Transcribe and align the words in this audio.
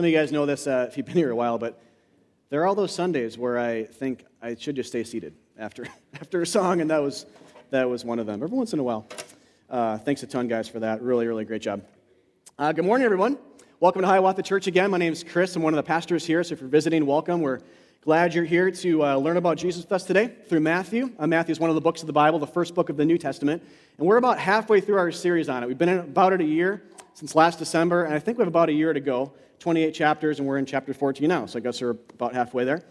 Some 0.00 0.06
of 0.06 0.12
you 0.12 0.16
guys 0.16 0.32
know 0.32 0.46
this 0.46 0.66
uh, 0.66 0.86
if 0.88 0.96
you've 0.96 1.04
been 1.04 1.14
here 1.14 1.30
a 1.30 1.36
while, 1.36 1.58
but 1.58 1.78
there 2.48 2.62
are 2.62 2.66
all 2.66 2.74
those 2.74 2.90
Sundays 2.90 3.36
where 3.36 3.58
I 3.58 3.84
think 3.84 4.24
I 4.40 4.54
should 4.54 4.74
just 4.74 4.88
stay 4.88 5.04
seated 5.04 5.34
after, 5.58 5.86
after 6.14 6.40
a 6.40 6.46
song, 6.46 6.80
and 6.80 6.88
that 6.88 7.02
was, 7.02 7.26
that 7.68 7.86
was 7.86 8.02
one 8.02 8.18
of 8.18 8.24
them. 8.24 8.42
Every 8.42 8.56
once 8.56 8.72
in 8.72 8.78
a 8.78 8.82
while. 8.82 9.06
Uh, 9.68 9.98
thanks 9.98 10.22
a 10.22 10.26
ton, 10.26 10.48
guys, 10.48 10.68
for 10.68 10.80
that. 10.80 11.02
Really, 11.02 11.26
really 11.26 11.44
great 11.44 11.60
job. 11.60 11.82
Uh, 12.58 12.72
good 12.72 12.86
morning, 12.86 13.04
everyone. 13.04 13.36
Welcome 13.78 14.00
to 14.00 14.08
Hiawatha 14.08 14.42
Church 14.42 14.66
again. 14.66 14.90
My 14.90 14.96
name 14.96 15.12
is 15.12 15.22
Chris. 15.22 15.54
I'm 15.54 15.60
one 15.60 15.74
of 15.74 15.76
the 15.76 15.82
pastors 15.82 16.24
here, 16.24 16.42
so 16.44 16.54
if 16.54 16.62
you're 16.62 16.70
visiting, 16.70 17.04
welcome. 17.04 17.42
We're 17.42 17.60
glad 18.00 18.32
you're 18.32 18.44
here 18.44 18.70
to 18.70 19.04
uh, 19.04 19.16
learn 19.16 19.36
about 19.36 19.58
Jesus 19.58 19.82
with 19.82 19.92
us 19.92 20.04
today 20.04 20.32
through 20.48 20.60
Matthew. 20.60 21.10
Uh, 21.18 21.26
Matthew 21.26 21.52
is 21.52 21.60
one 21.60 21.68
of 21.68 21.74
the 21.76 21.82
books 21.82 22.00
of 22.00 22.06
the 22.06 22.14
Bible, 22.14 22.38
the 22.38 22.46
first 22.46 22.74
book 22.74 22.88
of 22.88 22.96
the 22.96 23.04
New 23.04 23.18
Testament, 23.18 23.62
and 23.98 24.06
we're 24.06 24.16
about 24.16 24.38
halfway 24.38 24.80
through 24.80 24.96
our 24.96 25.12
series 25.12 25.50
on 25.50 25.62
it. 25.62 25.66
We've 25.66 25.76
been 25.76 25.90
in 25.90 25.98
about 25.98 26.32
it 26.32 26.40
a 26.40 26.44
year 26.44 26.84
since 27.12 27.34
last 27.34 27.58
December, 27.58 28.04
and 28.04 28.14
I 28.14 28.18
think 28.18 28.38
we 28.38 28.42
have 28.42 28.48
about 28.48 28.70
a 28.70 28.72
year 28.72 28.94
to 28.94 29.00
go. 29.00 29.34
28 29.60 29.92
chapters, 29.92 30.38
and 30.38 30.48
we're 30.48 30.56
in 30.56 30.64
chapter 30.64 30.94
14 30.94 31.28
now, 31.28 31.44
so 31.44 31.58
I 31.58 31.60
guess 31.60 31.82
we're 31.82 31.90
about 31.90 32.32
halfway 32.32 32.64
there. 32.64 32.82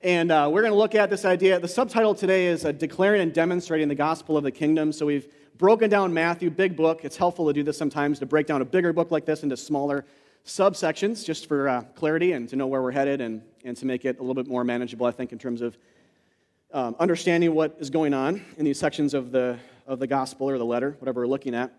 And 0.00 0.32
uh, 0.32 0.48
we're 0.50 0.62
going 0.62 0.72
to 0.72 0.78
look 0.78 0.94
at 0.94 1.10
this 1.10 1.26
idea. 1.26 1.60
The 1.60 1.68
subtitle 1.68 2.14
today 2.14 2.46
is 2.46 2.64
uh, 2.64 2.72
Declaring 2.72 3.20
and 3.20 3.34
Demonstrating 3.34 3.86
the 3.88 3.94
Gospel 3.94 4.38
of 4.38 4.42
the 4.42 4.50
Kingdom. 4.50 4.92
So 4.92 5.04
we've 5.04 5.28
broken 5.58 5.90
down 5.90 6.14
Matthew, 6.14 6.48
big 6.48 6.74
book. 6.74 7.04
It's 7.04 7.18
helpful 7.18 7.46
to 7.48 7.52
do 7.52 7.62
this 7.62 7.76
sometimes 7.76 8.18
to 8.20 8.26
break 8.26 8.46
down 8.46 8.62
a 8.62 8.64
bigger 8.64 8.94
book 8.94 9.10
like 9.10 9.26
this 9.26 9.42
into 9.42 9.58
smaller 9.58 10.06
subsections 10.46 11.22
just 11.22 11.48
for 11.48 11.68
uh, 11.68 11.82
clarity 11.94 12.32
and 12.32 12.48
to 12.48 12.56
know 12.56 12.66
where 12.66 12.80
we're 12.80 12.92
headed 12.92 13.20
and, 13.20 13.42
and 13.66 13.76
to 13.76 13.84
make 13.84 14.06
it 14.06 14.18
a 14.18 14.22
little 14.22 14.34
bit 14.34 14.48
more 14.48 14.64
manageable, 14.64 15.04
I 15.04 15.10
think, 15.10 15.32
in 15.32 15.38
terms 15.38 15.60
of 15.60 15.76
um, 16.72 16.96
understanding 16.98 17.54
what 17.54 17.76
is 17.78 17.90
going 17.90 18.14
on 18.14 18.42
in 18.56 18.64
these 18.64 18.78
sections 18.78 19.12
of 19.12 19.32
the, 19.32 19.58
of 19.86 19.98
the 19.98 20.06
gospel 20.06 20.48
or 20.48 20.56
the 20.56 20.64
letter, 20.64 20.96
whatever 20.98 21.20
we're 21.20 21.26
looking 21.26 21.54
at. 21.54 21.74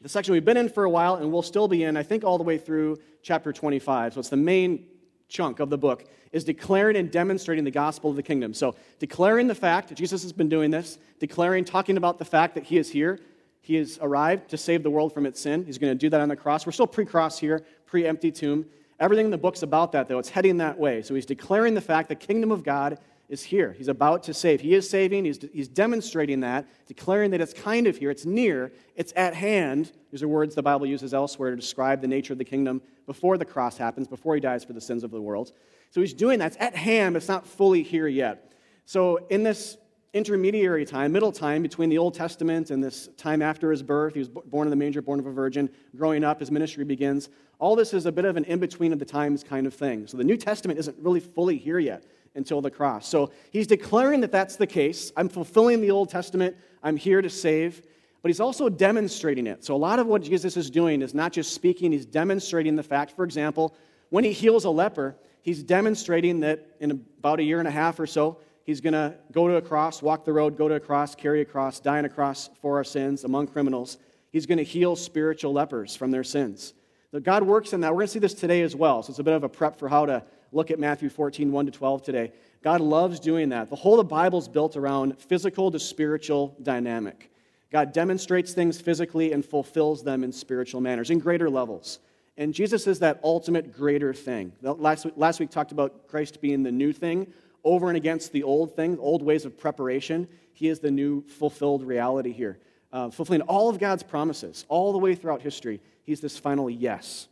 The 0.00 0.08
section 0.08 0.32
we've 0.32 0.44
been 0.44 0.56
in 0.56 0.68
for 0.68 0.84
a 0.84 0.90
while 0.90 1.16
and 1.16 1.32
we'll 1.32 1.42
still 1.42 1.66
be 1.66 1.82
in, 1.82 1.96
I 1.96 2.04
think, 2.04 2.22
all 2.22 2.38
the 2.38 2.44
way 2.44 2.56
through 2.56 2.98
chapter 3.22 3.52
25. 3.52 4.14
So 4.14 4.20
it's 4.20 4.28
the 4.28 4.36
main 4.36 4.86
chunk 5.28 5.58
of 5.58 5.70
the 5.70 5.78
book, 5.78 6.04
is 6.32 6.44
declaring 6.44 6.96
and 6.96 7.10
demonstrating 7.10 7.64
the 7.64 7.70
gospel 7.70 8.10
of 8.10 8.16
the 8.16 8.22
kingdom. 8.22 8.54
So 8.54 8.76
declaring 9.00 9.48
the 9.48 9.54
fact, 9.54 9.88
that 9.88 9.96
Jesus 9.96 10.22
has 10.22 10.32
been 10.32 10.48
doing 10.48 10.70
this, 10.70 10.98
declaring, 11.18 11.64
talking 11.64 11.96
about 11.96 12.18
the 12.18 12.24
fact 12.24 12.54
that 12.54 12.64
he 12.64 12.78
is 12.78 12.90
here. 12.90 13.18
He 13.60 13.74
has 13.74 13.98
arrived 14.00 14.48
to 14.50 14.56
save 14.56 14.82
the 14.82 14.90
world 14.90 15.12
from 15.12 15.26
its 15.26 15.40
sin. 15.40 15.64
He's 15.64 15.78
going 15.78 15.90
to 15.90 15.98
do 15.98 16.08
that 16.10 16.20
on 16.20 16.28
the 16.28 16.36
cross. 16.36 16.64
We're 16.64 16.72
still 16.72 16.86
pre 16.86 17.04
cross 17.04 17.38
here, 17.38 17.64
pre 17.84 18.06
empty 18.06 18.30
tomb. 18.30 18.66
Everything 19.00 19.26
in 19.26 19.30
the 19.30 19.38
book's 19.38 19.62
about 19.62 19.92
that, 19.92 20.08
though. 20.08 20.18
It's 20.18 20.30
heading 20.30 20.56
that 20.58 20.78
way. 20.78 21.02
So 21.02 21.14
he's 21.14 21.26
declaring 21.26 21.74
the 21.74 21.80
fact 21.80 22.08
the 22.08 22.14
kingdom 22.14 22.50
of 22.50 22.62
God 22.62 22.98
is 23.28 23.42
here. 23.42 23.74
He's 23.76 23.88
about 23.88 24.22
to 24.24 24.34
save. 24.34 24.60
He 24.60 24.74
is 24.74 24.88
saving. 24.88 25.24
He's, 25.24 25.38
he's 25.52 25.68
demonstrating 25.68 26.40
that, 26.40 26.66
declaring 26.86 27.30
that 27.32 27.40
it's 27.40 27.52
kind 27.52 27.86
of 27.86 27.96
here, 27.96 28.10
it's 28.10 28.24
near, 28.24 28.72
it's 28.96 29.12
at 29.16 29.34
hand. 29.34 29.92
These 30.10 30.22
are 30.22 30.28
words 30.28 30.54
the 30.54 30.62
Bible 30.62 30.86
uses 30.86 31.12
elsewhere 31.12 31.50
to 31.50 31.56
describe 31.56 32.00
the 32.00 32.08
nature 32.08 32.32
of 32.32 32.38
the 32.38 32.44
kingdom 32.44 32.80
before 33.06 33.36
the 33.36 33.44
cross 33.44 33.76
happens, 33.76 34.08
before 34.08 34.34
he 34.34 34.40
dies 34.40 34.64
for 34.64 34.72
the 34.72 34.80
sins 34.80 35.04
of 35.04 35.10
the 35.10 35.20
world. 35.20 35.52
So 35.90 36.00
he's 36.00 36.14
doing 36.14 36.38
that. 36.38 36.48
It's 36.48 36.56
at 36.58 36.74
hand, 36.74 37.14
but 37.14 37.18
it's 37.18 37.28
not 37.28 37.46
fully 37.46 37.82
here 37.82 38.08
yet. 38.08 38.52
So 38.86 39.26
in 39.28 39.42
this 39.42 39.76
intermediary 40.14 40.84
time, 40.84 41.12
middle 41.12 41.32
time 41.32 41.62
between 41.62 41.90
the 41.90 41.98
Old 41.98 42.14
Testament 42.14 42.70
and 42.70 42.82
this 42.82 43.08
time 43.16 43.42
after 43.42 43.70
his 43.70 43.82
birth, 43.82 44.14
he 44.14 44.20
was 44.20 44.28
born 44.28 44.66
in 44.66 44.70
the 44.70 44.76
manger, 44.76 45.02
born 45.02 45.20
of 45.20 45.26
a 45.26 45.32
virgin, 45.32 45.68
growing 45.96 46.24
up, 46.24 46.40
his 46.40 46.50
ministry 46.50 46.84
begins. 46.84 47.28
All 47.58 47.76
this 47.76 47.92
is 47.92 48.06
a 48.06 48.12
bit 48.12 48.24
of 48.24 48.36
an 48.36 48.44
in 48.44 48.58
between 48.58 48.92
of 48.92 48.98
the 48.98 49.04
times 49.04 49.44
kind 49.44 49.66
of 49.66 49.74
thing. 49.74 50.06
So 50.06 50.16
the 50.16 50.24
New 50.24 50.36
Testament 50.36 50.78
isn't 50.78 50.96
really 51.00 51.20
fully 51.20 51.58
here 51.58 51.78
yet 51.78 52.04
until 52.34 52.60
the 52.60 52.70
cross. 52.70 53.06
So 53.08 53.32
he's 53.50 53.66
declaring 53.66 54.20
that 54.20 54.32
that's 54.32 54.56
the 54.56 54.66
case. 54.66 55.12
I'm 55.16 55.28
fulfilling 55.28 55.80
the 55.80 55.90
Old 55.90 56.08
Testament. 56.08 56.56
I'm 56.82 56.96
here 56.96 57.20
to 57.20 57.28
save. 57.28 57.82
But 58.22 58.30
he's 58.30 58.40
also 58.40 58.68
demonstrating 58.68 59.46
it. 59.46 59.64
So 59.64 59.74
a 59.74 59.76
lot 59.76 59.98
of 59.98 60.06
what 60.06 60.22
Jesus 60.22 60.56
is 60.56 60.70
doing 60.70 61.02
is 61.02 61.14
not 61.14 61.32
just 61.32 61.52
speaking, 61.52 61.92
he's 61.92 62.06
demonstrating 62.06 62.76
the 62.76 62.82
fact. 62.82 63.12
For 63.12 63.24
example, 63.24 63.74
when 64.10 64.24
he 64.24 64.32
heals 64.32 64.64
a 64.64 64.70
leper, 64.70 65.16
he's 65.42 65.62
demonstrating 65.62 66.40
that 66.40 66.76
in 66.80 66.90
about 66.90 67.40
a 67.40 67.42
year 67.42 67.58
and 67.58 67.68
a 67.68 67.72
half 67.72 68.00
or 68.00 68.06
so, 68.06 68.38
he's 68.68 68.82
going 68.82 68.92
to 68.92 69.14
go 69.32 69.48
to 69.48 69.54
a 69.54 69.62
cross, 69.62 70.02
walk 70.02 70.26
the 70.26 70.32
road, 70.32 70.58
go 70.58 70.68
to 70.68 70.74
a 70.74 70.80
cross, 70.80 71.14
carry 71.14 71.40
a 71.40 71.44
cross, 71.46 71.80
die 71.80 71.96
on 71.96 72.04
a 72.04 72.08
cross 72.10 72.50
for 72.60 72.76
our 72.76 72.84
sins 72.84 73.24
among 73.24 73.46
criminals. 73.46 73.96
He's 74.30 74.44
going 74.44 74.58
to 74.58 74.64
heal 74.64 74.94
spiritual 74.94 75.54
lepers 75.54 75.96
from 75.96 76.10
their 76.10 76.22
sins. 76.22 76.74
God 77.22 77.44
works 77.44 77.72
in 77.72 77.80
that. 77.80 77.92
We're 77.92 78.00
going 78.00 78.08
to 78.08 78.12
see 78.12 78.18
this 78.18 78.34
today 78.34 78.60
as 78.60 78.76
well. 78.76 79.02
So 79.02 79.08
it's 79.08 79.20
a 79.20 79.24
bit 79.24 79.32
of 79.32 79.42
a 79.42 79.48
prep 79.48 79.78
for 79.78 79.88
how 79.88 80.04
to 80.04 80.22
look 80.52 80.70
at 80.70 80.78
Matthew 80.78 81.08
14, 81.08 81.50
1 81.50 81.64
to 81.64 81.72
12 81.72 82.02
today. 82.02 82.32
God 82.62 82.82
loves 82.82 83.18
doing 83.20 83.48
that. 83.48 83.70
The 83.70 83.76
whole 83.76 83.98
of 83.98 84.06
the 84.06 84.14
Bible 84.14 84.38
is 84.38 84.48
built 84.48 84.76
around 84.76 85.18
physical 85.18 85.70
to 85.70 85.78
spiritual 85.78 86.54
dynamic. 86.62 87.30
God 87.72 87.94
demonstrates 87.94 88.52
things 88.52 88.78
physically 88.78 89.32
and 89.32 89.42
fulfills 89.42 90.04
them 90.04 90.22
in 90.22 90.30
spiritual 90.30 90.82
manners, 90.82 91.08
in 91.08 91.20
greater 91.20 91.48
levels. 91.48 92.00
And 92.36 92.52
Jesus 92.52 92.86
is 92.86 92.98
that 92.98 93.18
ultimate 93.24 93.72
greater 93.72 94.12
thing. 94.12 94.52
Last 94.60 95.06
week, 95.06 95.14
last 95.16 95.40
week 95.40 95.48
talked 95.48 95.72
about 95.72 96.06
Christ 96.06 96.42
being 96.42 96.62
the 96.62 96.70
new 96.70 96.92
thing 96.92 97.32
over 97.64 97.88
and 97.88 97.96
against 97.96 98.32
the 98.32 98.42
old 98.42 98.74
things, 98.74 98.98
old 99.00 99.22
ways 99.22 99.44
of 99.44 99.58
preparation. 99.58 100.28
He 100.52 100.68
is 100.68 100.80
the 100.80 100.90
new 100.90 101.22
fulfilled 101.26 101.82
reality 101.82 102.32
here, 102.32 102.58
uh, 102.92 103.10
fulfilling 103.10 103.42
all 103.42 103.68
of 103.68 103.78
God's 103.78 104.02
promises 104.02 104.64
all 104.68 104.92
the 104.92 104.98
way 104.98 105.14
throughout 105.14 105.42
history. 105.42 105.80
He's 106.04 106.20
this 106.20 106.38
final 106.38 106.70
yes 106.70 107.28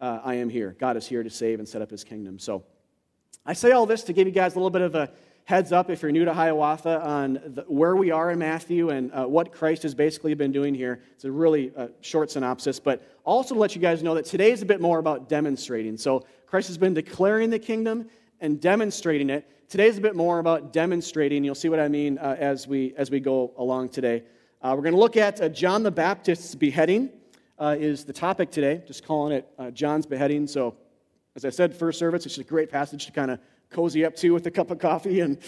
uh, 0.00 0.20
I 0.24 0.34
am 0.34 0.48
here. 0.48 0.76
God 0.78 0.96
is 0.96 1.06
here 1.06 1.22
to 1.22 1.30
save 1.30 1.60
and 1.60 1.68
set 1.68 1.80
up 1.80 1.90
his 1.90 2.04
kingdom. 2.04 2.38
So 2.38 2.64
I 3.46 3.52
say 3.52 3.72
all 3.72 3.86
this 3.86 4.02
to 4.04 4.12
give 4.12 4.26
you 4.26 4.32
guys 4.32 4.54
a 4.54 4.58
little 4.58 4.70
bit 4.70 4.82
of 4.82 4.94
a 4.94 5.10
heads 5.44 5.72
up 5.72 5.90
if 5.90 6.02
you're 6.02 6.12
new 6.12 6.24
to 6.24 6.32
Hiawatha 6.32 7.02
on 7.02 7.40
the, 7.44 7.62
where 7.62 7.96
we 7.96 8.10
are 8.10 8.30
in 8.30 8.38
Matthew 8.38 8.90
and 8.90 9.12
uh, 9.12 9.26
what 9.26 9.52
Christ 9.52 9.82
has 9.82 9.94
basically 9.94 10.34
been 10.34 10.52
doing 10.52 10.74
here. 10.74 11.02
It's 11.14 11.24
a 11.24 11.32
really 11.32 11.72
uh, 11.76 11.88
short 12.00 12.30
synopsis, 12.30 12.78
but 12.78 13.02
also 13.24 13.54
to 13.54 13.60
let 13.60 13.74
you 13.74 13.80
guys 13.80 14.02
know 14.02 14.14
that 14.14 14.24
today 14.24 14.52
is 14.52 14.62
a 14.62 14.66
bit 14.66 14.80
more 14.80 14.98
about 14.98 15.28
demonstrating. 15.28 15.96
So 15.96 16.24
Christ 16.46 16.68
has 16.68 16.78
been 16.78 16.94
declaring 16.94 17.50
the 17.50 17.58
kingdom 17.58 18.08
and 18.40 18.60
demonstrating 18.60 19.30
it. 19.30 19.48
Today 19.72 19.86
is 19.86 19.96
a 19.96 20.02
bit 20.02 20.14
more 20.14 20.38
about 20.38 20.70
demonstrating. 20.70 21.42
You'll 21.44 21.54
see 21.54 21.70
what 21.70 21.80
I 21.80 21.88
mean 21.88 22.18
uh, 22.18 22.36
as, 22.38 22.68
we, 22.68 22.92
as 22.98 23.10
we 23.10 23.20
go 23.20 23.54
along 23.56 23.88
today. 23.88 24.22
Uh, 24.60 24.74
we're 24.76 24.82
going 24.82 24.92
to 24.92 25.00
look 25.00 25.16
at 25.16 25.40
uh, 25.40 25.48
John 25.48 25.82
the 25.82 25.90
Baptist's 25.90 26.54
beheading 26.54 27.08
uh, 27.58 27.74
is 27.80 28.04
the 28.04 28.12
topic 28.12 28.50
today, 28.50 28.82
just 28.86 29.02
calling 29.02 29.32
it 29.32 29.48
uh, 29.58 29.70
John's 29.70 30.04
beheading. 30.04 30.46
So, 30.46 30.76
as 31.36 31.46
I 31.46 31.48
said, 31.48 31.74
first 31.74 31.98
service, 31.98 32.26
it's 32.26 32.36
a 32.36 32.44
great 32.44 32.70
passage 32.70 33.06
to 33.06 33.12
kind 33.12 33.30
of 33.30 33.38
cozy 33.70 34.04
up 34.04 34.14
to 34.16 34.32
with 34.32 34.46
a 34.46 34.50
cup 34.50 34.70
of 34.70 34.78
coffee 34.78 35.20
and 35.20 35.38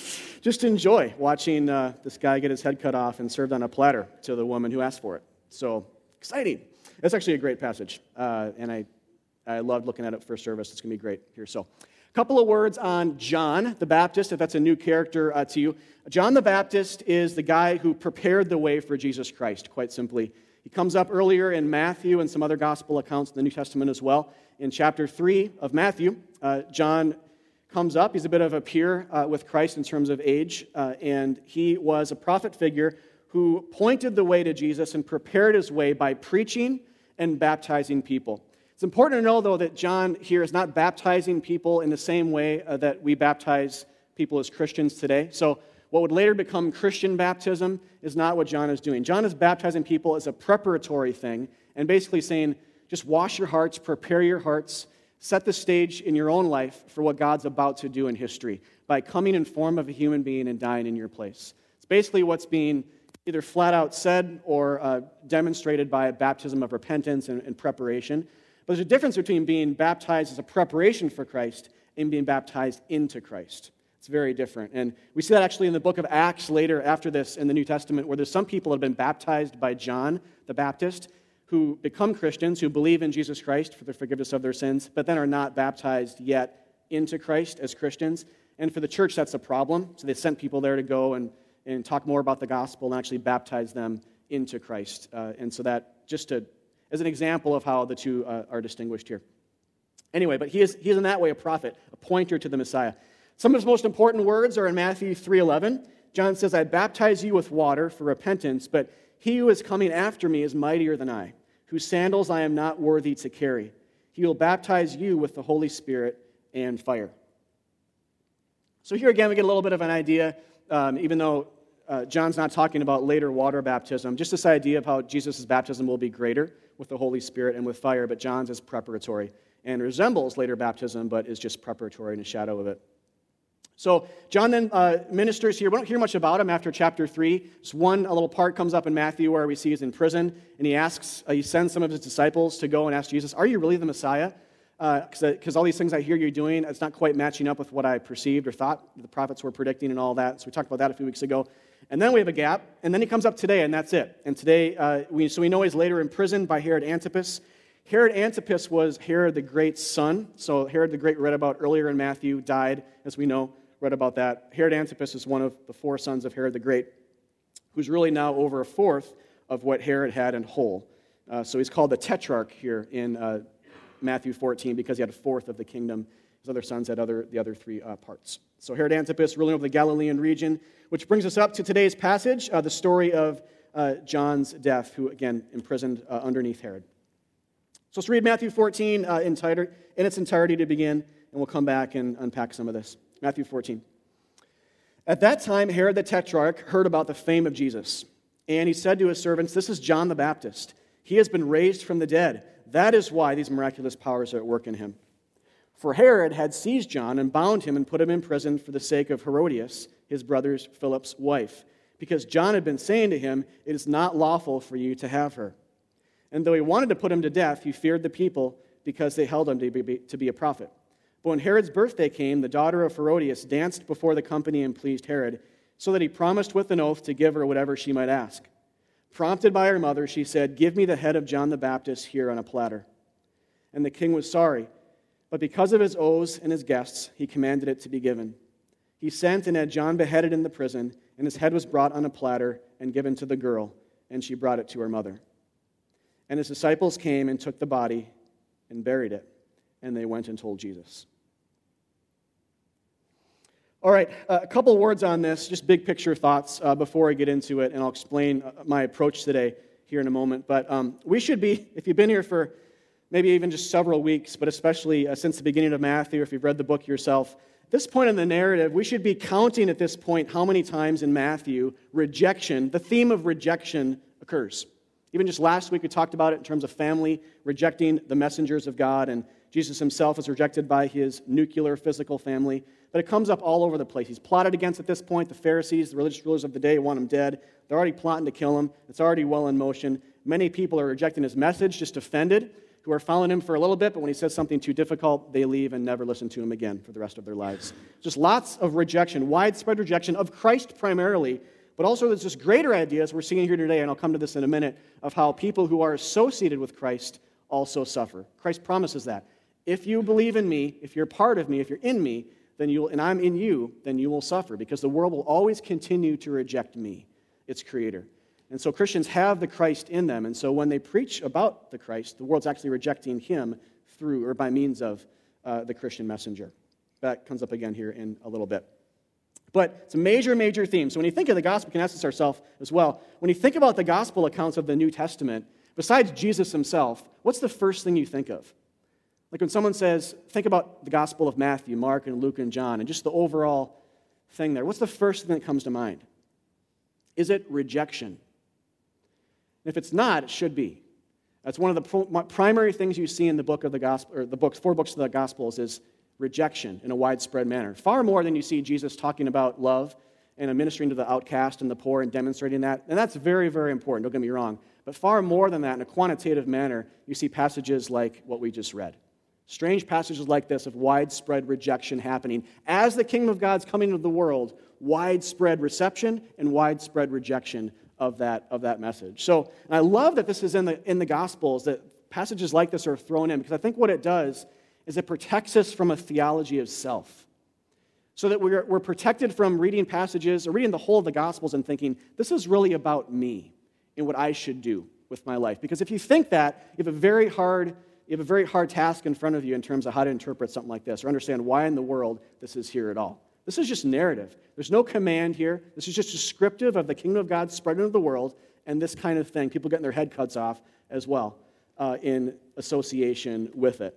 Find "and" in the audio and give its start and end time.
3.20-3.30, 8.56-8.72, 22.20-22.30, 31.02-31.40, 34.94-35.04, 37.18-37.40, 51.76-51.86, 60.48-60.58, 67.28-67.40, 67.42-67.56, 71.96-72.10, 74.74-74.94, 88.58-88.72, 91.14-91.30, 91.66-91.84, 92.92-92.98, 95.38-95.52, 116.54-116.80, 127.56-127.64, 129.64-129.82, 132.14-132.20, 140.58-140.66, 142.86-142.94, 149.90-149.98, 151.90-152.00, 152.82-152.92, 153.62-153.72, 154.24-154.36, 191.00-191.04, 191.96-192.16, 198.46-198.68, 207.18-207.32, 207.76-207.84, 216.32-216.44, 224.62-224.74, 233.72-233.84, 236.38-236.52, 239.46-239.54, 241.18-241.26, 242.80-242.90, 244.08-244.24, 246.30-246.38, 247.28-247.38, 248.70-248.82, 249.82-249.94, 250.28-250.38, 257.72-257.82, 279.08-279.24, 295.72-295.82, 303.80-303.90, 312.88-313.00, 318.54-318.60, 320.26-320.36, 342.06-342.22, 342.38-342.52, 342.78-342.86, 360.38-360.50, 361.60-361.70, 362.02-362.10, 362.88-362.98, 376.38-376.50, 391.54-391.66, 393.96-394.06, 408.66-408.80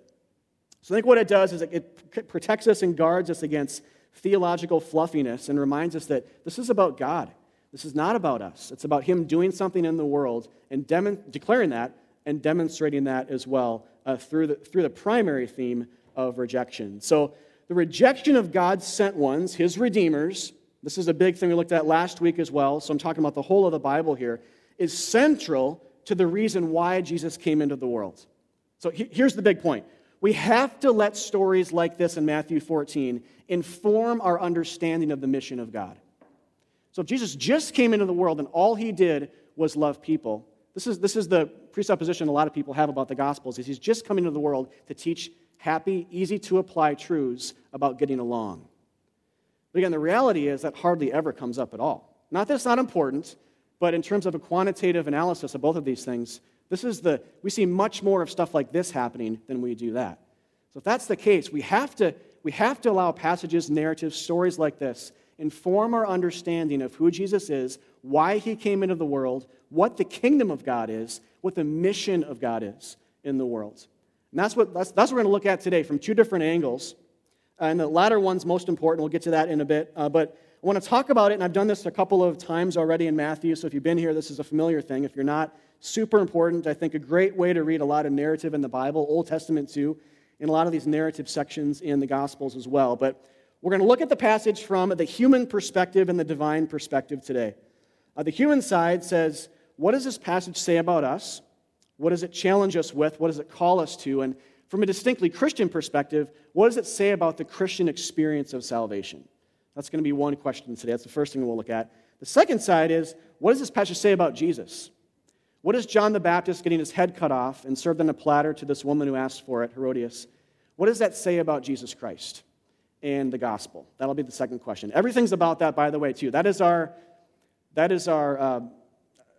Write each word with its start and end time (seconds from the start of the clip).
So 0.82 0.94
I 0.94 0.98
think 0.98 1.06
what 1.06 1.18
it 1.18 1.28
does 1.28 1.54
is 1.54 1.62
it 1.62 2.28
protects 2.28 2.68
us 2.68 2.82
and 2.82 2.96
guards 2.96 3.30
us 3.30 3.44
against 3.44 3.84
theological 4.16 4.80
fluffiness 4.80 5.50
and 5.50 5.60
reminds 5.60 5.96
us 5.96 6.06
that 6.08 6.44
this 6.44 6.58
is 6.60 6.70
about 6.70 6.98
God. 6.98 7.32
This 7.72 7.86
is 7.86 7.94
not 7.94 8.16
about 8.16 8.42
us. 8.42 8.72
It's 8.72 8.86
about 8.86 9.04
Him 9.04 9.26
doing 9.26 9.52
something 9.52 9.86
in 9.86 9.98
the 9.98 10.06
world 10.06 10.48
and 10.72 10.88
declaring 11.30 11.70
that 11.72 11.94
and 12.26 12.42
demonstrating 12.42 13.06
that 13.06 13.30
as 13.30 13.46
well 13.46 13.86
uh, 14.06 14.18
through, 14.18 14.48
the, 14.48 14.56
through 14.56 14.84
the 14.84 14.90
primary 14.90 15.48
theme 15.48 15.88
of 16.16 16.40
rejection. 16.40 17.00
So, 17.02 17.34
the 17.68 17.76
rejection 17.76 18.36
of 18.36 18.52
God's 18.52 18.86
sent 18.86 19.16
ones, 19.16 19.54
His 19.56 19.78
redeemers, 19.78 20.54
this 20.84 20.98
is 20.98 21.08
a 21.08 21.14
big 21.14 21.36
thing 21.36 21.50
we 21.50 21.56
looked 21.56 21.72
at 21.72 21.86
last 21.86 22.22
week 22.22 22.40
as 22.40 22.52
well, 22.52 22.80
so 22.80 22.92
I'm 22.92 22.98
talking 22.98 23.22
about 23.22 23.36
the 23.36 23.42
whole 23.42 23.66
of 23.66 23.72
the 23.72 23.80
Bible 23.80 24.16
here, 24.16 24.40
is 24.78 24.98
central 24.98 25.84
to 26.06 26.16
the 26.16 26.28
reason 26.28 26.72
why 26.72 27.02
Jesus 27.02 27.36
came 27.36 27.62
into 27.62 27.76
the 27.76 27.88
world. 27.88 28.26
So, 28.80 28.92
here's 28.92 29.36
the 29.36 29.42
big 29.42 29.62
point 29.62 29.86
we 30.22 30.34
have 30.34 30.80
to 30.80 30.92
let 30.92 31.16
stories 31.16 31.72
like 31.72 31.98
this 31.98 32.18
in 32.18 32.26
Matthew 32.26 32.60
14 32.60 33.24
inform 33.48 34.22
our 34.22 34.40
understanding 34.42 35.12
of 35.12 35.22
the 35.22 35.28
mission 35.28 35.60
of 35.60 35.72
God. 35.72 35.98
So 36.92 37.02
if 37.02 37.08
Jesus 37.08 37.36
just 37.36 37.74
came 37.74 37.94
into 37.94 38.06
the 38.06 38.14
world 38.14 38.40
and 38.40 38.48
all 38.52 38.74
he 38.74 38.92
did 38.92 39.32
was 39.56 39.76
love 39.76 40.02
people, 40.02 40.48
this 40.74 40.88
is, 40.88 41.00
this 41.00 41.16
is 41.16 41.28
the 41.28 41.46
presupposition 41.46 42.28
a 42.28 42.32
lot 42.32 42.48
of 42.48 42.54
people 42.54 42.74
have 42.74 42.90
about 42.90 43.08
the 43.08 43.16
Gospels, 43.16 43.60
is 43.60 43.68
he's 43.68 43.80
just 43.80 44.06
coming 44.06 44.24
into 44.24 44.34
the 44.34 44.40
world 44.40 44.72
to 44.88 44.94
teach 44.94 45.32
happy, 45.58 46.08
easy 46.12 46.40
to 46.40 46.58
apply 46.60 46.96
truths 46.96 47.54
about 47.74 48.00
getting 48.00 48.20
along. 48.20 48.68
But 49.72 49.80
again, 49.80 49.92
the 49.92 50.00
reality 50.00 50.48
is 50.48 50.62
that 50.62 50.76
hardly 50.76 51.12
ever 51.12 51.34
comes 51.34 51.60
up 51.60 51.74
at 51.74 51.80
all. 51.80 52.16
Not 52.32 52.48
that 52.48 52.56
it's 52.56 52.66
not 52.66 52.80
important, 52.80 53.36
but 53.80 53.94
in 53.94 54.02
terms 54.02 54.26
of 54.26 54.36
a 54.36 54.40
quantitative 54.40 55.08
analysis 55.08 55.56
of 55.56 55.62
both 55.62 55.76
of 55.76 55.86
these 55.86 56.04
things, 56.04 56.42
this 56.70 56.84
is 56.84 57.02
the, 57.02 57.22
we 57.44 57.50
see 57.50 57.66
much 57.66 58.04
more 58.04 58.22
of 58.22 58.30
stuff 58.30 58.54
like 58.54 58.72
this 58.72 58.92
happening 58.92 59.40
than 59.48 59.62
we 59.62 59.76
do 59.76 59.94
that. 59.94 60.20
So 60.74 60.80
if 60.80 60.84
that's 60.84 61.06
the 61.06 61.16
case, 61.16 61.52
we 61.52 61.62
have 61.62 61.96
to, 61.96 62.14
we 62.44 62.52
have 62.52 62.82
to 62.82 62.92
allow 62.92 63.12
passages, 63.12 63.70
narratives, 63.70 64.16
stories 64.16 64.60
like 64.60 64.80
this 64.80 65.12
inform 65.40 65.94
our 65.94 66.08
understanding 66.08 66.82
of 66.82 66.96
who 66.96 67.12
Jesus 67.12 67.52
is, 67.52 67.78
why 68.02 68.40
he 68.40 68.56
came 68.56 68.82
into 68.82 68.96
the 68.96 69.06
world, 69.06 69.46
what 69.70 69.98
the 69.98 70.04
kingdom 70.04 70.50
of 70.50 70.66
God 70.66 70.90
is, 70.90 71.22
what 71.42 71.54
the 71.54 71.64
mission 71.64 72.24
of 72.24 72.40
God 72.40 72.64
is 72.64 72.98
in 73.24 73.38
the 73.38 73.46
world. 73.46 73.86
And 74.38 74.44
that's 74.44 74.56
what, 74.56 74.72
that's, 74.72 74.92
that's 74.92 75.10
what 75.10 75.16
we're 75.16 75.24
going 75.24 75.30
to 75.30 75.32
look 75.32 75.46
at 75.48 75.62
today 75.62 75.82
from 75.82 75.98
two 75.98 76.14
different 76.14 76.44
angles. 76.44 76.94
Uh, 77.60 77.66
and 77.66 77.80
the 77.80 77.88
latter 77.88 78.20
one's 78.20 78.46
most 78.46 78.70
important. 78.70 79.02
We'll 79.02 79.10
get 79.10 79.24
to 79.24 79.32
that 79.32 79.50
in 79.50 79.62
a 79.62 79.66
bit. 79.66 79.92
Uh, 79.96 80.10
but 80.10 80.38
I 80.62 80.68
want 80.68 80.80
to 80.80 80.88
talk 80.88 81.10
about 81.10 81.32
it, 81.32 81.34
and 81.34 81.44
I've 81.44 81.54
done 81.54 81.66
this 81.66 81.88
a 81.88 81.90
couple 81.90 82.24
of 82.24 82.38
times 82.38 82.78
already 82.78 83.08
in 83.08 83.16
Matthew, 83.16 83.56
so 83.56 83.66
if 83.66 83.74
you've 83.74 83.82
been 83.82 83.98
here, 83.98 84.14
this 84.14 84.30
is 84.30 84.38
a 84.38 84.44
familiar 84.44 84.80
thing. 84.80 85.06
If 85.06 85.16
you're 85.16 85.26
not, 85.26 85.58
super 85.80 86.20
important. 86.20 86.68
I 86.68 86.76
think 86.76 86.94
a 86.94 87.00
great 87.00 87.36
way 87.36 87.52
to 87.52 87.64
read 87.64 87.82
a 87.82 87.86
lot 87.86 88.06
of 88.06 88.12
narrative 88.12 88.54
in 88.54 88.62
the 88.62 88.70
Bible, 88.70 89.08
Old 89.10 89.26
Testament 89.26 89.74
too, 89.74 89.98
in 90.40 90.50
a 90.50 90.52
lot 90.52 90.68
of 90.68 90.72
these 90.72 90.86
narrative 90.86 91.28
sections 91.28 91.82
in 91.82 92.00
the 92.00 92.06
Gospels 92.06 92.56
as 92.56 92.68
well. 92.68 92.96
But 92.96 93.20
we're 93.64 93.72
going 93.72 93.82
to 93.82 93.88
look 93.88 94.02
at 94.02 94.10
the 94.10 94.16
passage 94.16 94.66
from 94.66 94.90
the 94.90 95.04
human 95.04 95.48
perspective 95.48 96.10
and 96.10 96.20
the 96.20 96.24
divine 96.24 96.68
perspective 96.68 97.24
today. 97.24 97.56
Uh, 98.16 98.22
the 98.22 98.30
human 98.30 98.62
side 98.62 99.04
says, 99.04 99.50
What 99.78 99.94
does 99.94 100.04
this 100.04 100.20
passage 100.20 100.58
say 100.58 100.78
about 100.78 101.04
us? 101.04 101.42
What 101.98 102.12
does 102.12 102.24
it 102.24 102.32
challenge 102.32 102.76
us 102.76 102.94
with? 102.94 103.20
What 103.20 103.28
does 103.28 103.40
it 103.40 103.50
call 103.50 103.80
us 103.80 103.98
to? 103.98 104.22
And 104.22 104.36
from 104.70 104.84
a 104.84 104.86
distinctly 104.86 105.30
Christian 105.30 105.70
perspective, 105.70 106.32
what 106.54 106.68
does 106.68 106.78
it 106.78 106.86
say 106.86 107.12
about 107.12 107.38
the 107.38 107.46
Christian 107.46 107.88
experience 107.88 108.54
of 108.54 108.64
salvation? 108.64 109.28
That's 109.76 109.90
going 109.90 110.00
to 110.00 110.04
be 110.04 110.14
one 110.14 110.36
question 110.36 110.76
today. 110.76 110.94
That's 110.94 111.04
the 111.04 111.10
first 111.10 111.34
thing 111.34 111.46
we'll 111.46 111.58
look 111.58 111.70
at. 111.70 111.92
The 112.20 112.26
second 112.26 112.60
side 112.60 112.92
is, 112.92 113.16
what 113.40 113.52
does 113.52 113.60
this 113.60 113.70
passage 113.70 113.98
say 113.98 114.12
about 114.12 114.34
Jesus? 114.34 114.90
What 115.62 115.76
is 115.76 115.86
John 115.86 116.14
the 116.14 116.20
Baptist 116.20 116.64
getting 116.64 116.80
his 116.80 116.92
head 116.92 117.16
cut 117.16 117.32
off 117.32 117.66
and 117.66 117.78
served 117.78 118.02
on 118.02 118.10
a 118.10 118.14
platter 118.14 118.54
to 118.54 118.66
this 118.66 118.84
woman 118.84 119.08
who 119.08 119.16
asked 119.16 119.46
for 119.46 119.64
it, 119.64 119.72
Herodias? 119.74 120.28
What 120.76 120.88
does 120.88 121.00
that 121.00 121.16
say 121.16 121.40
about 121.40 121.64
Jesus 121.64 121.94
Christ 121.94 122.44
and 123.02 123.32
the 123.32 123.38
gospel? 123.38 123.88
That'll 123.98 124.16
be 124.16 124.24
the 124.24 124.32
second 124.32 124.60
question. 124.60 124.92
Everything's 124.94 125.32
about 125.32 125.60
that, 125.60 125.76
by 125.76 125.90
the 125.90 126.00
way, 126.00 126.14
too. 126.14 126.32
That 126.32 126.46
is 126.46 126.62
our, 126.62 126.94
that 127.74 127.92
is 127.92 128.08
our, 128.08 128.40
uh, 128.40 128.60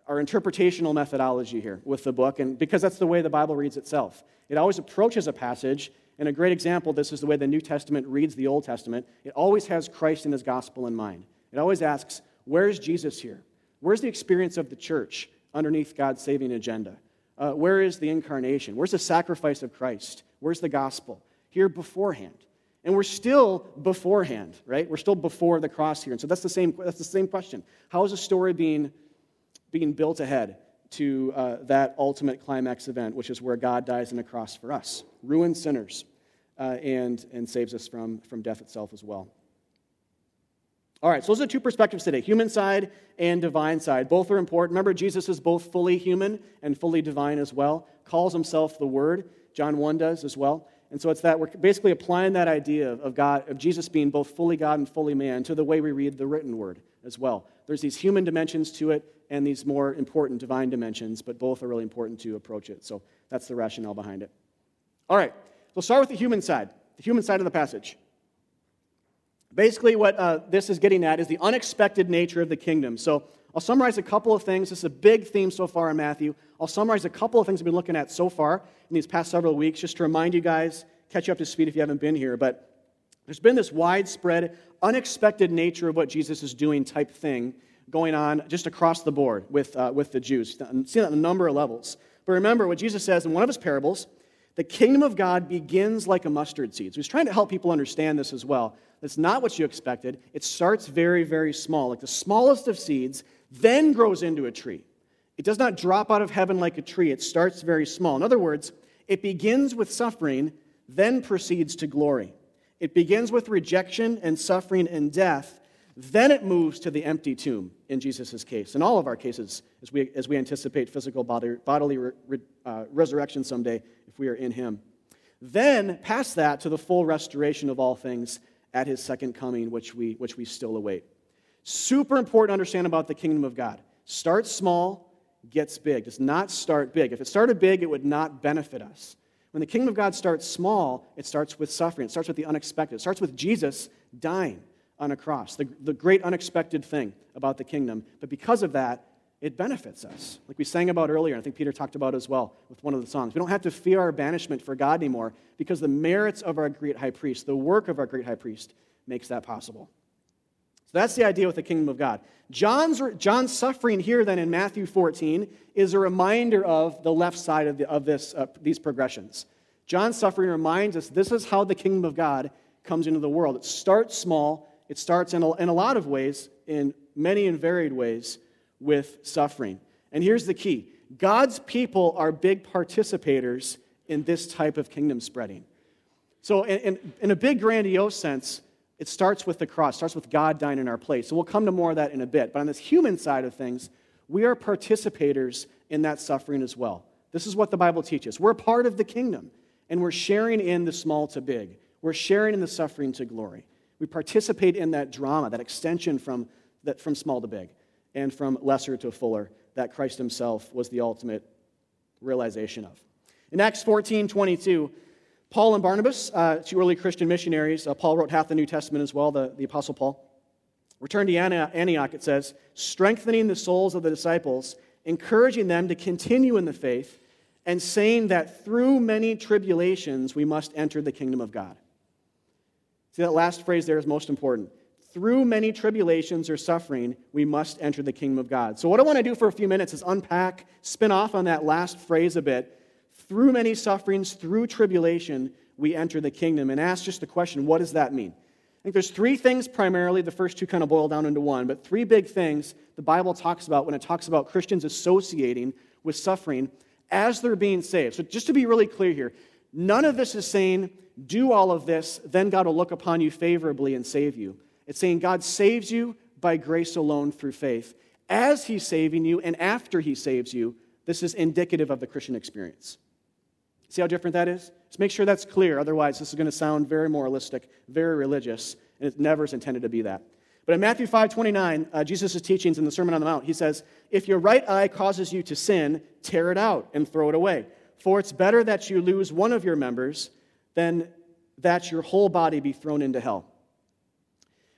our 0.09 0.21
interpretational 0.21 0.93
methodology 0.93 1.61
here 1.61 1.79
with 1.85 2.03
the 2.03 2.11
book, 2.11 2.39
and 2.39 2.59
because 2.59 2.81
that's 2.81 2.97
the 2.97 3.07
way 3.07 3.21
the 3.21 3.29
Bible 3.29 3.55
reads 3.55 3.77
itself. 3.77 4.23
It 4.49 4.57
always 4.57 4.77
approaches 4.77 5.27
a 5.27 5.33
passage, 5.33 5.91
and 6.17 6.27
a 6.27 6.33
great 6.33 6.51
example 6.51 6.91
this 6.91 7.13
is 7.13 7.21
the 7.21 7.27
way 7.27 7.37
the 7.37 7.47
New 7.47 7.61
Testament 7.61 8.05
reads 8.07 8.35
the 8.35 8.47
Old 8.47 8.65
Testament. 8.65 9.07
It 9.23 9.31
always 9.35 9.67
has 9.67 9.87
Christ 9.87 10.25
and 10.25 10.33
his 10.33 10.43
gospel 10.43 10.87
in 10.87 10.95
mind. 10.95 11.23
It 11.53 11.59
always 11.59 11.81
asks, 11.81 12.21
Where's 12.43 12.79
Jesus 12.79 13.21
here? 13.21 13.41
Where's 13.79 14.01
the 14.01 14.09
experience 14.09 14.57
of 14.57 14.69
the 14.69 14.75
church? 14.75 15.29
underneath 15.53 15.95
God's 15.95 16.21
saving 16.21 16.51
agenda? 16.51 16.97
Uh, 17.37 17.51
where 17.51 17.81
is 17.81 17.99
the 17.99 18.09
incarnation? 18.09 18.75
Where's 18.75 18.91
the 18.91 18.99
sacrifice 18.99 19.63
of 19.63 19.73
Christ? 19.73 20.23
Where's 20.39 20.59
the 20.59 20.69
gospel? 20.69 21.23
Here 21.49 21.69
beforehand. 21.69 22.37
And 22.83 22.95
we're 22.95 23.03
still 23.03 23.67
beforehand, 23.81 24.55
right? 24.65 24.89
We're 24.89 24.97
still 24.97 25.15
before 25.15 25.59
the 25.59 25.69
cross 25.69 26.03
here. 26.03 26.13
And 26.13 26.21
so 26.21 26.27
that's 26.27 26.41
the 26.41 26.49
same, 26.49 26.73
that's 26.77 26.97
the 26.97 27.03
same 27.03 27.27
question. 27.27 27.63
How 27.89 28.03
is 28.03 28.11
the 28.11 28.17
story 28.17 28.53
being, 28.53 28.91
being 29.71 29.93
built 29.93 30.19
ahead 30.19 30.57
to 30.91 31.31
uh, 31.35 31.57
that 31.63 31.95
ultimate 31.97 32.43
climax 32.43 32.87
event, 32.87 33.15
which 33.15 33.29
is 33.29 33.41
where 33.41 33.55
God 33.55 33.85
dies 33.85 34.11
on 34.11 34.17
the 34.17 34.23
cross 34.23 34.55
for 34.55 34.73
us, 34.73 35.03
ruins 35.21 35.61
sinners, 35.61 36.05
uh, 36.57 36.77
and, 36.81 37.25
and 37.31 37.47
saves 37.47 37.73
us 37.73 37.87
from, 37.87 38.19
from 38.19 38.41
death 38.41 38.61
itself 38.61 38.91
as 38.93 39.03
well? 39.03 39.27
All 41.01 41.09
right, 41.09 41.23
so 41.23 41.31
those 41.33 41.41
are 41.41 41.47
two 41.47 41.61
perspectives 41.61 42.03
today 42.03 42.19
human 42.19 42.49
side 42.49 42.91
and 43.17 43.41
divine 43.41 43.79
side. 43.79 44.09
Both 44.09 44.31
are 44.31 44.37
important. 44.37 44.73
Remember, 44.73 44.93
Jesus 44.93 45.29
is 45.29 45.39
both 45.39 45.71
fully 45.71 45.97
human 45.97 46.39
and 46.61 46.77
fully 46.77 47.01
divine 47.01 47.39
as 47.39 47.53
well, 47.53 47.87
calls 48.03 48.33
himself 48.33 48.77
the 48.79 48.87
Word. 48.87 49.29
John 49.53 49.77
1 49.77 49.97
does 49.97 50.23
as 50.23 50.35
well. 50.35 50.67
And 50.91 51.01
so 51.01 51.09
it's 51.09 51.21
that 51.21 51.39
we're 51.39 51.47
basically 51.47 51.91
applying 51.91 52.33
that 52.33 52.47
idea 52.47 52.93
of 52.93 53.13
God, 53.13 53.47
of 53.47 53.57
Jesus 53.57 53.87
being 53.87 54.09
both 54.09 54.31
fully 54.31 54.57
God 54.57 54.79
and 54.79 54.89
fully 54.89 55.13
man 55.13 55.43
to 55.43 55.55
the 55.55 55.63
way 55.63 55.81
we 55.81 55.91
read 55.91 56.17
the 56.17 56.25
written 56.25 56.57
word 56.57 56.81
as 57.05 57.19
well. 57.19 57.45
There's 57.67 57.81
these 57.81 57.95
human 57.95 58.23
dimensions 58.23 58.71
to 58.73 58.91
it 58.91 59.05
and 59.29 59.45
these 59.45 59.65
more 59.65 59.93
important 59.93 60.39
divine 60.39 60.69
dimensions, 60.69 61.21
but 61.21 61.37
both 61.37 61.61
are 61.61 61.67
really 61.67 61.83
important 61.83 62.19
to 62.21 62.35
approach 62.35 62.69
it. 62.69 62.83
So 62.83 63.01
that's 63.29 63.47
the 63.47 63.55
rationale 63.55 63.93
behind 63.93 64.23
it. 64.23 64.31
All 65.09 65.17
right, 65.17 65.31
so 65.31 65.71
we'll 65.75 65.83
start 65.83 66.01
with 66.01 66.09
the 66.09 66.15
human 66.15 66.41
side, 66.41 66.69
the 66.97 67.03
human 67.03 67.23
side 67.23 67.39
of 67.39 67.45
the 67.45 67.51
passage. 67.51 67.97
Basically, 69.53 69.95
what 69.95 70.15
uh, 70.17 70.39
this 70.49 70.69
is 70.69 70.77
getting 70.77 71.03
at 71.03 71.19
is 71.19 71.27
the 71.27 71.39
unexpected 71.41 72.09
nature 72.09 72.41
of 72.41 72.49
the 72.49 72.55
kingdom. 72.55 72.97
So 72.97 73.23
I'll 73.53 73.61
summarize 73.61 73.97
a 73.97 74.03
couple 74.03 74.33
of 74.33 74.43
things. 74.43 74.69
This 74.69 74.79
is 74.79 74.83
a 74.85 74.89
big 74.91 75.27
theme 75.27 75.49
so 75.49 75.65
far 75.65 75.89
in 75.89 75.97
Matthew. 75.97 76.35
I'll 76.61 76.67
summarize 76.67 77.05
a 77.05 77.09
couple 77.09 77.39
of 77.39 77.47
things 77.47 77.59
we've 77.59 77.65
been 77.65 77.75
looking 77.75 77.95
at 77.95 78.11
so 78.11 78.29
far 78.29 78.61
in 78.89 78.93
these 78.93 79.07
past 79.07 79.31
several 79.31 79.55
weeks, 79.55 79.79
just 79.79 79.97
to 79.97 80.03
remind 80.03 80.35
you 80.35 80.41
guys, 80.41 80.85
catch 81.09 81.27
you 81.27 81.31
up 81.31 81.39
to 81.39 81.45
speed 81.45 81.67
if 81.67 81.75
you 81.75 81.81
haven't 81.81 82.01
been 82.01 82.15
here. 82.15 82.37
But 82.37 82.69
there's 83.25 83.39
been 83.39 83.55
this 83.55 83.71
widespread, 83.71 84.57
unexpected 84.83 85.51
nature 85.51 85.89
of 85.89 85.95
what 85.95 86.09
Jesus 86.09 86.43
is 86.43 86.53
doing 86.53 86.83
type 86.83 87.09
thing 87.09 87.53
going 87.89 88.15
on 88.15 88.43
just 88.47 88.67
across 88.67 89.03
the 89.03 89.11
board 89.11 89.45
with, 89.49 89.75
uh, 89.75 89.91
with 89.93 90.11
the 90.11 90.19
Jews. 90.19 90.51
See 90.51 90.99
that 90.99 91.07
on 91.07 91.13
a 91.13 91.15
number 91.15 91.47
of 91.47 91.55
levels. 91.55 91.97
But 92.25 92.33
remember 92.33 92.67
what 92.67 92.77
Jesus 92.77 93.03
says 93.03 93.25
in 93.25 93.33
one 93.33 93.43
of 93.43 93.49
his 93.49 93.57
parables 93.57 94.07
the 94.55 94.63
kingdom 94.65 95.03
of 95.03 95.15
God 95.15 95.47
begins 95.47 96.05
like 96.05 96.25
a 96.25 96.29
mustard 96.29 96.75
seed. 96.75 96.93
So 96.93 96.97
he's 96.97 97.07
trying 97.07 97.27
to 97.27 97.31
help 97.31 97.49
people 97.49 97.71
understand 97.71 98.19
this 98.19 98.33
as 98.33 98.43
well. 98.43 98.75
It's 99.01 99.17
not 99.17 99.41
what 99.41 99.57
you 99.57 99.63
expected. 99.63 100.19
It 100.33 100.43
starts 100.43 100.87
very, 100.87 101.23
very 101.23 101.53
small, 101.53 101.87
like 101.87 102.01
the 102.01 102.07
smallest 102.07 102.67
of 102.67 102.77
seeds, 102.77 103.23
then 103.51 103.93
grows 103.93 104.21
into 104.21 104.47
a 104.47 104.51
tree. 104.51 104.83
It 105.37 105.45
does 105.45 105.57
not 105.57 105.77
drop 105.77 106.11
out 106.11 106.21
of 106.21 106.31
heaven 106.31 106.59
like 106.59 106.77
a 106.77 106.81
tree, 106.81 107.11
it 107.11 107.21
starts 107.21 107.61
very 107.61 107.85
small. 107.85 108.17
In 108.17 108.23
other 108.23 108.37
words, 108.37 108.73
it 109.07 109.21
begins 109.21 109.73
with 109.73 109.91
suffering, 109.91 110.51
then 110.89 111.21
proceeds 111.21 111.77
to 111.77 111.87
glory. 111.87 112.33
It 112.79 112.93
begins 112.93 113.31
with 113.31 113.47
rejection 113.49 114.19
and 114.21 114.37
suffering 114.37 114.87
and 114.87 115.11
death, 115.11 115.58
then 116.01 116.31
it 116.31 116.45
moves 116.45 116.79
to 116.81 116.91
the 116.91 117.03
empty 117.03 117.35
tomb 117.35 117.71
in 117.89 117.99
Jesus' 117.99 118.43
case. 118.45 118.75
In 118.75 118.81
all 118.81 118.97
of 118.99 119.07
our 119.07 119.17
cases, 119.17 119.63
as 119.81 119.91
we, 119.91 120.09
as 120.15 120.29
we 120.29 120.37
anticipate 120.37 120.89
physical 120.89 121.25
body, 121.25 121.57
bodily 121.65 121.97
re, 121.97 122.11
uh, 122.65 122.85
resurrection 122.91 123.43
someday 123.43 123.81
if 124.07 124.17
we 124.17 124.29
are 124.29 124.35
in 124.35 124.51
Him. 124.51 124.79
Then, 125.41 125.97
past 125.97 126.35
that, 126.35 126.61
to 126.61 126.69
the 126.69 126.77
full 126.77 127.05
restoration 127.05 127.69
of 127.69 127.79
all 127.79 127.95
things 127.95 128.39
at 128.73 128.87
his 128.87 129.03
second 129.03 129.33
coming, 129.33 129.71
which 129.71 129.93
we, 129.93 130.13
which 130.13 130.37
we 130.37 130.45
still 130.45 130.77
await. 130.77 131.03
Super 131.63 132.17
important 132.17 132.49
to 132.49 132.53
understand 132.53 132.87
about 132.87 133.07
the 133.07 133.15
kingdom 133.15 133.43
of 133.43 133.55
God. 133.55 133.81
Starts 134.05 134.51
small, 134.51 135.13
gets 135.49 135.77
big. 135.77 136.05
Does 136.05 136.19
not 136.19 136.49
start 136.49 136.93
big. 136.93 137.11
If 137.11 137.19
it 137.19 137.27
started 137.27 137.59
big, 137.59 137.83
it 137.83 137.89
would 137.89 138.05
not 138.05 138.41
benefit 138.41 138.81
us. 138.81 139.15
When 139.51 139.59
the 139.59 139.65
kingdom 139.65 139.89
of 139.89 139.95
God 139.95 140.13
starts 140.13 140.47
small, 140.47 141.07
it 141.17 141.25
starts 141.25 141.57
with 141.57 141.71
suffering. 141.71 142.05
It 142.05 142.11
starts 142.11 142.27
with 142.27 142.37
the 142.37 142.45
unexpected. 142.45 142.95
It 142.95 143.01
starts 143.01 143.19
with 143.19 143.35
Jesus 143.35 143.89
dying 144.17 144.63
on 144.99 145.11
a 145.11 145.15
cross, 145.15 145.55
the, 145.55 145.67
the 145.81 145.93
great 145.93 146.21
unexpected 146.23 146.83
thing 146.83 147.13
about 147.35 147.57
the 147.57 147.63
kingdom. 147.63 148.03
But 148.19 148.29
because 148.29 148.63
of 148.63 148.73
that, 148.73 149.05
it 149.41 149.55
benefits 149.55 150.03
us. 150.03 150.39
Like 150.47 150.57
we 150.57 150.65
sang 150.65 150.89
about 150.89 151.09
earlier, 151.09 151.37
I 151.37 151.41
think 151.41 151.55
Peter 151.55 151.71
talked 151.71 151.95
about 151.95 152.13
as 152.13 152.27
well 152.27 152.53
with 152.69 152.83
one 152.83 152.93
of 152.93 152.99
the 153.01 153.07
songs. 153.07 153.33
We 153.33 153.39
don't 153.39 153.49
have 153.49 153.61
to 153.61 153.71
fear 153.71 154.01
our 154.01 154.11
banishment 154.11 154.61
for 154.61 154.75
God 154.75 154.99
anymore 154.99 155.33
because 155.57 155.79
the 155.79 155.87
merits 155.87 156.41
of 156.41 156.57
our 156.57 156.67
great 156.67 156.97
high 156.97 157.11
priest, 157.11 157.45
the 157.45 157.55
work 157.55 157.87
of 157.87 157.99
our 157.99 158.05
great 158.05 158.25
high 158.25 158.35
priest, 158.35 158.73
makes 159.07 159.29
that 159.29 159.43
possible. 159.43 159.89
So 160.91 160.97
that's 160.97 161.15
the 161.15 161.23
idea 161.23 161.47
with 161.47 161.55
the 161.55 161.63
kingdom 161.63 161.87
of 161.87 161.97
God. 161.97 162.19
John's, 162.51 163.01
John's 163.17 163.55
suffering 163.55 163.99
here, 163.99 164.25
then, 164.25 164.39
in 164.39 164.49
Matthew 164.49 164.87
14, 164.87 165.47
is 165.75 165.93
a 165.93 165.99
reminder 165.99 166.65
of 166.65 167.03
the 167.03 167.13
left 167.13 167.37
side 167.37 167.67
of, 167.67 167.77
the, 167.77 167.87
of 167.87 168.05
this, 168.05 168.33
uh, 168.33 168.47
these 168.61 168.79
progressions. 168.79 169.45
John's 169.85 170.17
suffering 170.17 170.49
reminds 170.49 170.97
us 170.97 171.07
this 171.07 171.31
is 171.31 171.45
how 171.45 171.63
the 171.63 171.75
kingdom 171.75 172.05
of 172.05 172.15
God 172.15 172.51
comes 172.83 173.07
into 173.07 173.19
the 173.19 173.29
world. 173.29 173.55
It 173.55 173.65
starts 173.65 174.17
small, 174.17 174.68
it 174.89 174.97
starts 174.97 175.33
in 175.33 175.43
a, 175.43 175.53
in 175.53 175.69
a 175.69 175.73
lot 175.73 175.95
of 175.95 176.07
ways, 176.07 176.49
in 176.67 176.93
many 177.15 177.47
and 177.47 177.59
varied 177.59 177.93
ways, 177.93 178.39
with 178.79 179.19
suffering. 179.23 179.79
And 180.11 180.23
here's 180.23 180.45
the 180.45 180.53
key 180.53 180.89
God's 181.17 181.59
people 181.59 182.13
are 182.17 182.31
big 182.31 182.63
participators 182.63 183.77
in 184.07 184.23
this 184.23 184.47
type 184.47 184.77
of 184.77 184.89
kingdom 184.89 185.21
spreading. 185.21 185.63
So, 186.41 186.63
in, 186.63 186.79
in, 186.79 187.13
in 187.21 187.31
a 187.31 187.35
big, 187.35 187.61
grandiose 187.61 188.15
sense, 188.15 188.61
it 188.97 189.07
starts 189.07 189.47
with 189.47 189.59
the 189.59 189.67
cross, 189.67 189.97
starts 189.97 190.15
with 190.15 190.29
God 190.29 190.59
dying 190.59 190.77
in 190.77 190.87
our 190.87 190.97
place. 190.97 191.29
So 191.29 191.35
we'll 191.35 191.45
come 191.45 191.65
to 191.65 191.71
more 191.71 191.91
of 191.91 191.95
that 191.95 192.11
in 192.11 192.19
a 192.21 192.27
bit. 192.27 192.51
But 192.51 192.59
on 192.59 192.65
this 192.65 192.77
human 192.77 193.17
side 193.17 193.45
of 193.45 193.55
things, 193.55 193.89
we 194.27 194.43
are 194.43 194.55
participators 194.55 195.67
in 195.89 196.01
that 196.01 196.19
suffering 196.19 196.61
as 196.61 196.75
well. 196.75 197.05
This 197.31 197.47
is 197.47 197.55
what 197.55 197.71
the 197.71 197.77
Bible 197.77 198.03
teaches. 198.03 198.39
We're 198.39 198.53
part 198.53 198.85
of 198.85 198.97
the 198.97 199.03
kingdom, 199.05 199.51
and 199.89 200.01
we're 200.01 200.11
sharing 200.11 200.59
in 200.59 200.83
the 200.83 200.91
small 200.91 201.27
to 201.27 201.41
big. 201.41 201.77
We're 202.01 202.13
sharing 202.13 202.53
in 202.53 202.59
the 202.59 202.67
suffering 202.67 203.13
to 203.13 203.25
glory. 203.25 203.63
We 203.99 204.05
participate 204.05 204.75
in 204.75 204.91
that 204.91 205.11
drama, 205.11 205.49
that 205.49 205.59
extension 205.59 206.17
from, 206.19 206.47
that, 206.83 206.99
from 206.99 207.15
small 207.15 207.41
to 207.41 207.47
big 207.47 207.69
and 208.15 208.33
from 208.33 208.57
lesser 208.61 208.97
to 208.97 209.11
fuller 209.11 209.51
that 209.75 209.93
Christ 209.93 210.17
himself 210.17 210.73
was 210.73 210.89
the 210.89 211.01
ultimate 211.01 211.43
realization 212.21 212.85
of. 212.85 213.01
In 213.51 213.61
Acts 213.61 213.83
14 213.83 214.27
22, 214.27 214.91
Paul 215.49 215.73
and 215.73 215.81
Barnabas, 215.81 216.31
uh, 216.33 216.61
two 216.63 216.79
early 216.79 216.95
Christian 216.95 217.27
missionaries, 217.27 217.87
uh, 217.87 217.93
Paul 217.93 218.17
wrote 218.17 218.29
half 218.29 218.47
the 218.47 218.55
New 218.55 218.65
Testament 218.65 219.01
as 219.01 219.13
well, 219.13 219.31
the, 219.31 219.53
the 219.57 219.63
Apostle 219.63 219.95
Paul, 219.95 220.29
returned 220.99 221.27
to 221.29 221.35
Antioch, 221.35 222.13
it 222.13 222.23
says, 222.23 222.53
strengthening 222.73 223.47
the 223.47 223.55
souls 223.55 223.95
of 223.95 224.03
the 224.03 224.09
disciples, 224.09 224.75
encouraging 225.05 225.67
them 225.67 225.87
to 225.87 225.95
continue 225.95 226.57
in 226.57 226.65
the 226.65 226.73
faith, 226.73 227.19
and 227.65 227.81
saying 227.81 228.27
that 228.27 228.63
through 228.63 228.99
many 228.99 229.35
tribulations 229.35 230.35
we 230.35 230.45
must 230.45 230.71
enter 230.75 231.01
the 231.01 231.11
kingdom 231.11 231.41
of 231.41 231.51
God. 231.51 231.77
See, 233.11 233.21
that 233.21 233.33
last 233.33 233.65
phrase 233.65 233.85
there 233.85 233.97
is 233.97 234.05
most 234.05 234.29
important. 234.29 234.69
Through 235.11 235.45
many 235.45 235.71
tribulations 235.71 236.49
or 236.49 236.57
suffering, 236.57 237.15
we 237.33 237.43
must 237.43 237.81
enter 237.81 238.03
the 238.03 238.13
kingdom 238.13 238.37
of 238.37 238.47
God. 238.47 238.77
So, 238.77 238.87
what 238.87 238.99
I 238.99 239.03
want 239.03 239.17
to 239.17 239.23
do 239.23 239.33
for 239.33 239.47
a 239.47 239.51
few 239.51 239.67
minutes 239.67 239.93
is 239.93 240.03
unpack, 240.05 240.67
spin 240.83 241.11
off 241.11 241.33
on 241.33 241.45
that 241.45 241.65
last 241.65 241.97
phrase 241.97 242.35
a 242.35 242.41
bit, 242.41 242.79
through 243.27 243.51
many 243.51 243.73
sufferings, 243.73 244.33
through 244.33 244.67
tribulation, 244.67 245.51
we 245.77 245.95
enter 245.95 246.21
the 246.21 246.29
kingdom. 246.29 246.69
And 246.69 246.79
ask 246.79 247.03
just 247.03 247.21
the 247.21 247.27
question 247.27 247.65
what 247.65 247.79
does 247.79 247.93
that 247.93 248.13
mean? 248.13 248.31
I 248.31 248.81
think 248.83 248.93
there's 248.93 249.09
three 249.09 249.35
things 249.35 249.67
primarily. 249.67 250.21
The 250.21 250.31
first 250.31 250.57
two 250.57 250.67
kind 250.67 250.83
of 250.83 250.89
boil 250.89 251.07
down 251.07 251.25
into 251.25 251.41
one, 251.41 251.67
but 251.67 251.83
three 251.83 252.03
big 252.03 252.27
things 252.27 252.75
the 252.95 253.01
Bible 253.01 253.33
talks 253.33 253.67
about 253.67 253.85
when 253.85 253.95
it 253.95 254.01
talks 254.01 254.27
about 254.27 254.47
Christians 254.47 254.85
associating 254.85 255.73
with 256.03 256.15
suffering 256.15 256.69
as 257.11 257.41
they're 257.41 257.55
being 257.55 257.81
saved. 257.81 258.15
So, 258.15 258.23
just 258.23 258.47
to 258.47 258.53
be 258.53 258.65
really 258.65 258.87
clear 258.87 259.11
here, 259.11 259.33
none 259.73 260.05
of 260.05 260.15
this 260.15 260.35
is 260.35 260.45
saying, 260.45 260.91
do 261.25 261.51
all 261.51 261.71
of 261.71 261.85
this, 261.85 262.19
then 262.25 262.49
God 262.49 262.65
will 262.65 262.75
look 262.75 262.91
upon 262.91 263.21
you 263.21 263.31
favorably 263.31 263.95
and 263.95 264.05
save 264.05 264.35
you. 264.35 264.57
It's 264.87 264.99
saying 264.99 265.19
God 265.19 265.43
saves 265.43 265.91
you 265.91 266.15
by 266.39 266.57
grace 266.57 266.95
alone 266.95 267.31
through 267.31 267.51
faith. 267.51 267.95
As 268.29 268.65
He's 268.65 268.85
saving 268.85 269.25
you 269.25 269.39
and 269.39 269.59
after 269.59 269.99
He 269.99 270.15
saves 270.15 270.53
you, 270.53 270.75
this 271.05 271.23
is 271.23 271.33
indicative 271.33 271.89
of 271.89 271.99
the 271.99 272.07
Christian 272.07 272.35
experience. 272.35 272.97
See 273.89 274.01
how 274.01 274.07
different 274.07 274.33
that 274.33 274.47
is? 274.47 274.71
Just 274.87 274.99
make 274.99 275.11
sure 275.11 275.25
that's 275.25 275.45
clear. 275.45 275.79
Otherwise, 275.79 276.19
this 276.19 276.29
is 276.29 276.35
going 276.35 276.45
to 276.45 276.51
sound 276.51 276.87
very 276.87 277.09
moralistic, 277.09 277.69
very 277.87 278.15
religious, 278.15 278.75
and 278.99 279.07
it 279.07 279.19
never 279.19 279.43
is 279.43 279.53
intended 279.53 279.81
to 279.81 279.89
be 279.89 280.03
that. 280.03 280.21
But 280.65 280.75
in 280.75 280.81
Matthew 280.81 281.07
5 281.07 281.31
29, 281.31 281.87
uh, 281.91 282.03
Jesus' 282.03 282.39
teachings 282.41 282.77
in 282.77 282.85
the 282.85 282.91
Sermon 282.91 283.15
on 283.15 283.21
the 283.21 283.25
Mount, 283.25 283.45
he 283.45 283.53
says, 283.53 283.83
If 284.11 284.27
your 284.27 284.37
right 284.37 284.67
eye 284.69 284.87
causes 284.87 285.33
you 285.33 285.41
to 285.43 285.55
sin, 285.55 286.01
tear 286.21 286.51
it 286.51 286.57
out 286.59 286.89
and 286.93 287.09
throw 287.09 287.29
it 287.29 287.35
away. 287.35 287.65
For 287.97 288.19
it's 288.19 288.31
better 288.31 288.63
that 288.63 288.89
you 288.89 289.01
lose 289.01 289.33
one 289.33 289.51
of 289.51 289.65
your 289.65 289.75
members 289.75 290.29
than 290.75 291.07
that 291.59 291.91
your 291.91 292.01
whole 292.01 292.29
body 292.29 292.59
be 292.59 292.71
thrown 292.71 293.01
into 293.01 293.19
hell. 293.19 293.45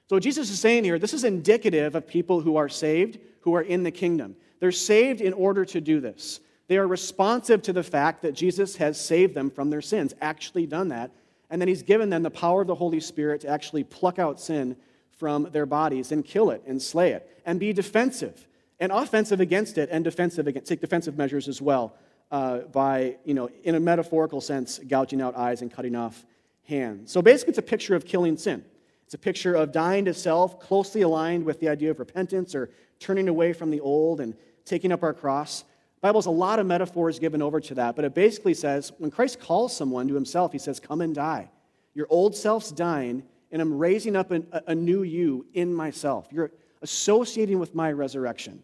So, 0.10 0.20
Jesus 0.20 0.50
is 0.50 0.60
saying 0.60 0.84
here, 0.84 1.00
this 1.00 1.14
is 1.14 1.24
indicative 1.24 1.96
of 1.96 2.08
people 2.08 2.42
who 2.42 2.58
are 2.58 2.68
saved, 2.68 3.20
who 3.42 3.56
are 3.56 3.62
in 3.62 3.84
the 3.84 3.92
kingdom. 3.92 4.36
They're 4.60 4.72
saved 4.72 5.22
in 5.22 5.34
order 5.34 5.64
to 5.66 5.82
do 5.82 6.00
this. 6.00 6.40
They 6.68 6.78
are 6.78 6.88
responsive 6.88 7.62
to 7.64 7.74
the 7.74 7.84
fact 7.84 8.22
that 8.22 8.34
Jesus 8.34 8.76
has 8.78 9.00
saved 9.00 9.36
them 9.36 9.50
from 9.50 9.70
their 9.70 9.82
sins, 9.82 10.14
actually 10.22 10.66
done 10.66 10.90
that, 10.90 11.12
and 11.50 11.60
then 11.60 11.68
he's 11.68 11.84
given 11.84 12.10
them 12.10 12.24
the 12.24 12.30
power 12.30 12.62
of 12.62 12.68
the 12.68 12.76
Holy 12.76 13.00
Spirit 13.00 13.42
to 13.42 13.50
actually 13.50 13.84
pluck 13.84 14.20
out 14.20 14.40
sin 14.40 14.78
from 15.18 15.50
their 15.52 15.66
bodies 15.66 16.12
and 16.12 16.26
kill 16.26 16.50
it 16.50 16.64
and 16.66 16.82
slay 16.82 17.12
it 17.12 17.42
and 17.46 17.60
be 17.60 17.74
defensive 17.74 18.48
and 18.80 18.92
offensive 18.92 19.40
against 19.40 19.78
it 19.78 19.90
and 19.92 20.04
defensive 20.04 20.48
against, 20.48 20.68
take 20.68 20.82
defensive 20.82 21.18
measures 21.18 21.48
as 21.48 21.62
well 21.62 21.94
uh, 22.32 22.60
by, 22.60 23.18
you 23.26 23.34
know, 23.34 23.50
in 23.64 23.76
a 23.76 23.80
metaphorical 23.80 24.42
sense, 24.42 24.80
gouging 24.88 25.22
out 25.22 25.36
eyes 25.36 25.62
and 25.62 25.72
cutting 25.72 25.96
off 25.96 26.26
hands. 26.68 27.12
So 27.12 27.22
basically, 27.22 27.52
it's 27.52 27.60
a 27.60 27.64
picture 27.64 27.96
of 27.96 28.06
killing 28.06 28.38
sin. 28.38 28.64
It's 29.06 29.14
a 29.14 29.18
picture 29.18 29.54
of 29.56 29.74
dying 29.74 30.06
to 30.06 30.14
self, 30.14 30.60
closely 30.60 31.02
aligned 31.02 31.44
with 31.44 31.60
the 31.60 31.68
idea 31.68 31.92
of 31.92 32.00
repentance 32.00 32.56
or 32.56 32.70
turning 33.00 33.28
away 33.28 33.52
from 33.52 33.70
the 33.70 33.82
old 33.82 34.22
and 34.22 34.36
taking 34.64 34.92
up 34.92 35.04
our 35.04 35.14
cross. 35.14 35.66
Bible 36.00 36.20
has 36.20 36.26
a 36.26 36.32
lot 36.32 36.60
of 36.60 36.66
metaphors 36.66 37.20
given 37.20 37.42
over 37.42 37.60
to 37.60 37.76
that, 37.76 37.96
but 37.96 38.06
it 38.06 38.16
basically 38.16 38.54
says 38.54 38.92
when 38.98 39.12
Christ 39.12 39.40
calls 39.40 39.76
someone 39.76 40.08
to 40.08 40.16
himself, 40.16 40.52
he 40.52 40.58
says, 40.58 40.80
Come 40.80 41.02
and 41.02 41.14
die. 41.14 41.52
Your 41.94 42.08
old 42.10 42.36
self's 42.36 42.72
dying, 42.72 43.24
and 43.52 43.62
I'm 43.62 43.78
raising 43.78 44.16
up 44.16 44.32
an, 44.32 44.48
a 44.66 44.74
new 44.74 45.04
you 45.04 45.46
in 45.54 45.74
myself. 45.74 46.28
You're 46.32 46.52
associating 46.82 47.60
with 47.60 47.76
my 47.76 47.92
resurrection. 47.92 48.64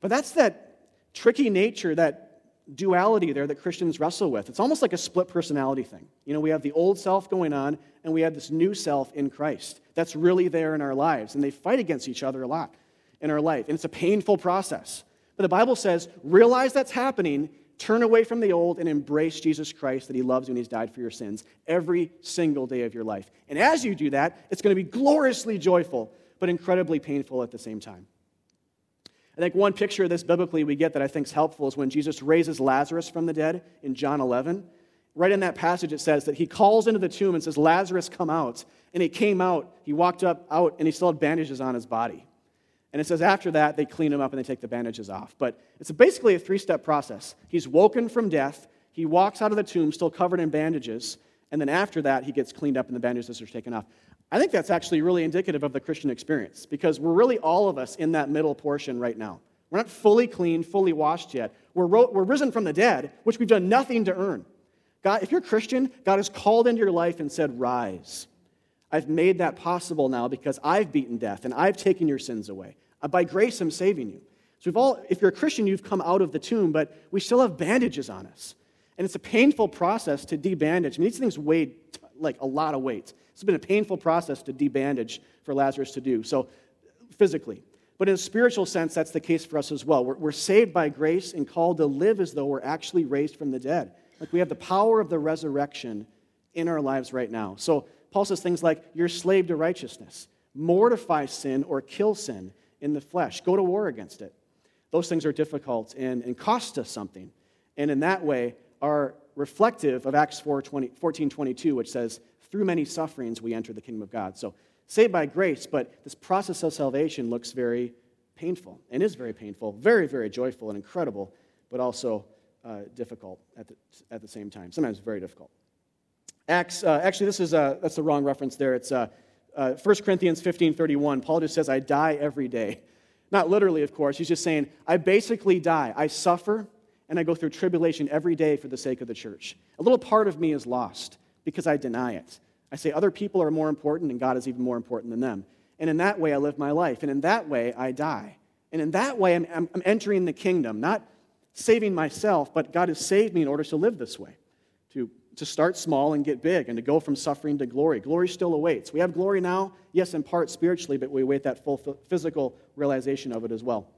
But 0.00 0.08
that's 0.08 0.32
that 0.32 0.78
tricky 1.12 1.50
nature, 1.50 1.94
that 1.94 2.27
duality 2.74 3.32
there 3.32 3.46
that 3.46 3.56
Christians 3.56 3.98
wrestle 3.98 4.30
with. 4.30 4.48
It's 4.48 4.60
almost 4.60 4.82
like 4.82 4.92
a 4.92 4.98
split 4.98 5.28
personality 5.28 5.82
thing. 5.82 6.06
You 6.24 6.34
know, 6.34 6.40
we 6.40 6.50
have 6.50 6.62
the 6.62 6.72
old 6.72 6.98
self 6.98 7.30
going 7.30 7.52
on, 7.52 7.78
and 8.04 8.12
we 8.12 8.20
have 8.22 8.34
this 8.34 8.50
new 8.50 8.74
self 8.74 9.12
in 9.14 9.30
Christ. 9.30 9.80
That's 9.94 10.14
really 10.14 10.48
there 10.48 10.74
in 10.74 10.82
our 10.82 10.94
lives, 10.94 11.34
and 11.34 11.42
they 11.42 11.50
fight 11.50 11.78
against 11.78 12.08
each 12.08 12.22
other 12.22 12.42
a 12.42 12.46
lot 12.46 12.74
in 13.20 13.30
our 13.30 13.40
life, 13.40 13.66
and 13.68 13.74
it's 13.74 13.84
a 13.84 13.88
painful 13.88 14.38
process. 14.38 15.04
But 15.36 15.42
the 15.42 15.48
Bible 15.48 15.76
says, 15.76 16.08
realize 16.24 16.72
that's 16.72 16.90
happening, 16.90 17.48
turn 17.78 18.02
away 18.02 18.24
from 18.24 18.40
the 18.40 18.52
old, 18.52 18.78
and 18.78 18.88
embrace 18.88 19.40
Jesus 19.40 19.72
Christ 19.72 20.08
that 20.08 20.16
He 20.16 20.22
loves 20.22 20.48
you 20.48 20.52
and 20.52 20.58
He's 20.58 20.68
died 20.68 20.92
for 20.92 21.00
your 21.00 21.10
sins 21.10 21.44
every 21.66 22.12
single 22.20 22.66
day 22.66 22.82
of 22.82 22.94
your 22.94 23.04
life. 23.04 23.30
And 23.48 23.58
as 23.58 23.84
you 23.84 23.94
do 23.94 24.10
that, 24.10 24.46
it's 24.50 24.62
going 24.62 24.76
to 24.76 24.82
be 24.82 24.88
gloriously 24.88 25.58
joyful, 25.58 26.12
but 26.38 26.48
incredibly 26.48 26.98
painful 26.98 27.42
at 27.42 27.50
the 27.50 27.58
same 27.58 27.80
time. 27.80 28.06
I 29.38 29.40
think 29.40 29.54
one 29.54 29.72
picture 29.72 30.02
of 30.02 30.10
this 30.10 30.24
biblically 30.24 30.64
we 30.64 30.74
get 30.74 30.92
that 30.94 31.02
I 31.02 31.06
think 31.06 31.28
is 31.28 31.32
helpful 31.32 31.68
is 31.68 31.76
when 31.76 31.90
Jesus 31.90 32.22
raises 32.22 32.58
Lazarus 32.58 33.08
from 33.08 33.24
the 33.24 33.32
dead 33.32 33.62
in 33.84 33.94
John 33.94 34.20
11. 34.20 34.64
Right 35.14 35.30
in 35.30 35.40
that 35.40 35.54
passage, 35.54 35.92
it 35.92 36.00
says 36.00 36.24
that 36.24 36.34
he 36.34 36.46
calls 36.46 36.88
into 36.88 36.98
the 36.98 37.08
tomb 37.08 37.36
and 37.36 37.44
says, 37.44 37.56
Lazarus, 37.56 38.08
come 38.08 38.30
out. 38.30 38.64
And 38.94 39.02
he 39.02 39.08
came 39.08 39.40
out, 39.40 39.76
he 39.84 39.92
walked 39.92 40.24
up 40.24 40.44
out, 40.50 40.74
and 40.78 40.88
he 40.88 40.92
still 40.92 41.12
had 41.12 41.20
bandages 41.20 41.60
on 41.60 41.74
his 41.76 41.86
body. 41.86 42.26
And 42.92 43.00
it 43.00 43.06
says 43.06 43.22
after 43.22 43.52
that, 43.52 43.76
they 43.76 43.84
clean 43.84 44.12
him 44.12 44.20
up 44.20 44.32
and 44.32 44.42
they 44.42 44.46
take 44.46 44.60
the 44.60 44.68
bandages 44.68 45.08
off. 45.08 45.36
But 45.38 45.60
it's 45.78 45.90
basically 45.92 46.34
a 46.34 46.38
three 46.38 46.58
step 46.58 46.82
process. 46.82 47.36
He's 47.46 47.68
woken 47.68 48.08
from 48.08 48.28
death, 48.28 48.66
he 48.90 49.06
walks 49.06 49.40
out 49.40 49.52
of 49.52 49.56
the 49.56 49.62
tomb 49.62 49.92
still 49.92 50.10
covered 50.10 50.40
in 50.40 50.48
bandages, 50.48 51.18
and 51.50 51.60
then 51.60 51.68
after 51.68 52.02
that, 52.02 52.24
he 52.24 52.32
gets 52.32 52.52
cleaned 52.52 52.76
up 52.76 52.88
and 52.88 52.96
the 52.96 53.00
bandages 53.00 53.40
are 53.40 53.46
taken 53.46 53.72
off. 53.72 53.84
I 54.30 54.38
think 54.38 54.52
that's 54.52 54.70
actually 54.70 55.00
really 55.00 55.24
indicative 55.24 55.62
of 55.62 55.72
the 55.72 55.80
Christian 55.80 56.10
experience 56.10 56.66
because 56.66 57.00
we're 57.00 57.12
really 57.12 57.38
all 57.38 57.68
of 57.68 57.78
us 57.78 57.96
in 57.96 58.12
that 58.12 58.28
middle 58.28 58.54
portion 58.54 58.98
right 58.98 59.16
now. 59.16 59.40
We're 59.70 59.78
not 59.78 59.88
fully 59.88 60.26
clean, 60.26 60.62
fully 60.62 60.92
washed 60.92 61.34
yet. 61.34 61.54
We're, 61.74 61.86
ro- 61.86 62.10
we're 62.12 62.24
risen 62.24 62.52
from 62.52 62.64
the 62.64 62.72
dead, 62.72 63.12
which 63.24 63.38
we've 63.38 63.48
done 63.48 63.68
nothing 63.68 64.04
to 64.06 64.14
earn. 64.14 64.44
God, 65.02 65.22
if 65.22 65.30
you're 65.30 65.40
Christian, 65.40 65.90
God 66.04 66.16
has 66.16 66.28
called 66.28 66.66
into 66.66 66.80
your 66.80 66.90
life 66.90 67.20
and 67.20 67.30
said, 67.30 67.58
Rise. 67.58 68.26
I've 68.90 69.08
made 69.08 69.38
that 69.38 69.56
possible 69.56 70.08
now 70.08 70.28
because 70.28 70.58
I've 70.64 70.90
beaten 70.90 71.18
death 71.18 71.44
and 71.44 71.52
I've 71.52 71.76
taken 71.76 72.08
your 72.08 72.18
sins 72.18 72.48
away. 72.48 72.76
Uh, 73.02 73.08
by 73.08 73.24
grace, 73.24 73.60
I'm 73.60 73.70
saving 73.70 74.08
you. 74.08 74.20
So, 74.60 74.70
we've 74.70 74.76
all, 74.76 75.04
if 75.08 75.20
you're 75.20 75.28
a 75.28 75.32
Christian, 75.32 75.66
you've 75.66 75.84
come 75.84 76.00
out 76.00 76.22
of 76.22 76.32
the 76.32 76.38
tomb, 76.38 76.72
but 76.72 76.96
we 77.10 77.20
still 77.20 77.40
have 77.42 77.56
bandages 77.56 78.10
on 78.10 78.26
us. 78.26 78.54
And 78.98 79.04
it's 79.04 79.14
a 79.14 79.20
painful 79.20 79.68
process 79.68 80.24
to 80.26 80.36
debandage. 80.36 80.96
I 80.96 80.98
mean, 80.98 81.10
these 81.10 81.18
things 81.18 81.38
weigh 81.38 81.70
like 82.18 82.40
a 82.40 82.46
lot 82.46 82.74
of 82.74 82.82
weight. 82.82 83.14
It's 83.32 83.44
been 83.44 83.54
a 83.54 83.60
painful 83.60 83.96
process 83.96 84.42
to 84.42 84.52
debandage 84.52 85.20
for 85.44 85.54
Lazarus 85.54 85.92
to 85.92 86.00
do, 86.00 86.24
so 86.24 86.48
physically. 87.16 87.62
But 87.96 88.08
in 88.08 88.14
a 88.14 88.18
spiritual 88.18 88.66
sense, 88.66 88.94
that's 88.94 89.12
the 89.12 89.20
case 89.20 89.44
for 89.44 89.58
us 89.58 89.70
as 89.70 89.84
well. 89.84 90.04
We're, 90.04 90.16
we're 90.16 90.32
saved 90.32 90.72
by 90.72 90.88
grace 90.88 91.32
and 91.32 91.46
called 91.46 91.78
to 91.78 91.86
live 91.86 92.20
as 92.20 92.32
though 92.32 92.46
we're 92.46 92.62
actually 92.62 93.04
raised 93.04 93.36
from 93.36 93.50
the 93.50 93.58
dead. 93.60 93.92
Like 94.20 94.32
we 94.32 94.40
have 94.40 94.48
the 94.48 94.56
power 94.56 95.00
of 95.00 95.08
the 95.08 95.18
resurrection 95.18 96.06
in 96.54 96.68
our 96.68 96.80
lives 96.80 97.12
right 97.12 97.30
now. 97.30 97.54
So 97.56 97.86
Paul 98.10 98.24
says 98.24 98.40
things 98.40 98.62
like, 98.62 98.84
You're 98.94 99.08
slave 99.08 99.46
to 99.48 99.56
righteousness. 99.56 100.28
Mortify 100.54 101.26
sin 101.26 101.64
or 101.64 101.80
kill 101.80 102.14
sin 102.14 102.52
in 102.80 102.92
the 102.92 103.00
flesh. 103.00 103.40
Go 103.42 103.54
to 103.54 103.62
war 103.62 103.88
against 103.88 104.22
it. 104.22 104.34
Those 104.90 105.08
things 105.08 105.24
are 105.24 105.32
difficult 105.32 105.94
and, 105.94 106.22
and 106.22 106.36
cost 106.36 106.78
us 106.78 106.90
something. 106.90 107.30
And 107.76 107.90
in 107.90 108.00
that 108.00 108.24
way, 108.24 108.54
are 108.82 109.14
reflective 109.34 110.06
of 110.06 110.14
Acts 110.14 110.40
4, 110.40 110.62
20, 110.62 110.88
14 110.88 111.30
22, 111.30 111.74
which 111.74 111.90
says, 111.90 112.20
Through 112.50 112.64
many 112.64 112.84
sufferings 112.84 113.40
we 113.40 113.54
enter 113.54 113.72
the 113.72 113.80
kingdom 113.80 114.02
of 114.02 114.10
God. 114.10 114.36
So, 114.36 114.54
saved 114.86 115.12
by 115.12 115.26
grace, 115.26 115.66
but 115.66 116.02
this 116.04 116.14
process 116.14 116.62
of 116.62 116.72
salvation 116.72 117.30
looks 117.30 117.52
very 117.52 117.92
painful 118.34 118.80
and 118.90 119.02
is 119.02 119.14
very 119.14 119.32
painful, 119.32 119.72
very, 119.72 120.06
very 120.06 120.30
joyful 120.30 120.70
and 120.70 120.76
incredible, 120.76 121.32
but 121.70 121.80
also 121.80 122.24
uh, 122.64 122.80
difficult 122.94 123.40
at 123.56 123.68
the, 123.68 123.74
at 124.10 124.20
the 124.20 124.28
same 124.28 124.50
time. 124.50 124.72
Sometimes 124.72 124.98
very 124.98 125.20
difficult. 125.20 125.50
Acts, 126.48 126.82
uh, 126.82 127.00
actually, 127.02 127.26
this 127.26 127.40
is, 127.40 127.52
uh, 127.52 127.76
that's 127.82 127.96
the 127.96 128.02
wrong 128.02 128.24
reference 128.24 128.56
there. 128.56 128.74
It's 128.74 128.90
uh, 128.90 129.08
1 129.54 129.76
uh, 129.76 129.94
Corinthians 130.02 130.40
15 130.40 130.74
31. 130.74 131.20
Paul 131.20 131.40
just 131.40 131.54
says, 131.54 131.68
I 131.68 131.80
die 131.80 132.14
every 132.14 132.48
day. 132.48 132.80
Not 133.30 133.50
literally, 133.50 133.82
of 133.82 133.92
course. 133.92 134.16
He's 134.16 134.28
just 134.28 134.42
saying, 134.42 134.68
I 134.86 134.96
basically 134.96 135.60
die. 135.60 135.92
I 135.94 136.06
suffer 136.06 136.66
and 137.08 137.18
I 137.18 137.22
go 137.22 137.34
through 137.34 137.50
tribulation 137.50 138.08
every 138.10 138.34
day 138.34 138.56
for 138.56 138.68
the 138.68 138.76
sake 138.76 139.00
of 139.00 139.08
the 139.08 139.14
church. 139.14 139.56
A 139.78 139.82
little 139.82 139.98
part 139.98 140.28
of 140.28 140.38
me 140.38 140.52
is 140.52 140.66
lost 140.66 141.18
because 141.44 141.66
I 141.66 141.76
deny 141.76 142.14
it. 142.14 142.40
I 142.70 142.76
say 142.76 142.92
other 142.92 143.10
people 143.10 143.42
are 143.42 143.50
more 143.50 143.68
important 143.68 144.10
and 144.10 144.20
God 144.20 144.36
is 144.36 144.46
even 144.46 144.62
more 144.62 144.76
important 144.76 145.10
than 145.10 145.20
them. 145.20 145.46
And 145.78 145.88
in 145.88 145.98
that 145.98 146.18
way, 146.18 146.32
I 146.32 146.36
live 146.36 146.58
my 146.58 146.72
life. 146.72 147.02
And 147.02 147.10
in 147.10 147.22
that 147.22 147.48
way, 147.48 147.72
I 147.72 147.92
die. 147.92 148.36
And 148.72 148.82
in 148.82 148.90
that 148.90 149.18
way, 149.18 149.34
I'm, 149.34 149.46
I'm, 149.54 149.68
I'm 149.74 149.82
entering 149.84 150.24
the 150.24 150.32
kingdom, 150.32 150.80
not 150.80 151.06
saving 151.54 151.94
myself, 151.94 152.52
but 152.52 152.72
God 152.72 152.88
has 152.88 153.04
saved 153.04 153.34
me 153.34 153.42
in 153.42 153.48
order 153.48 153.64
to 153.64 153.76
live 153.76 153.96
this 153.96 154.18
way, 154.18 154.36
to, 154.92 155.10
to 155.36 155.46
start 155.46 155.76
small 155.76 156.12
and 156.12 156.24
get 156.24 156.42
big, 156.42 156.68
and 156.68 156.76
to 156.76 156.82
go 156.82 157.00
from 157.00 157.16
suffering 157.16 157.58
to 157.58 157.66
glory. 157.66 158.00
Glory 158.00 158.28
still 158.28 158.54
awaits. 158.54 158.92
We 158.92 159.00
have 159.00 159.14
glory 159.14 159.40
now, 159.40 159.72
yes, 159.92 160.14
in 160.14 160.22
part 160.22 160.50
spiritually, 160.50 160.98
but 160.98 161.10
we 161.10 161.22
await 161.22 161.44
that 161.44 161.64
full 161.64 161.98
physical 162.08 162.56
realization 162.76 163.32
of 163.32 163.44
it 163.44 163.52
as 163.52 163.62
well. 163.62 163.88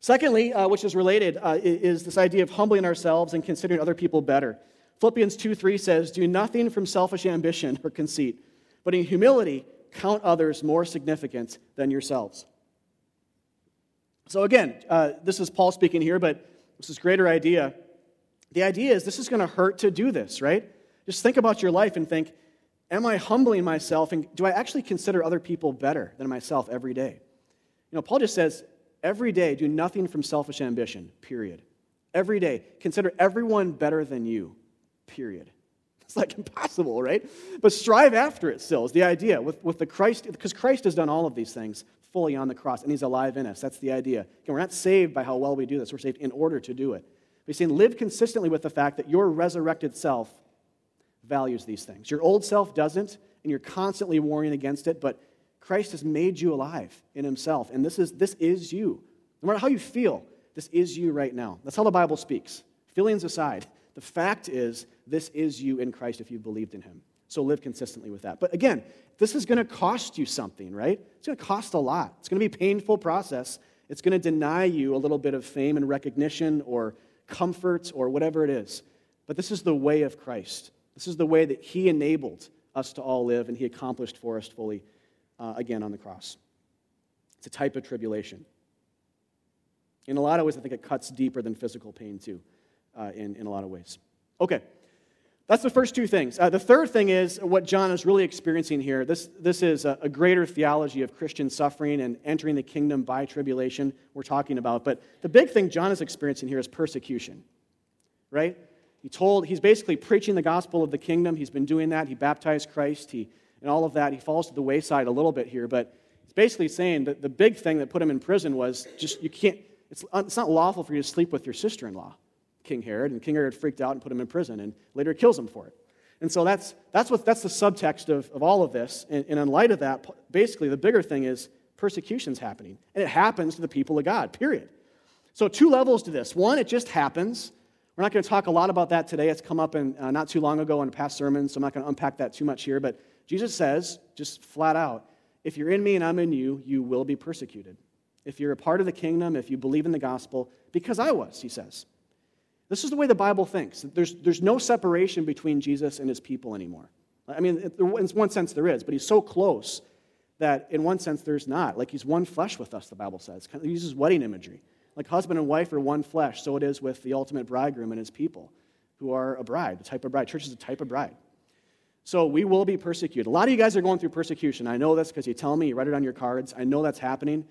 Secondly, 0.00 0.52
uh, 0.52 0.68
which 0.68 0.84
is 0.84 0.94
related, 0.94 1.38
uh, 1.42 1.58
is 1.60 2.04
this 2.04 2.18
idea 2.18 2.42
of 2.42 2.50
humbling 2.50 2.84
ourselves 2.84 3.34
and 3.34 3.44
considering 3.44 3.80
other 3.80 3.94
people 3.94 4.22
better. 4.22 4.58
Philippians 5.00 5.36
2 5.36 5.54
3 5.54 5.78
says, 5.78 6.10
Do 6.10 6.26
nothing 6.26 6.70
from 6.70 6.86
selfish 6.86 7.26
ambition 7.26 7.78
or 7.82 7.90
conceit, 7.90 8.44
but 8.84 8.94
in 8.94 9.04
humility 9.04 9.66
count 9.92 10.22
others 10.22 10.62
more 10.62 10.84
significant 10.84 11.58
than 11.76 11.90
yourselves. 11.90 12.46
So, 14.28 14.42
again, 14.42 14.74
uh, 14.88 15.12
this 15.24 15.40
is 15.40 15.50
Paul 15.50 15.72
speaking 15.72 16.02
here, 16.02 16.18
but 16.18 16.46
this 16.76 16.90
is 16.90 16.98
greater 16.98 17.26
idea. 17.26 17.74
The 18.52 18.62
idea 18.62 18.94
is 18.94 19.04
this 19.04 19.18
is 19.18 19.28
going 19.28 19.40
to 19.40 19.46
hurt 19.46 19.78
to 19.78 19.90
do 19.90 20.12
this, 20.12 20.42
right? 20.42 20.64
Just 21.06 21.22
think 21.22 21.36
about 21.36 21.62
your 21.62 21.70
life 21.70 21.96
and 21.96 22.08
think, 22.08 22.32
Am 22.90 23.04
I 23.04 23.18
humbling 23.18 23.64
myself? 23.64 24.12
And 24.12 24.26
do 24.34 24.46
I 24.46 24.50
actually 24.50 24.82
consider 24.82 25.22
other 25.22 25.38
people 25.38 25.72
better 25.74 26.14
than 26.16 26.26
myself 26.26 26.70
every 26.70 26.94
day? 26.94 27.20
You 27.90 27.96
know, 27.96 28.02
Paul 28.02 28.18
just 28.18 28.34
says, 28.34 28.64
Every 29.02 29.32
day, 29.32 29.54
do 29.54 29.68
nothing 29.68 30.08
from 30.08 30.22
selfish 30.22 30.60
ambition, 30.60 31.10
period. 31.20 31.62
Every 32.14 32.40
day, 32.40 32.64
consider 32.80 33.12
everyone 33.18 33.72
better 33.72 34.04
than 34.04 34.26
you, 34.26 34.56
period. 35.06 35.50
It's 36.02 36.16
like 36.16 36.38
impossible, 36.38 37.02
right? 37.02 37.22
But 37.60 37.70
strive 37.70 38.14
after 38.14 38.48
it 38.48 38.62
still 38.62 38.86
is 38.86 38.92
the 38.92 39.02
idea 39.02 39.42
with, 39.42 39.62
with 39.62 39.78
the 39.78 39.84
Christ, 39.84 40.24
because 40.24 40.54
Christ 40.54 40.84
has 40.84 40.94
done 40.94 41.10
all 41.10 41.26
of 41.26 41.34
these 41.34 41.52
things 41.52 41.84
fully 42.14 42.34
on 42.34 42.48
the 42.48 42.54
cross 42.54 42.80
and 42.80 42.90
he's 42.90 43.02
alive 43.02 43.36
in 43.36 43.44
us. 43.44 43.60
That's 43.60 43.76
the 43.76 43.92
idea. 43.92 44.20
Again, 44.20 44.54
we're 44.54 44.58
not 44.58 44.72
saved 44.72 45.12
by 45.12 45.22
how 45.22 45.36
well 45.36 45.54
we 45.54 45.66
do 45.66 45.78
this, 45.78 45.92
we're 45.92 45.98
saved 45.98 46.16
in 46.16 46.30
order 46.30 46.60
to 46.60 46.72
do 46.72 46.94
it. 46.94 47.04
He's 47.46 47.58
saying 47.58 47.76
live 47.76 47.98
consistently 47.98 48.48
with 48.48 48.62
the 48.62 48.70
fact 48.70 48.96
that 48.96 49.10
your 49.10 49.28
resurrected 49.28 49.94
self 49.94 50.32
values 51.24 51.64
these 51.66 51.84
things. 51.84 52.10
Your 52.10 52.22
old 52.22 52.44
self 52.44 52.74
doesn't, 52.74 53.18
and 53.44 53.50
you're 53.50 53.58
constantly 53.58 54.18
warring 54.18 54.52
against 54.52 54.86
it, 54.86 55.00
but 55.00 55.22
Christ 55.60 55.92
has 55.92 56.04
made 56.04 56.40
you 56.40 56.54
alive 56.54 56.94
in 57.14 57.24
himself, 57.24 57.70
and 57.70 57.84
this 57.84 57.98
is, 57.98 58.12
this 58.12 58.34
is 58.34 58.72
you. 58.72 59.02
No 59.42 59.48
matter 59.48 59.58
how 59.58 59.68
you 59.68 59.78
feel, 59.78 60.24
this 60.54 60.68
is 60.68 60.96
you 60.96 61.12
right 61.12 61.34
now. 61.34 61.58
That's 61.64 61.76
how 61.76 61.84
the 61.84 61.90
Bible 61.90 62.16
speaks. 62.16 62.62
Feelings 62.94 63.24
aside, 63.24 63.66
the 63.94 64.00
fact 64.00 64.48
is, 64.48 64.86
this 65.06 65.28
is 65.30 65.62
you 65.62 65.78
in 65.78 65.92
Christ 65.92 66.20
if 66.20 66.30
you've 66.30 66.42
believed 66.42 66.74
in 66.74 66.82
him. 66.82 67.02
So 67.28 67.42
live 67.42 67.60
consistently 67.60 68.10
with 68.10 68.22
that. 68.22 68.40
But 68.40 68.54
again, 68.54 68.82
this 69.18 69.34
is 69.34 69.44
going 69.44 69.58
to 69.58 69.64
cost 69.64 70.16
you 70.16 70.24
something, 70.24 70.72
right? 70.74 70.98
It's 71.16 71.26
going 71.26 71.36
to 71.36 71.44
cost 71.44 71.74
a 71.74 71.78
lot. 71.78 72.14
It's 72.20 72.28
going 72.28 72.40
to 72.40 72.48
be 72.48 72.54
a 72.54 72.58
painful 72.58 72.98
process. 72.98 73.58
It's 73.88 74.00
going 74.00 74.12
to 74.12 74.18
deny 74.18 74.64
you 74.64 74.94
a 74.94 74.98
little 74.98 75.18
bit 75.18 75.34
of 75.34 75.44
fame 75.44 75.76
and 75.76 75.88
recognition 75.88 76.62
or 76.64 76.94
comfort 77.26 77.92
or 77.94 78.08
whatever 78.08 78.44
it 78.44 78.50
is. 78.50 78.82
But 79.26 79.36
this 79.36 79.50
is 79.50 79.62
the 79.62 79.74
way 79.74 80.02
of 80.02 80.18
Christ. 80.18 80.70
This 80.94 81.06
is 81.06 81.16
the 81.16 81.26
way 81.26 81.44
that 81.44 81.62
he 81.62 81.88
enabled 81.88 82.48
us 82.74 82.94
to 82.94 83.02
all 83.02 83.26
live 83.26 83.48
and 83.48 83.58
he 83.58 83.66
accomplished 83.66 84.16
for 84.16 84.38
us 84.38 84.48
fully 84.48 84.82
uh, 85.38 85.54
again 85.56 85.82
on 85.82 85.90
the 85.90 85.98
cross. 85.98 86.36
It's 87.38 87.46
a 87.46 87.50
type 87.50 87.76
of 87.76 87.82
tribulation. 87.82 88.44
In 90.06 90.16
a 90.16 90.20
lot 90.20 90.40
of 90.40 90.46
ways, 90.46 90.56
I 90.56 90.60
think 90.60 90.74
it 90.74 90.82
cuts 90.82 91.10
deeper 91.10 91.42
than 91.42 91.54
physical 91.54 91.92
pain, 91.92 92.18
too, 92.18 92.40
uh, 92.98 93.10
in, 93.14 93.36
in 93.36 93.46
a 93.46 93.50
lot 93.50 93.62
of 93.62 93.70
ways. 93.70 93.98
Okay, 94.40 94.62
that's 95.48 95.62
the 95.62 95.70
first 95.70 95.94
two 95.94 96.06
things. 96.06 96.38
Uh, 96.38 96.50
the 96.50 96.58
third 96.58 96.90
thing 96.90 97.08
is 97.08 97.38
what 97.42 97.64
John 97.64 97.90
is 97.90 98.04
really 98.04 98.22
experiencing 98.22 98.82
here. 98.82 99.06
This, 99.06 99.30
this 99.40 99.62
is 99.62 99.86
a, 99.86 99.98
a, 100.02 100.08
greater 100.08 100.44
theology 100.44 101.00
of 101.00 101.16
Christian 101.16 101.48
suffering 101.48 102.02
and 102.02 102.18
entering 102.24 102.54
the 102.54 102.62
kingdom 102.62 103.02
by 103.02 103.24
tribulation, 103.24 103.94
we're 104.12 104.22
talking 104.22 104.58
about. 104.58 104.84
But 104.84 105.02
the 105.22 105.28
big 105.28 105.50
thing 105.50 105.70
John 105.70 105.90
is 105.90 106.02
experiencing 106.02 106.50
here 106.50 106.58
is 106.58 106.68
persecution, 106.68 107.44
right? 108.30 108.58
He 109.00 109.08
told, 109.08 109.46
he's 109.46 109.60
basically 109.60 109.96
preaching 109.96 110.34
the 110.34 110.42
gospel 110.42 110.82
of 110.82 110.90
the 110.90 110.98
kingdom. 110.98 111.34
He's 111.34 111.50
been 111.50 111.64
doing 111.64 111.88
that. 111.90 112.08
He 112.08 112.14
baptized 112.14 112.70
Christ. 112.70 113.10
He 113.10 113.30
and 113.60 113.70
all 113.70 113.84
of 113.84 113.94
that. 113.94 114.12
He 114.12 114.18
falls 114.18 114.48
to 114.48 114.54
the 114.54 114.62
wayside 114.62 115.06
a 115.06 115.10
little 115.10 115.32
bit 115.32 115.46
here, 115.46 115.68
but 115.68 115.94
he's 116.24 116.32
basically 116.32 116.68
saying 116.68 117.04
that 117.04 117.22
the 117.22 117.28
big 117.28 117.56
thing 117.56 117.78
that 117.78 117.90
put 117.90 118.02
him 118.02 118.10
in 118.10 118.20
prison 118.20 118.56
was 118.56 118.86
just 118.98 119.22
you 119.22 119.30
can't, 119.30 119.58
it's, 119.90 120.04
it's 120.14 120.36
not 120.36 120.50
lawful 120.50 120.84
for 120.84 120.94
you 120.94 121.02
to 121.02 121.08
sleep 121.08 121.32
with 121.32 121.46
your 121.46 121.54
sister 121.54 121.88
in 121.88 121.94
law, 121.94 122.14
King 122.64 122.82
Herod. 122.82 123.12
And 123.12 123.22
King 123.22 123.34
Herod 123.34 123.54
freaked 123.54 123.80
out 123.80 123.92
and 123.92 124.02
put 124.02 124.12
him 124.12 124.20
in 124.20 124.26
prison 124.26 124.60
and 124.60 124.74
later 124.94 125.14
kills 125.14 125.38
him 125.38 125.48
for 125.48 125.66
it. 125.66 125.74
And 126.20 126.30
so 126.30 126.44
that's, 126.44 126.74
that's, 126.92 127.10
what, 127.10 127.24
that's 127.24 127.42
the 127.42 127.48
subtext 127.48 128.08
of, 128.08 128.28
of 128.30 128.42
all 128.42 128.62
of 128.62 128.72
this. 128.72 129.06
And, 129.08 129.24
and 129.28 129.38
in 129.38 129.48
light 129.48 129.70
of 129.70 129.80
that, 129.80 130.06
basically 130.30 130.68
the 130.68 130.76
bigger 130.76 131.02
thing 131.02 131.24
is 131.24 131.48
persecution's 131.76 132.38
happening. 132.38 132.78
And 132.94 133.04
it 133.04 133.08
happens 133.08 133.54
to 133.54 133.60
the 133.60 133.68
people 133.68 133.98
of 133.98 134.04
God, 134.04 134.32
period. 134.32 134.68
So, 135.32 135.46
two 135.46 135.70
levels 135.70 136.02
to 136.04 136.10
this. 136.10 136.34
One, 136.34 136.58
it 136.58 136.66
just 136.66 136.88
happens. 136.88 137.52
We're 137.96 138.02
not 138.02 138.12
going 138.12 138.22
to 138.22 138.28
talk 138.28 138.48
a 138.48 138.50
lot 138.50 138.70
about 138.70 138.90
that 138.90 139.06
today. 139.06 139.28
It's 139.28 139.40
come 139.40 139.60
up 139.60 139.76
in, 139.76 139.96
uh, 139.98 140.10
not 140.10 140.28
too 140.28 140.40
long 140.40 140.58
ago 140.58 140.82
in 140.82 140.90
past 140.90 141.16
sermons, 141.16 141.52
so 141.52 141.58
I'm 141.58 141.62
not 141.62 141.74
going 141.74 141.84
to 141.84 141.88
unpack 141.88 142.18
that 142.18 142.32
too 142.32 142.44
much 142.44 142.64
here. 142.64 142.80
But 142.80 143.00
Jesus 143.28 143.54
says, 143.54 144.00
just 144.16 144.42
flat 144.42 144.74
out, 144.74 145.04
if 145.44 145.56
you're 145.56 145.70
in 145.70 145.82
me 145.82 145.94
and 145.94 146.02
I'm 146.02 146.18
in 146.18 146.32
you, 146.32 146.62
you 146.64 146.82
will 146.82 147.04
be 147.04 147.14
persecuted. 147.14 147.76
If 148.24 148.40
you're 148.40 148.52
a 148.52 148.56
part 148.56 148.80
of 148.80 148.86
the 148.86 148.92
kingdom, 148.92 149.36
if 149.36 149.50
you 149.50 149.56
believe 149.56 149.86
in 149.86 149.92
the 149.92 149.98
gospel, 149.98 150.50
because 150.72 150.98
I 150.98 151.12
was, 151.12 151.40
he 151.40 151.48
says. 151.48 151.86
This 152.68 152.84
is 152.84 152.90
the 152.90 152.96
way 152.96 153.06
the 153.06 153.14
Bible 153.14 153.46
thinks. 153.46 153.82
There's, 153.82 154.14
there's 154.16 154.42
no 154.42 154.58
separation 154.58 155.24
between 155.24 155.60
Jesus 155.60 156.00
and 156.00 156.08
his 156.08 156.20
people 156.20 156.54
anymore. 156.54 156.90
I 157.28 157.40
mean, 157.40 157.70
in 157.78 157.90
one 157.90 158.30
sense 158.30 158.54
there 158.54 158.66
is, 158.66 158.82
but 158.82 158.92
he's 158.92 159.06
so 159.06 159.20
close 159.20 159.82
that 160.38 160.66
in 160.70 160.82
one 160.82 160.98
sense 160.98 161.22
there's 161.22 161.46
not. 161.46 161.76
Like 161.76 161.90
he's 161.90 162.04
one 162.04 162.24
flesh 162.24 162.58
with 162.58 162.72
us, 162.72 162.88
the 162.88 162.96
Bible 162.96 163.18
says. 163.18 163.48
It 163.52 163.64
uses 163.64 163.94
wedding 163.94 164.22
imagery. 164.22 164.62
Like 164.96 165.06
husband 165.06 165.38
and 165.38 165.46
wife 165.46 165.72
are 165.72 165.80
one 165.80 166.02
flesh, 166.02 166.42
so 166.42 166.56
it 166.56 166.62
is 166.62 166.80
with 166.80 167.02
the 167.02 167.12
ultimate 167.12 167.46
bridegroom 167.46 167.92
and 167.92 167.98
his 167.98 168.10
people, 168.10 168.50
who 168.96 169.12
are 169.12 169.36
a 169.36 169.44
bride, 169.44 169.78
the 169.78 169.84
type 169.84 170.04
of 170.04 170.12
bride. 170.12 170.28
Church 170.28 170.46
is 170.46 170.52
a 170.52 170.56
type 170.56 170.80
of 170.80 170.88
bride. 170.88 171.14
So 172.08 172.24
we 172.24 172.46
will 172.46 172.64
be 172.64 172.78
persecuted. 172.78 173.26
A 173.26 173.30
lot 173.30 173.48
of 173.48 173.50
you 173.50 173.58
guys 173.58 173.76
are 173.76 173.82
going 173.82 173.98
through 173.98 174.08
persecution. 174.08 174.66
I 174.66 174.78
know 174.78 174.94
this 174.94 175.08
because 175.08 175.26
you 175.26 175.34
tell 175.34 175.54
me, 175.54 175.68
you 175.68 175.74
write 175.74 175.88
it 175.88 175.92
on 175.92 176.02
your 176.02 176.14
cards. 176.14 176.54
I 176.56 176.64
know 176.64 176.82
that's 176.82 176.98
happening. 176.98 177.44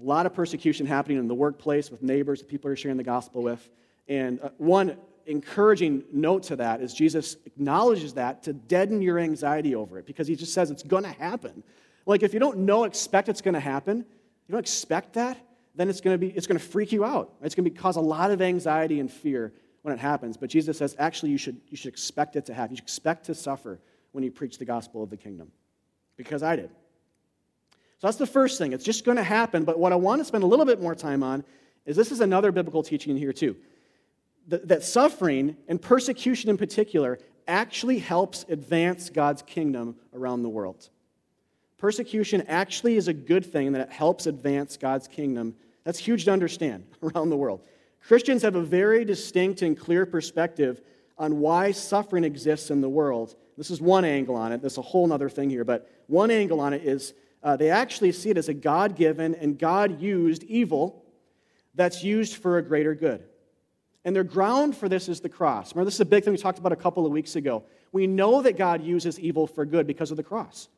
A 0.00 0.02
lot 0.02 0.26
of 0.26 0.34
persecution 0.34 0.84
happening 0.84 1.18
in 1.18 1.28
the 1.28 1.34
workplace 1.34 1.92
with 1.92 2.02
neighbors, 2.02 2.42
people 2.42 2.70
you're 2.70 2.76
sharing 2.76 2.96
the 2.96 3.04
gospel 3.04 3.40
with. 3.40 3.70
And 4.08 4.40
uh, 4.40 4.48
one 4.58 4.96
encouraging 5.26 6.02
note 6.12 6.42
to 6.42 6.56
that 6.56 6.80
is 6.80 6.92
Jesus 6.92 7.36
acknowledges 7.46 8.14
that 8.14 8.42
to 8.42 8.52
deaden 8.52 9.00
your 9.00 9.20
anxiety 9.20 9.76
over 9.76 9.96
it 9.96 10.06
because 10.06 10.26
he 10.26 10.34
just 10.34 10.54
says 10.54 10.72
it's 10.72 10.82
going 10.82 11.04
to 11.04 11.12
happen. 11.12 11.62
Like 12.04 12.24
if 12.24 12.34
you 12.34 12.40
don't 12.40 12.58
know, 12.58 12.82
expect 12.82 13.28
it's 13.28 13.42
going 13.42 13.54
to 13.54 13.60
happen, 13.60 13.98
you 13.98 14.52
don't 14.52 14.58
expect 14.58 15.12
that, 15.12 15.38
then 15.76 15.88
it's 15.88 16.00
going 16.00 16.14
to 16.14 16.18
be 16.18 16.36
it's 16.36 16.48
going 16.48 16.58
to 16.58 16.66
freak 16.66 16.90
you 16.90 17.04
out. 17.04 17.32
It's 17.42 17.54
going 17.54 17.62
to 17.62 17.70
cause 17.70 17.94
a 17.94 18.00
lot 18.00 18.32
of 18.32 18.42
anxiety 18.42 18.98
and 18.98 19.08
fear 19.08 19.52
when 19.82 19.94
it 19.94 20.00
happens. 20.00 20.36
But 20.36 20.50
Jesus 20.50 20.78
says 20.78 20.96
actually 20.98 21.30
you 21.30 21.38
should 21.38 21.60
you 21.68 21.76
should 21.76 21.92
expect 21.92 22.34
it 22.34 22.46
to 22.46 22.54
happen. 22.54 22.72
You 22.72 22.78
should 22.78 22.86
expect 22.86 23.26
to 23.26 23.36
suffer 23.36 23.78
when 24.12 24.24
he 24.24 24.30
preached 24.30 24.58
the 24.58 24.64
gospel 24.64 25.02
of 25.02 25.10
the 25.10 25.16
kingdom, 25.16 25.50
because 26.16 26.42
I 26.42 26.56
did. 26.56 26.70
So 27.98 28.06
that's 28.06 28.16
the 28.16 28.26
first 28.26 28.56
thing. 28.56 28.72
It's 28.72 28.84
just 28.84 29.04
going 29.04 29.18
to 29.18 29.22
happen. 29.22 29.64
But 29.64 29.78
what 29.78 29.92
I 29.92 29.96
want 29.96 30.20
to 30.20 30.24
spend 30.24 30.42
a 30.42 30.46
little 30.46 30.64
bit 30.64 30.80
more 30.80 30.94
time 30.94 31.22
on 31.22 31.44
is 31.84 31.96
this 31.96 32.10
is 32.10 32.20
another 32.20 32.50
biblical 32.50 32.82
teaching 32.82 33.16
here, 33.16 33.32
too. 33.32 33.56
That 34.48 34.82
suffering 34.82 35.56
and 35.68 35.80
persecution 35.80 36.48
in 36.48 36.56
particular 36.56 37.18
actually 37.46 37.98
helps 37.98 38.46
advance 38.48 39.10
God's 39.10 39.42
kingdom 39.42 39.96
around 40.14 40.42
the 40.42 40.48
world. 40.48 40.88
Persecution 41.76 42.42
actually 42.48 42.96
is 42.96 43.08
a 43.08 43.12
good 43.12 43.44
thing 43.44 43.72
that 43.72 43.82
it 43.82 43.90
helps 43.90 44.26
advance 44.26 44.76
God's 44.76 45.06
kingdom. 45.06 45.54
That's 45.84 45.98
huge 45.98 46.24
to 46.24 46.32
understand 46.32 46.86
around 47.02 47.30
the 47.30 47.36
world. 47.36 47.66
Christians 48.02 48.42
have 48.42 48.54
a 48.54 48.62
very 48.62 49.04
distinct 49.04 49.62
and 49.62 49.78
clear 49.78 50.06
perspective 50.06 50.80
on 51.20 51.38
why 51.38 51.70
suffering 51.70 52.24
exists 52.24 52.70
in 52.70 52.80
the 52.80 52.88
world 52.88 53.36
this 53.60 53.70
is 53.70 53.78
one 53.78 54.06
angle 54.06 54.36
on 54.36 54.52
it. 54.52 54.62
There's 54.62 54.78
a 54.78 54.82
whole 54.82 55.12
other 55.12 55.28
thing 55.28 55.50
here, 55.50 55.66
but 55.66 55.86
one 56.06 56.30
angle 56.30 56.60
on 56.60 56.72
it 56.72 56.82
is 56.82 57.12
uh, 57.42 57.56
they 57.56 57.68
actually 57.68 58.10
see 58.12 58.30
it 58.30 58.38
as 58.38 58.48
a 58.48 58.54
God 58.54 58.96
given 58.96 59.34
and 59.34 59.58
God 59.58 60.00
used 60.00 60.44
evil 60.44 61.04
that's 61.74 62.02
used 62.02 62.36
for 62.36 62.56
a 62.56 62.62
greater 62.62 62.94
good. 62.94 63.22
And 64.02 64.16
their 64.16 64.24
ground 64.24 64.74
for 64.74 64.88
this 64.88 65.10
is 65.10 65.20
the 65.20 65.28
cross. 65.28 65.74
Remember, 65.74 65.84
this 65.84 65.96
is 65.96 66.00
a 66.00 66.06
big 66.06 66.24
thing 66.24 66.32
we 66.32 66.38
talked 66.38 66.58
about 66.58 66.72
a 66.72 66.76
couple 66.76 67.04
of 67.04 67.12
weeks 67.12 67.36
ago. 67.36 67.64
We 67.92 68.06
know 68.06 68.40
that 68.40 68.56
God 68.56 68.82
uses 68.82 69.20
evil 69.20 69.46
for 69.46 69.66
good 69.66 69.86
because 69.86 70.10
of 70.10 70.16
the 70.16 70.22
cross. 70.22 70.70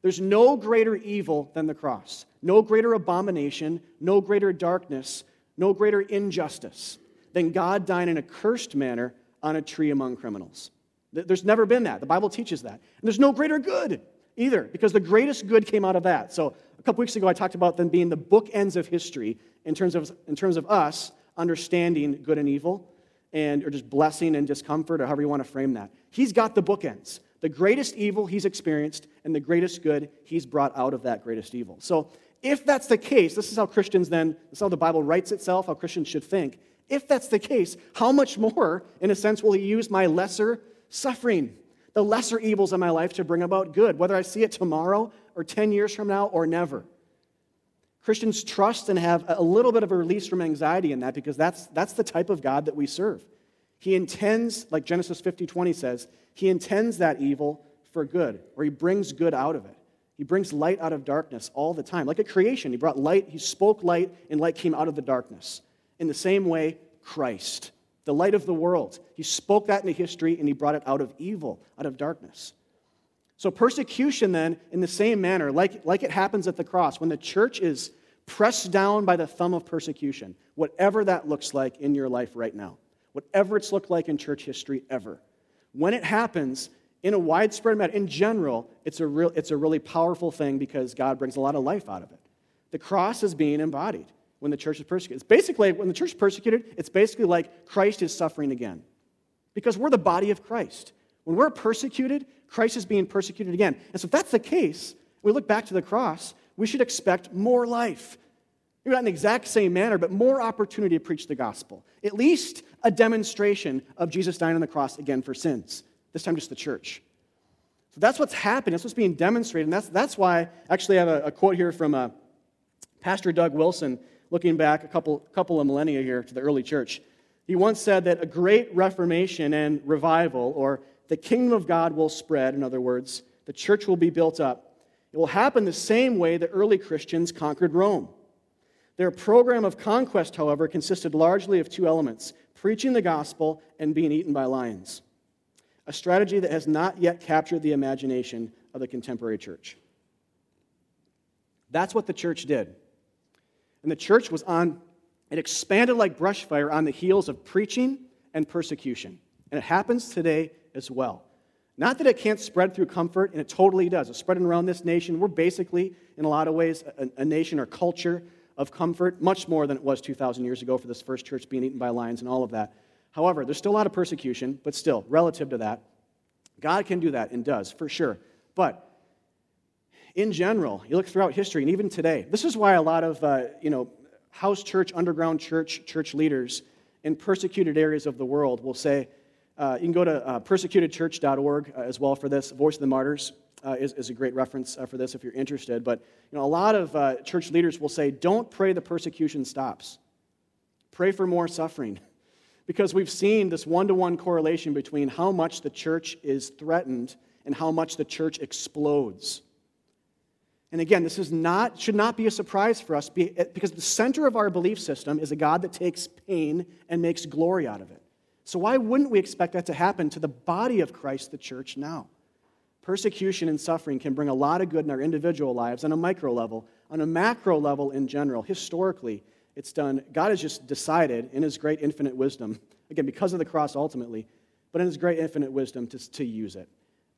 There's 0.00 0.18
no 0.18 0.56
greater 0.56 0.96
evil 0.96 1.50
than 1.52 1.66
the 1.66 1.74
cross, 1.74 2.24
no 2.40 2.62
greater 2.62 2.94
abomination, 2.94 3.82
no 4.00 4.22
greater 4.22 4.50
darkness, 4.50 5.24
no 5.58 5.74
greater 5.74 6.00
injustice 6.00 6.98
than 7.34 7.52
God 7.52 7.84
dying 7.84 8.08
in 8.08 8.16
a 8.16 8.22
cursed 8.22 8.74
manner 8.74 9.12
on 9.42 9.56
a 9.56 9.62
tree 9.62 9.90
among 9.90 10.16
criminals. 10.16 10.70
There's 11.12 11.44
never 11.44 11.66
been 11.66 11.84
that. 11.84 12.00
The 12.00 12.06
Bible 12.06 12.28
teaches 12.28 12.62
that. 12.62 12.74
And 12.74 13.02
there's 13.02 13.18
no 13.18 13.32
greater 13.32 13.58
good 13.58 14.00
either, 14.36 14.62
because 14.62 14.92
the 14.92 15.00
greatest 15.00 15.46
good 15.46 15.66
came 15.66 15.84
out 15.84 15.96
of 15.96 16.04
that. 16.04 16.32
So 16.32 16.54
a 16.78 16.82
couple 16.82 17.02
weeks 17.02 17.16
ago, 17.16 17.26
I 17.26 17.32
talked 17.32 17.54
about 17.54 17.76
them 17.76 17.88
being 17.88 18.08
the 18.08 18.16
bookends 18.16 18.76
of 18.76 18.86
history 18.86 19.38
in 19.64 19.74
terms 19.74 19.94
of, 19.94 20.10
in 20.28 20.36
terms 20.36 20.56
of 20.56 20.66
us 20.66 21.12
understanding 21.36 22.20
good 22.22 22.38
and 22.38 22.48
evil, 22.48 22.88
and 23.32 23.64
or 23.64 23.70
just 23.70 23.88
blessing 23.88 24.36
and 24.36 24.46
discomfort, 24.46 25.00
or 25.00 25.06
however 25.06 25.22
you 25.22 25.28
want 25.28 25.44
to 25.44 25.48
frame 25.48 25.74
that. 25.74 25.90
He's 26.10 26.32
got 26.32 26.54
the 26.54 26.62
bookends. 26.62 27.20
The 27.40 27.48
greatest 27.48 27.94
evil 27.96 28.26
he's 28.26 28.44
experienced, 28.44 29.06
and 29.24 29.34
the 29.34 29.40
greatest 29.40 29.82
good 29.82 30.10
he's 30.24 30.46
brought 30.46 30.76
out 30.76 30.94
of 30.94 31.02
that 31.04 31.22
greatest 31.24 31.54
evil. 31.54 31.76
So, 31.80 32.12
if 32.42 32.64
that's 32.64 32.86
the 32.86 32.96
case, 32.96 33.34
this 33.34 33.50
is 33.50 33.56
how 33.58 33.66
Christians 33.66 34.08
then, 34.08 34.30
this 34.48 34.58
is 34.58 34.60
how 34.60 34.70
the 34.70 34.76
Bible 34.76 35.02
writes 35.02 35.30
itself, 35.30 35.66
how 35.66 35.74
Christians 35.74 36.08
should 36.08 36.24
think. 36.24 36.58
If 36.90 37.08
that's 37.08 37.28
the 37.28 37.38
case, 37.38 37.76
how 37.94 38.12
much 38.12 38.36
more, 38.36 38.82
in 39.00 39.10
a 39.10 39.14
sense, 39.14 39.42
will 39.42 39.52
he 39.52 39.62
use 39.62 39.88
my 39.88 40.06
lesser 40.06 40.60
suffering, 40.90 41.56
the 41.94 42.04
lesser 42.04 42.38
evils 42.40 42.72
in 42.72 42.80
my 42.80 42.90
life 42.90 43.14
to 43.14 43.24
bring 43.24 43.42
about 43.42 43.72
good, 43.72 43.98
whether 43.98 44.14
I 44.14 44.22
see 44.22 44.42
it 44.42 44.52
tomorrow 44.52 45.12
or 45.36 45.44
10 45.44 45.72
years 45.72 45.94
from 45.94 46.08
now 46.08 46.26
or 46.26 46.46
never? 46.46 46.84
Christians 48.02 48.42
trust 48.42 48.88
and 48.88 48.98
have 48.98 49.24
a 49.28 49.42
little 49.42 49.72
bit 49.72 49.82
of 49.82 49.92
a 49.92 49.96
release 49.96 50.26
from 50.26 50.42
anxiety 50.42 50.90
in 50.92 51.00
that 51.00 51.14
because 51.14 51.36
that's, 51.36 51.66
that's 51.68 51.92
the 51.92 52.04
type 52.04 52.28
of 52.28 52.42
God 52.42 52.64
that 52.64 52.74
we 52.74 52.86
serve. 52.86 53.24
He 53.78 53.94
intends, 53.94 54.66
like 54.70 54.84
Genesis 54.84 55.20
50 55.20 55.46
20 55.46 55.72
says, 55.72 56.08
he 56.34 56.48
intends 56.48 56.98
that 56.98 57.20
evil 57.20 57.64
for 57.92 58.04
good, 58.04 58.40
or 58.56 58.64
he 58.64 58.70
brings 58.70 59.12
good 59.12 59.34
out 59.34 59.56
of 59.56 59.64
it. 59.64 59.76
He 60.16 60.24
brings 60.24 60.52
light 60.52 60.80
out 60.80 60.92
of 60.92 61.04
darkness 61.04 61.50
all 61.54 61.72
the 61.72 61.82
time. 61.82 62.06
Like 62.06 62.18
at 62.18 62.28
creation, 62.28 62.72
he 62.72 62.76
brought 62.76 62.98
light, 62.98 63.28
he 63.28 63.38
spoke 63.38 63.82
light, 63.82 64.12
and 64.28 64.40
light 64.40 64.54
came 64.54 64.74
out 64.74 64.88
of 64.88 64.94
the 64.94 65.02
darkness. 65.02 65.62
In 66.00 66.08
the 66.08 66.14
same 66.14 66.46
way, 66.46 66.78
Christ, 67.02 67.70
the 68.06 68.14
light 68.14 68.34
of 68.34 68.46
the 68.46 68.54
world, 68.54 68.98
he 69.14 69.22
spoke 69.22 69.66
that 69.66 69.84
into 69.84 69.92
history 69.92 70.36
and 70.38 70.48
he 70.48 70.54
brought 70.54 70.74
it 70.74 70.82
out 70.86 71.02
of 71.02 71.14
evil, 71.18 71.62
out 71.78 71.86
of 71.86 71.98
darkness. 71.98 72.54
So, 73.36 73.50
persecution, 73.50 74.32
then, 74.32 74.58
in 74.72 74.80
the 74.80 74.88
same 74.88 75.20
manner, 75.20 75.52
like, 75.52 75.84
like 75.84 76.02
it 76.02 76.10
happens 76.10 76.48
at 76.48 76.56
the 76.56 76.64
cross, 76.64 77.00
when 77.00 77.10
the 77.10 77.16
church 77.16 77.60
is 77.60 77.92
pressed 78.26 78.70
down 78.70 79.04
by 79.04 79.16
the 79.16 79.26
thumb 79.26 79.54
of 79.54 79.66
persecution, 79.66 80.34
whatever 80.54 81.04
that 81.04 81.28
looks 81.28 81.52
like 81.54 81.78
in 81.80 81.94
your 81.94 82.08
life 82.08 82.30
right 82.34 82.54
now, 82.54 82.78
whatever 83.12 83.56
it's 83.56 83.72
looked 83.72 83.90
like 83.90 84.08
in 84.08 84.16
church 84.16 84.44
history 84.44 84.82
ever, 84.88 85.20
when 85.72 85.94
it 85.94 86.04
happens 86.04 86.70
in 87.02 87.12
a 87.12 87.18
widespread 87.18 87.76
manner, 87.76 87.92
in 87.92 88.06
general, 88.06 88.70
it's 88.84 89.00
a, 89.00 89.06
real, 89.06 89.32
it's 89.34 89.50
a 89.50 89.56
really 89.56 89.78
powerful 89.78 90.30
thing 90.30 90.58
because 90.58 90.94
God 90.94 91.18
brings 91.18 91.36
a 91.36 91.40
lot 91.40 91.54
of 91.54 91.62
life 91.62 91.88
out 91.88 92.02
of 92.02 92.10
it. 92.10 92.20
The 92.70 92.78
cross 92.78 93.22
is 93.22 93.34
being 93.34 93.60
embodied 93.60 94.06
when 94.40 94.50
the 94.50 94.56
church 94.56 94.78
is 94.78 94.86
persecuted. 94.86 95.22
It's 95.22 95.28
basically, 95.28 95.72
when 95.72 95.88
the 95.88 95.94
church 95.94 96.10
is 96.10 96.14
persecuted, 96.14 96.74
it's 96.76 96.88
basically 96.88 97.26
like 97.26 97.66
Christ 97.66 98.02
is 98.02 98.14
suffering 98.14 98.50
again 98.50 98.82
because 99.54 99.78
we're 99.78 99.90
the 99.90 99.98
body 99.98 100.30
of 100.30 100.42
Christ. 100.42 100.92
When 101.24 101.36
we're 101.36 101.50
persecuted, 101.50 102.26
Christ 102.48 102.76
is 102.76 102.84
being 102.84 103.06
persecuted 103.06 103.54
again. 103.54 103.76
And 103.92 104.00
so, 104.00 104.06
if 104.06 104.10
that's 104.10 104.30
the 104.30 104.38
case, 104.38 104.94
we 105.22 105.32
look 105.32 105.46
back 105.46 105.66
to 105.66 105.74
the 105.74 105.82
cross, 105.82 106.34
we 106.56 106.66
should 106.66 106.80
expect 106.80 107.32
more 107.32 107.66
life. 107.66 108.18
Maybe 108.84 108.94
not 108.94 109.00
in 109.00 109.04
the 109.04 109.10
exact 109.10 109.46
same 109.46 109.74
manner, 109.74 109.98
but 109.98 110.10
more 110.10 110.40
opportunity 110.40 110.96
to 110.96 111.04
preach 111.04 111.26
the 111.26 111.34
gospel. 111.34 111.84
At 112.02 112.14
least 112.14 112.62
a 112.82 112.90
demonstration 112.90 113.82
of 113.98 114.08
Jesus 114.08 114.38
dying 114.38 114.54
on 114.54 114.60
the 114.60 114.66
cross 114.66 114.98
again 114.98 115.20
for 115.20 115.34
sins. 115.34 115.82
This 116.12 116.22
time, 116.22 116.34
just 116.34 116.48
the 116.48 116.56
church. 116.56 117.02
So 117.94 118.00
that's 118.00 118.18
what's 118.18 118.32
happening. 118.32 118.72
That's 118.72 118.84
what's 118.84 118.94
being 118.94 119.14
demonstrated. 119.14 119.66
And 119.66 119.72
that's, 119.72 119.88
that's 119.88 120.16
why, 120.16 120.48
actually, 120.70 120.98
I 120.98 121.00
have 121.00 121.08
a, 121.08 121.26
a 121.26 121.30
quote 121.30 121.56
here 121.56 121.72
from 121.72 121.94
uh, 121.94 122.08
Pastor 123.00 123.32
Doug 123.32 123.52
Wilson, 123.52 123.98
looking 124.30 124.56
back 124.56 124.84
a 124.84 124.88
couple, 124.88 125.18
couple 125.34 125.60
of 125.60 125.66
millennia 125.66 126.02
here 126.02 126.22
to 126.22 126.34
the 126.34 126.40
early 126.40 126.62
church. 126.62 127.02
He 127.46 127.56
once 127.56 127.80
said 127.80 128.04
that 128.04 128.22
a 128.22 128.26
great 128.26 128.74
reformation 128.74 129.54
and 129.54 129.80
revival, 129.84 130.52
or 130.56 130.80
the 131.08 131.16
kingdom 131.16 131.52
of 131.52 131.66
God 131.66 131.92
will 131.92 132.08
spread, 132.08 132.54
in 132.54 132.62
other 132.62 132.80
words, 132.80 133.22
the 133.46 133.52
church 133.52 133.88
will 133.88 133.96
be 133.96 134.10
built 134.10 134.38
up. 134.38 134.76
It 135.12 135.16
will 135.16 135.26
happen 135.26 135.64
the 135.64 135.72
same 135.72 136.18
way 136.18 136.36
the 136.36 136.46
early 136.48 136.78
Christians 136.78 137.32
conquered 137.32 137.74
Rome. 137.74 138.08
Their 138.96 139.10
program 139.10 139.64
of 139.64 139.76
conquest, 139.76 140.36
however, 140.36 140.68
consisted 140.68 141.14
largely 141.14 141.58
of 141.58 141.68
two 141.68 141.86
elements 141.86 142.32
preaching 142.54 142.92
the 142.92 143.02
gospel 143.02 143.62
and 143.78 143.94
being 143.94 144.12
eaten 144.12 144.34
by 144.34 144.44
lions, 144.44 145.00
a 145.86 145.92
strategy 145.92 146.38
that 146.38 146.50
has 146.50 146.68
not 146.68 146.98
yet 146.98 147.20
captured 147.20 147.62
the 147.62 147.72
imagination 147.72 148.52
of 148.74 148.80
the 148.80 148.86
contemporary 148.86 149.38
church. 149.38 149.78
That's 151.70 151.94
what 151.94 152.06
the 152.06 152.12
church 152.12 152.44
did. 152.44 152.76
And 153.82 153.90
the 153.90 153.96
church 153.96 154.30
was 154.30 154.42
on, 154.42 154.80
it 155.30 155.38
expanded 155.38 155.96
like 155.96 156.18
brush 156.18 156.44
fire 156.44 156.70
on 156.70 156.84
the 156.84 156.90
heels 156.90 157.28
of 157.28 157.44
preaching 157.44 157.98
and 158.34 158.48
persecution. 158.48 159.18
And 159.50 159.58
it 159.58 159.62
happens 159.62 160.10
today 160.10 160.52
as 160.74 160.90
well. 160.90 161.24
Not 161.76 161.98
that 161.98 162.06
it 162.06 162.18
can't 162.18 162.38
spread 162.38 162.74
through 162.74 162.86
comfort, 162.86 163.32
and 163.32 163.40
it 163.40 163.48
totally 163.48 163.88
does. 163.88 164.10
It's 164.10 164.18
spreading 164.18 164.44
around 164.44 164.66
this 164.66 164.84
nation. 164.84 165.18
We're 165.18 165.28
basically, 165.28 165.94
in 166.18 166.24
a 166.24 166.28
lot 166.28 166.46
of 166.46 166.54
ways, 166.54 166.84
a, 166.98 167.08
a 167.16 167.24
nation 167.24 167.58
or 167.58 167.64
culture 167.64 168.22
of 168.58 168.70
comfort, 168.70 169.22
much 169.22 169.48
more 169.48 169.66
than 169.66 169.78
it 169.78 169.82
was 169.82 170.02
2,000 170.02 170.44
years 170.44 170.60
ago 170.60 170.76
for 170.76 170.86
this 170.86 171.00
first 171.00 171.24
church 171.24 171.48
being 171.48 171.64
eaten 171.64 171.78
by 171.78 171.88
lions 171.88 172.20
and 172.20 172.28
all 172.28 172.42
of 172.42 172.50
that. 172.50 172.74
However, 173.12 173.46
there's 173.46 173.56
still 173.56 173.72
a 173.72 173.78
lot 173.78 173.86
of 173.86 173.92
persecution, 173.94 174.60
but 174.62 174.74
still, 174.74 175.04
relative 175.08 175.48
to 175.50 175.58
that, 175.58 175.82
God 176.60 176.84
can 176.84 177.00
do 177.00 177.12
that 177.12 177.30
and 177.32 177.42
does, 177.42 177.72
for 177.72 177.88
sure. 177.88 178.18
But 178.54 178.89
in 180.14 180.32
general, 180.32 180.82
you 180.88 180.96
look 180.96 181.06
throughout 181.06 181.32
history 181.32 181.62
and 181.62 181.70
even 181.70 181.88
today, 181.88 182.26
this 182.30 182.44
is 182.44 182.56
why 182.56 182.74
a 182.74 182.82
lot 182.82 183.04
of, 183.04 183.22
uh, 183.22 183.44
you 183.60 183.70
know, 183.70 183.88
house 184.30 184.62
church, 184.62 184.92
underground 184.94 185.40
church, 185.40 185.84
church 185.86 186.14
leaders 186.14 186.62
in 187.04 187.16
persecuted 187.16 187.78
areas 187.78 188.06
of 188.06 188.18
the 188.18 188.24
world 188.24 188.62
will 188.62 188.74
say, 188.74 189.08
uh, 189.58 189.74
you 189.74 189.86
can 189.86 189.92
go 189.92 190.04
to 190.04 190.26
uh, 190.26 190.40
persecutedchurch.org 190.40 191.72
uh, 191.76 191.80
as 191.80 192.00
well 192.00 192.16
for 192.16 192.28
this. 192.28 192.50
Voice 192.50 192.76
of 192.76 192.80
the 192.80 192.86
Martyrs 192.86 193.32
uh, 193.64 193.76
is, 193.78 193.92
is, 193.92 194.08
a 194.08 194.14
great 194.14 194.34
reference 194.34 194.78
uh, 194.78 194.86
for 194.86 194.96
this 194.96 195.14
if 195.14 195.22
you're 195.22 195.34
interested. 195.34 195.84
But 195.84 196.00
you 196.32 196.38
know, 196.38 196.44
a 196.44 196.46
lot 196.46 196.74
of 196.74 196.96
uh, 196.96 197.16
church 197.16 197.50
leaders 197.50 197.78
will 197.78 197.90
say, 197.90 198.10
don't 198.10 198.50
pray 198.50 198.72
the 198.72 198.80
persecution 198.80 199.44
stops. 199.44 199.98
Pray 200.92 201.12
for 201.12 201.26
more 201.26 201.48
suffering. 201.48 201.98
Because 202.66 202.94
we've 202.94 203.10
seen 203.10 203.48
this 203.48 203.66
one 203.66 203.88
to 203.88 203.94
one 203.96 204.16
correlation 204.16 204.74
between 204.74 205.08
how 205.08 205.32
much 205.32 205.62
the 205.62 205.70
church 205.70 206.16
is 206.22 206.50
threatened 206.50 207.16
and 207.44 207.52
how 207.52 207.72
much 207.72 207.96
the 207.96 208.04
church 208.04 208.38
explodes. 208.38 209.42
And 210.72 210.80
again, 210.80 211.02
this 211.02 211.18
is 211.18 211.32
not, 211.32 211.80
should 211.80 211.96
not 211.96 212.16
be 212.16 212.26
a 212.26 212.30
surprise 212.30 212.80
for 212.80 212.94
us 212.94 213.08
because 213.08 213.72
the 213.72 213.80
center 213.80 214.26
of 214.26 214.36
our 214.36 214.50
belief 214.50 214.78
system 214.78 215.18
is 215.18 215.32
a 215.32 215.36
God 215.36 215.62
that 215.62 215.72
takes 215.72 216.06
pain 216.06 216.64
and 216.88 217.02
makes 217.02 217.26
glory 217.26 217.66
out 217.66 217.80
of 217.80 217.90
it. 217.90 218.00
So, 218.44 218.58
why 218.58 218.76
wouldn't 218.76 219.10
we 219.10 219.18
expect 219.18 219.52
that 219.52 219.66
to 219.66 219.74
happen 219.74 220.10
to 220.10 220.20
the 220.20 220.28
body 220.28 220.80
of 220.80 220.92
Christ, 220.92 221.30
the 221.30 221.38
church, 221.38 221.76
now? 221.76 222.08
Persecution 222.82 223.48
and 223.48 223.60
suffering 223.60 223.98
can 223.98 224.14
bring 224.14 224.28
a 224.28 224.34
lot 224.34 224.60
of 224.60 224.70
good 224.70 224.84
in 224.84 224.90
our 224.90 225.00
individual 225.00 225.54
lives 225.54 225.84
on 225.84 225.92
a 225.92 225.96
micro 225.96 226.32
level, 226.32 226.66
on 226.90 227.00
a 227.00 227.06
macro 227.06 227.58
level 227.58 227.90
in 227.90 228.08
general. 228.08 228.42
Historically, 228.42 229.22
it's 229.56 229.72
done. 229.72 230.02
God 230.12 230.30
has 230.30 230.40
just 230.40 230.66
decided 230.66 231.30
in 231.32 231.42
His 231.42 231.58
great 231.58 231.80
infinite 231.80 232.16
wisdom, 232.16 232.58
again, 232.90 233.06
because 233.06 233.32
of 233.32 233.38
the 233.38 233.44
cross 233.44 233.76
ultimately, 233.76 234.26
but 234.72 234.80
in 234.80 234.86
His 234.86 234.96
great 234.96 235.18
infinite 235.18 235.52
wisdom 235.52 235.86
to, 235.88 236.10
to 236.12 236.24
use 236.24 236.56
it 236.56 236.68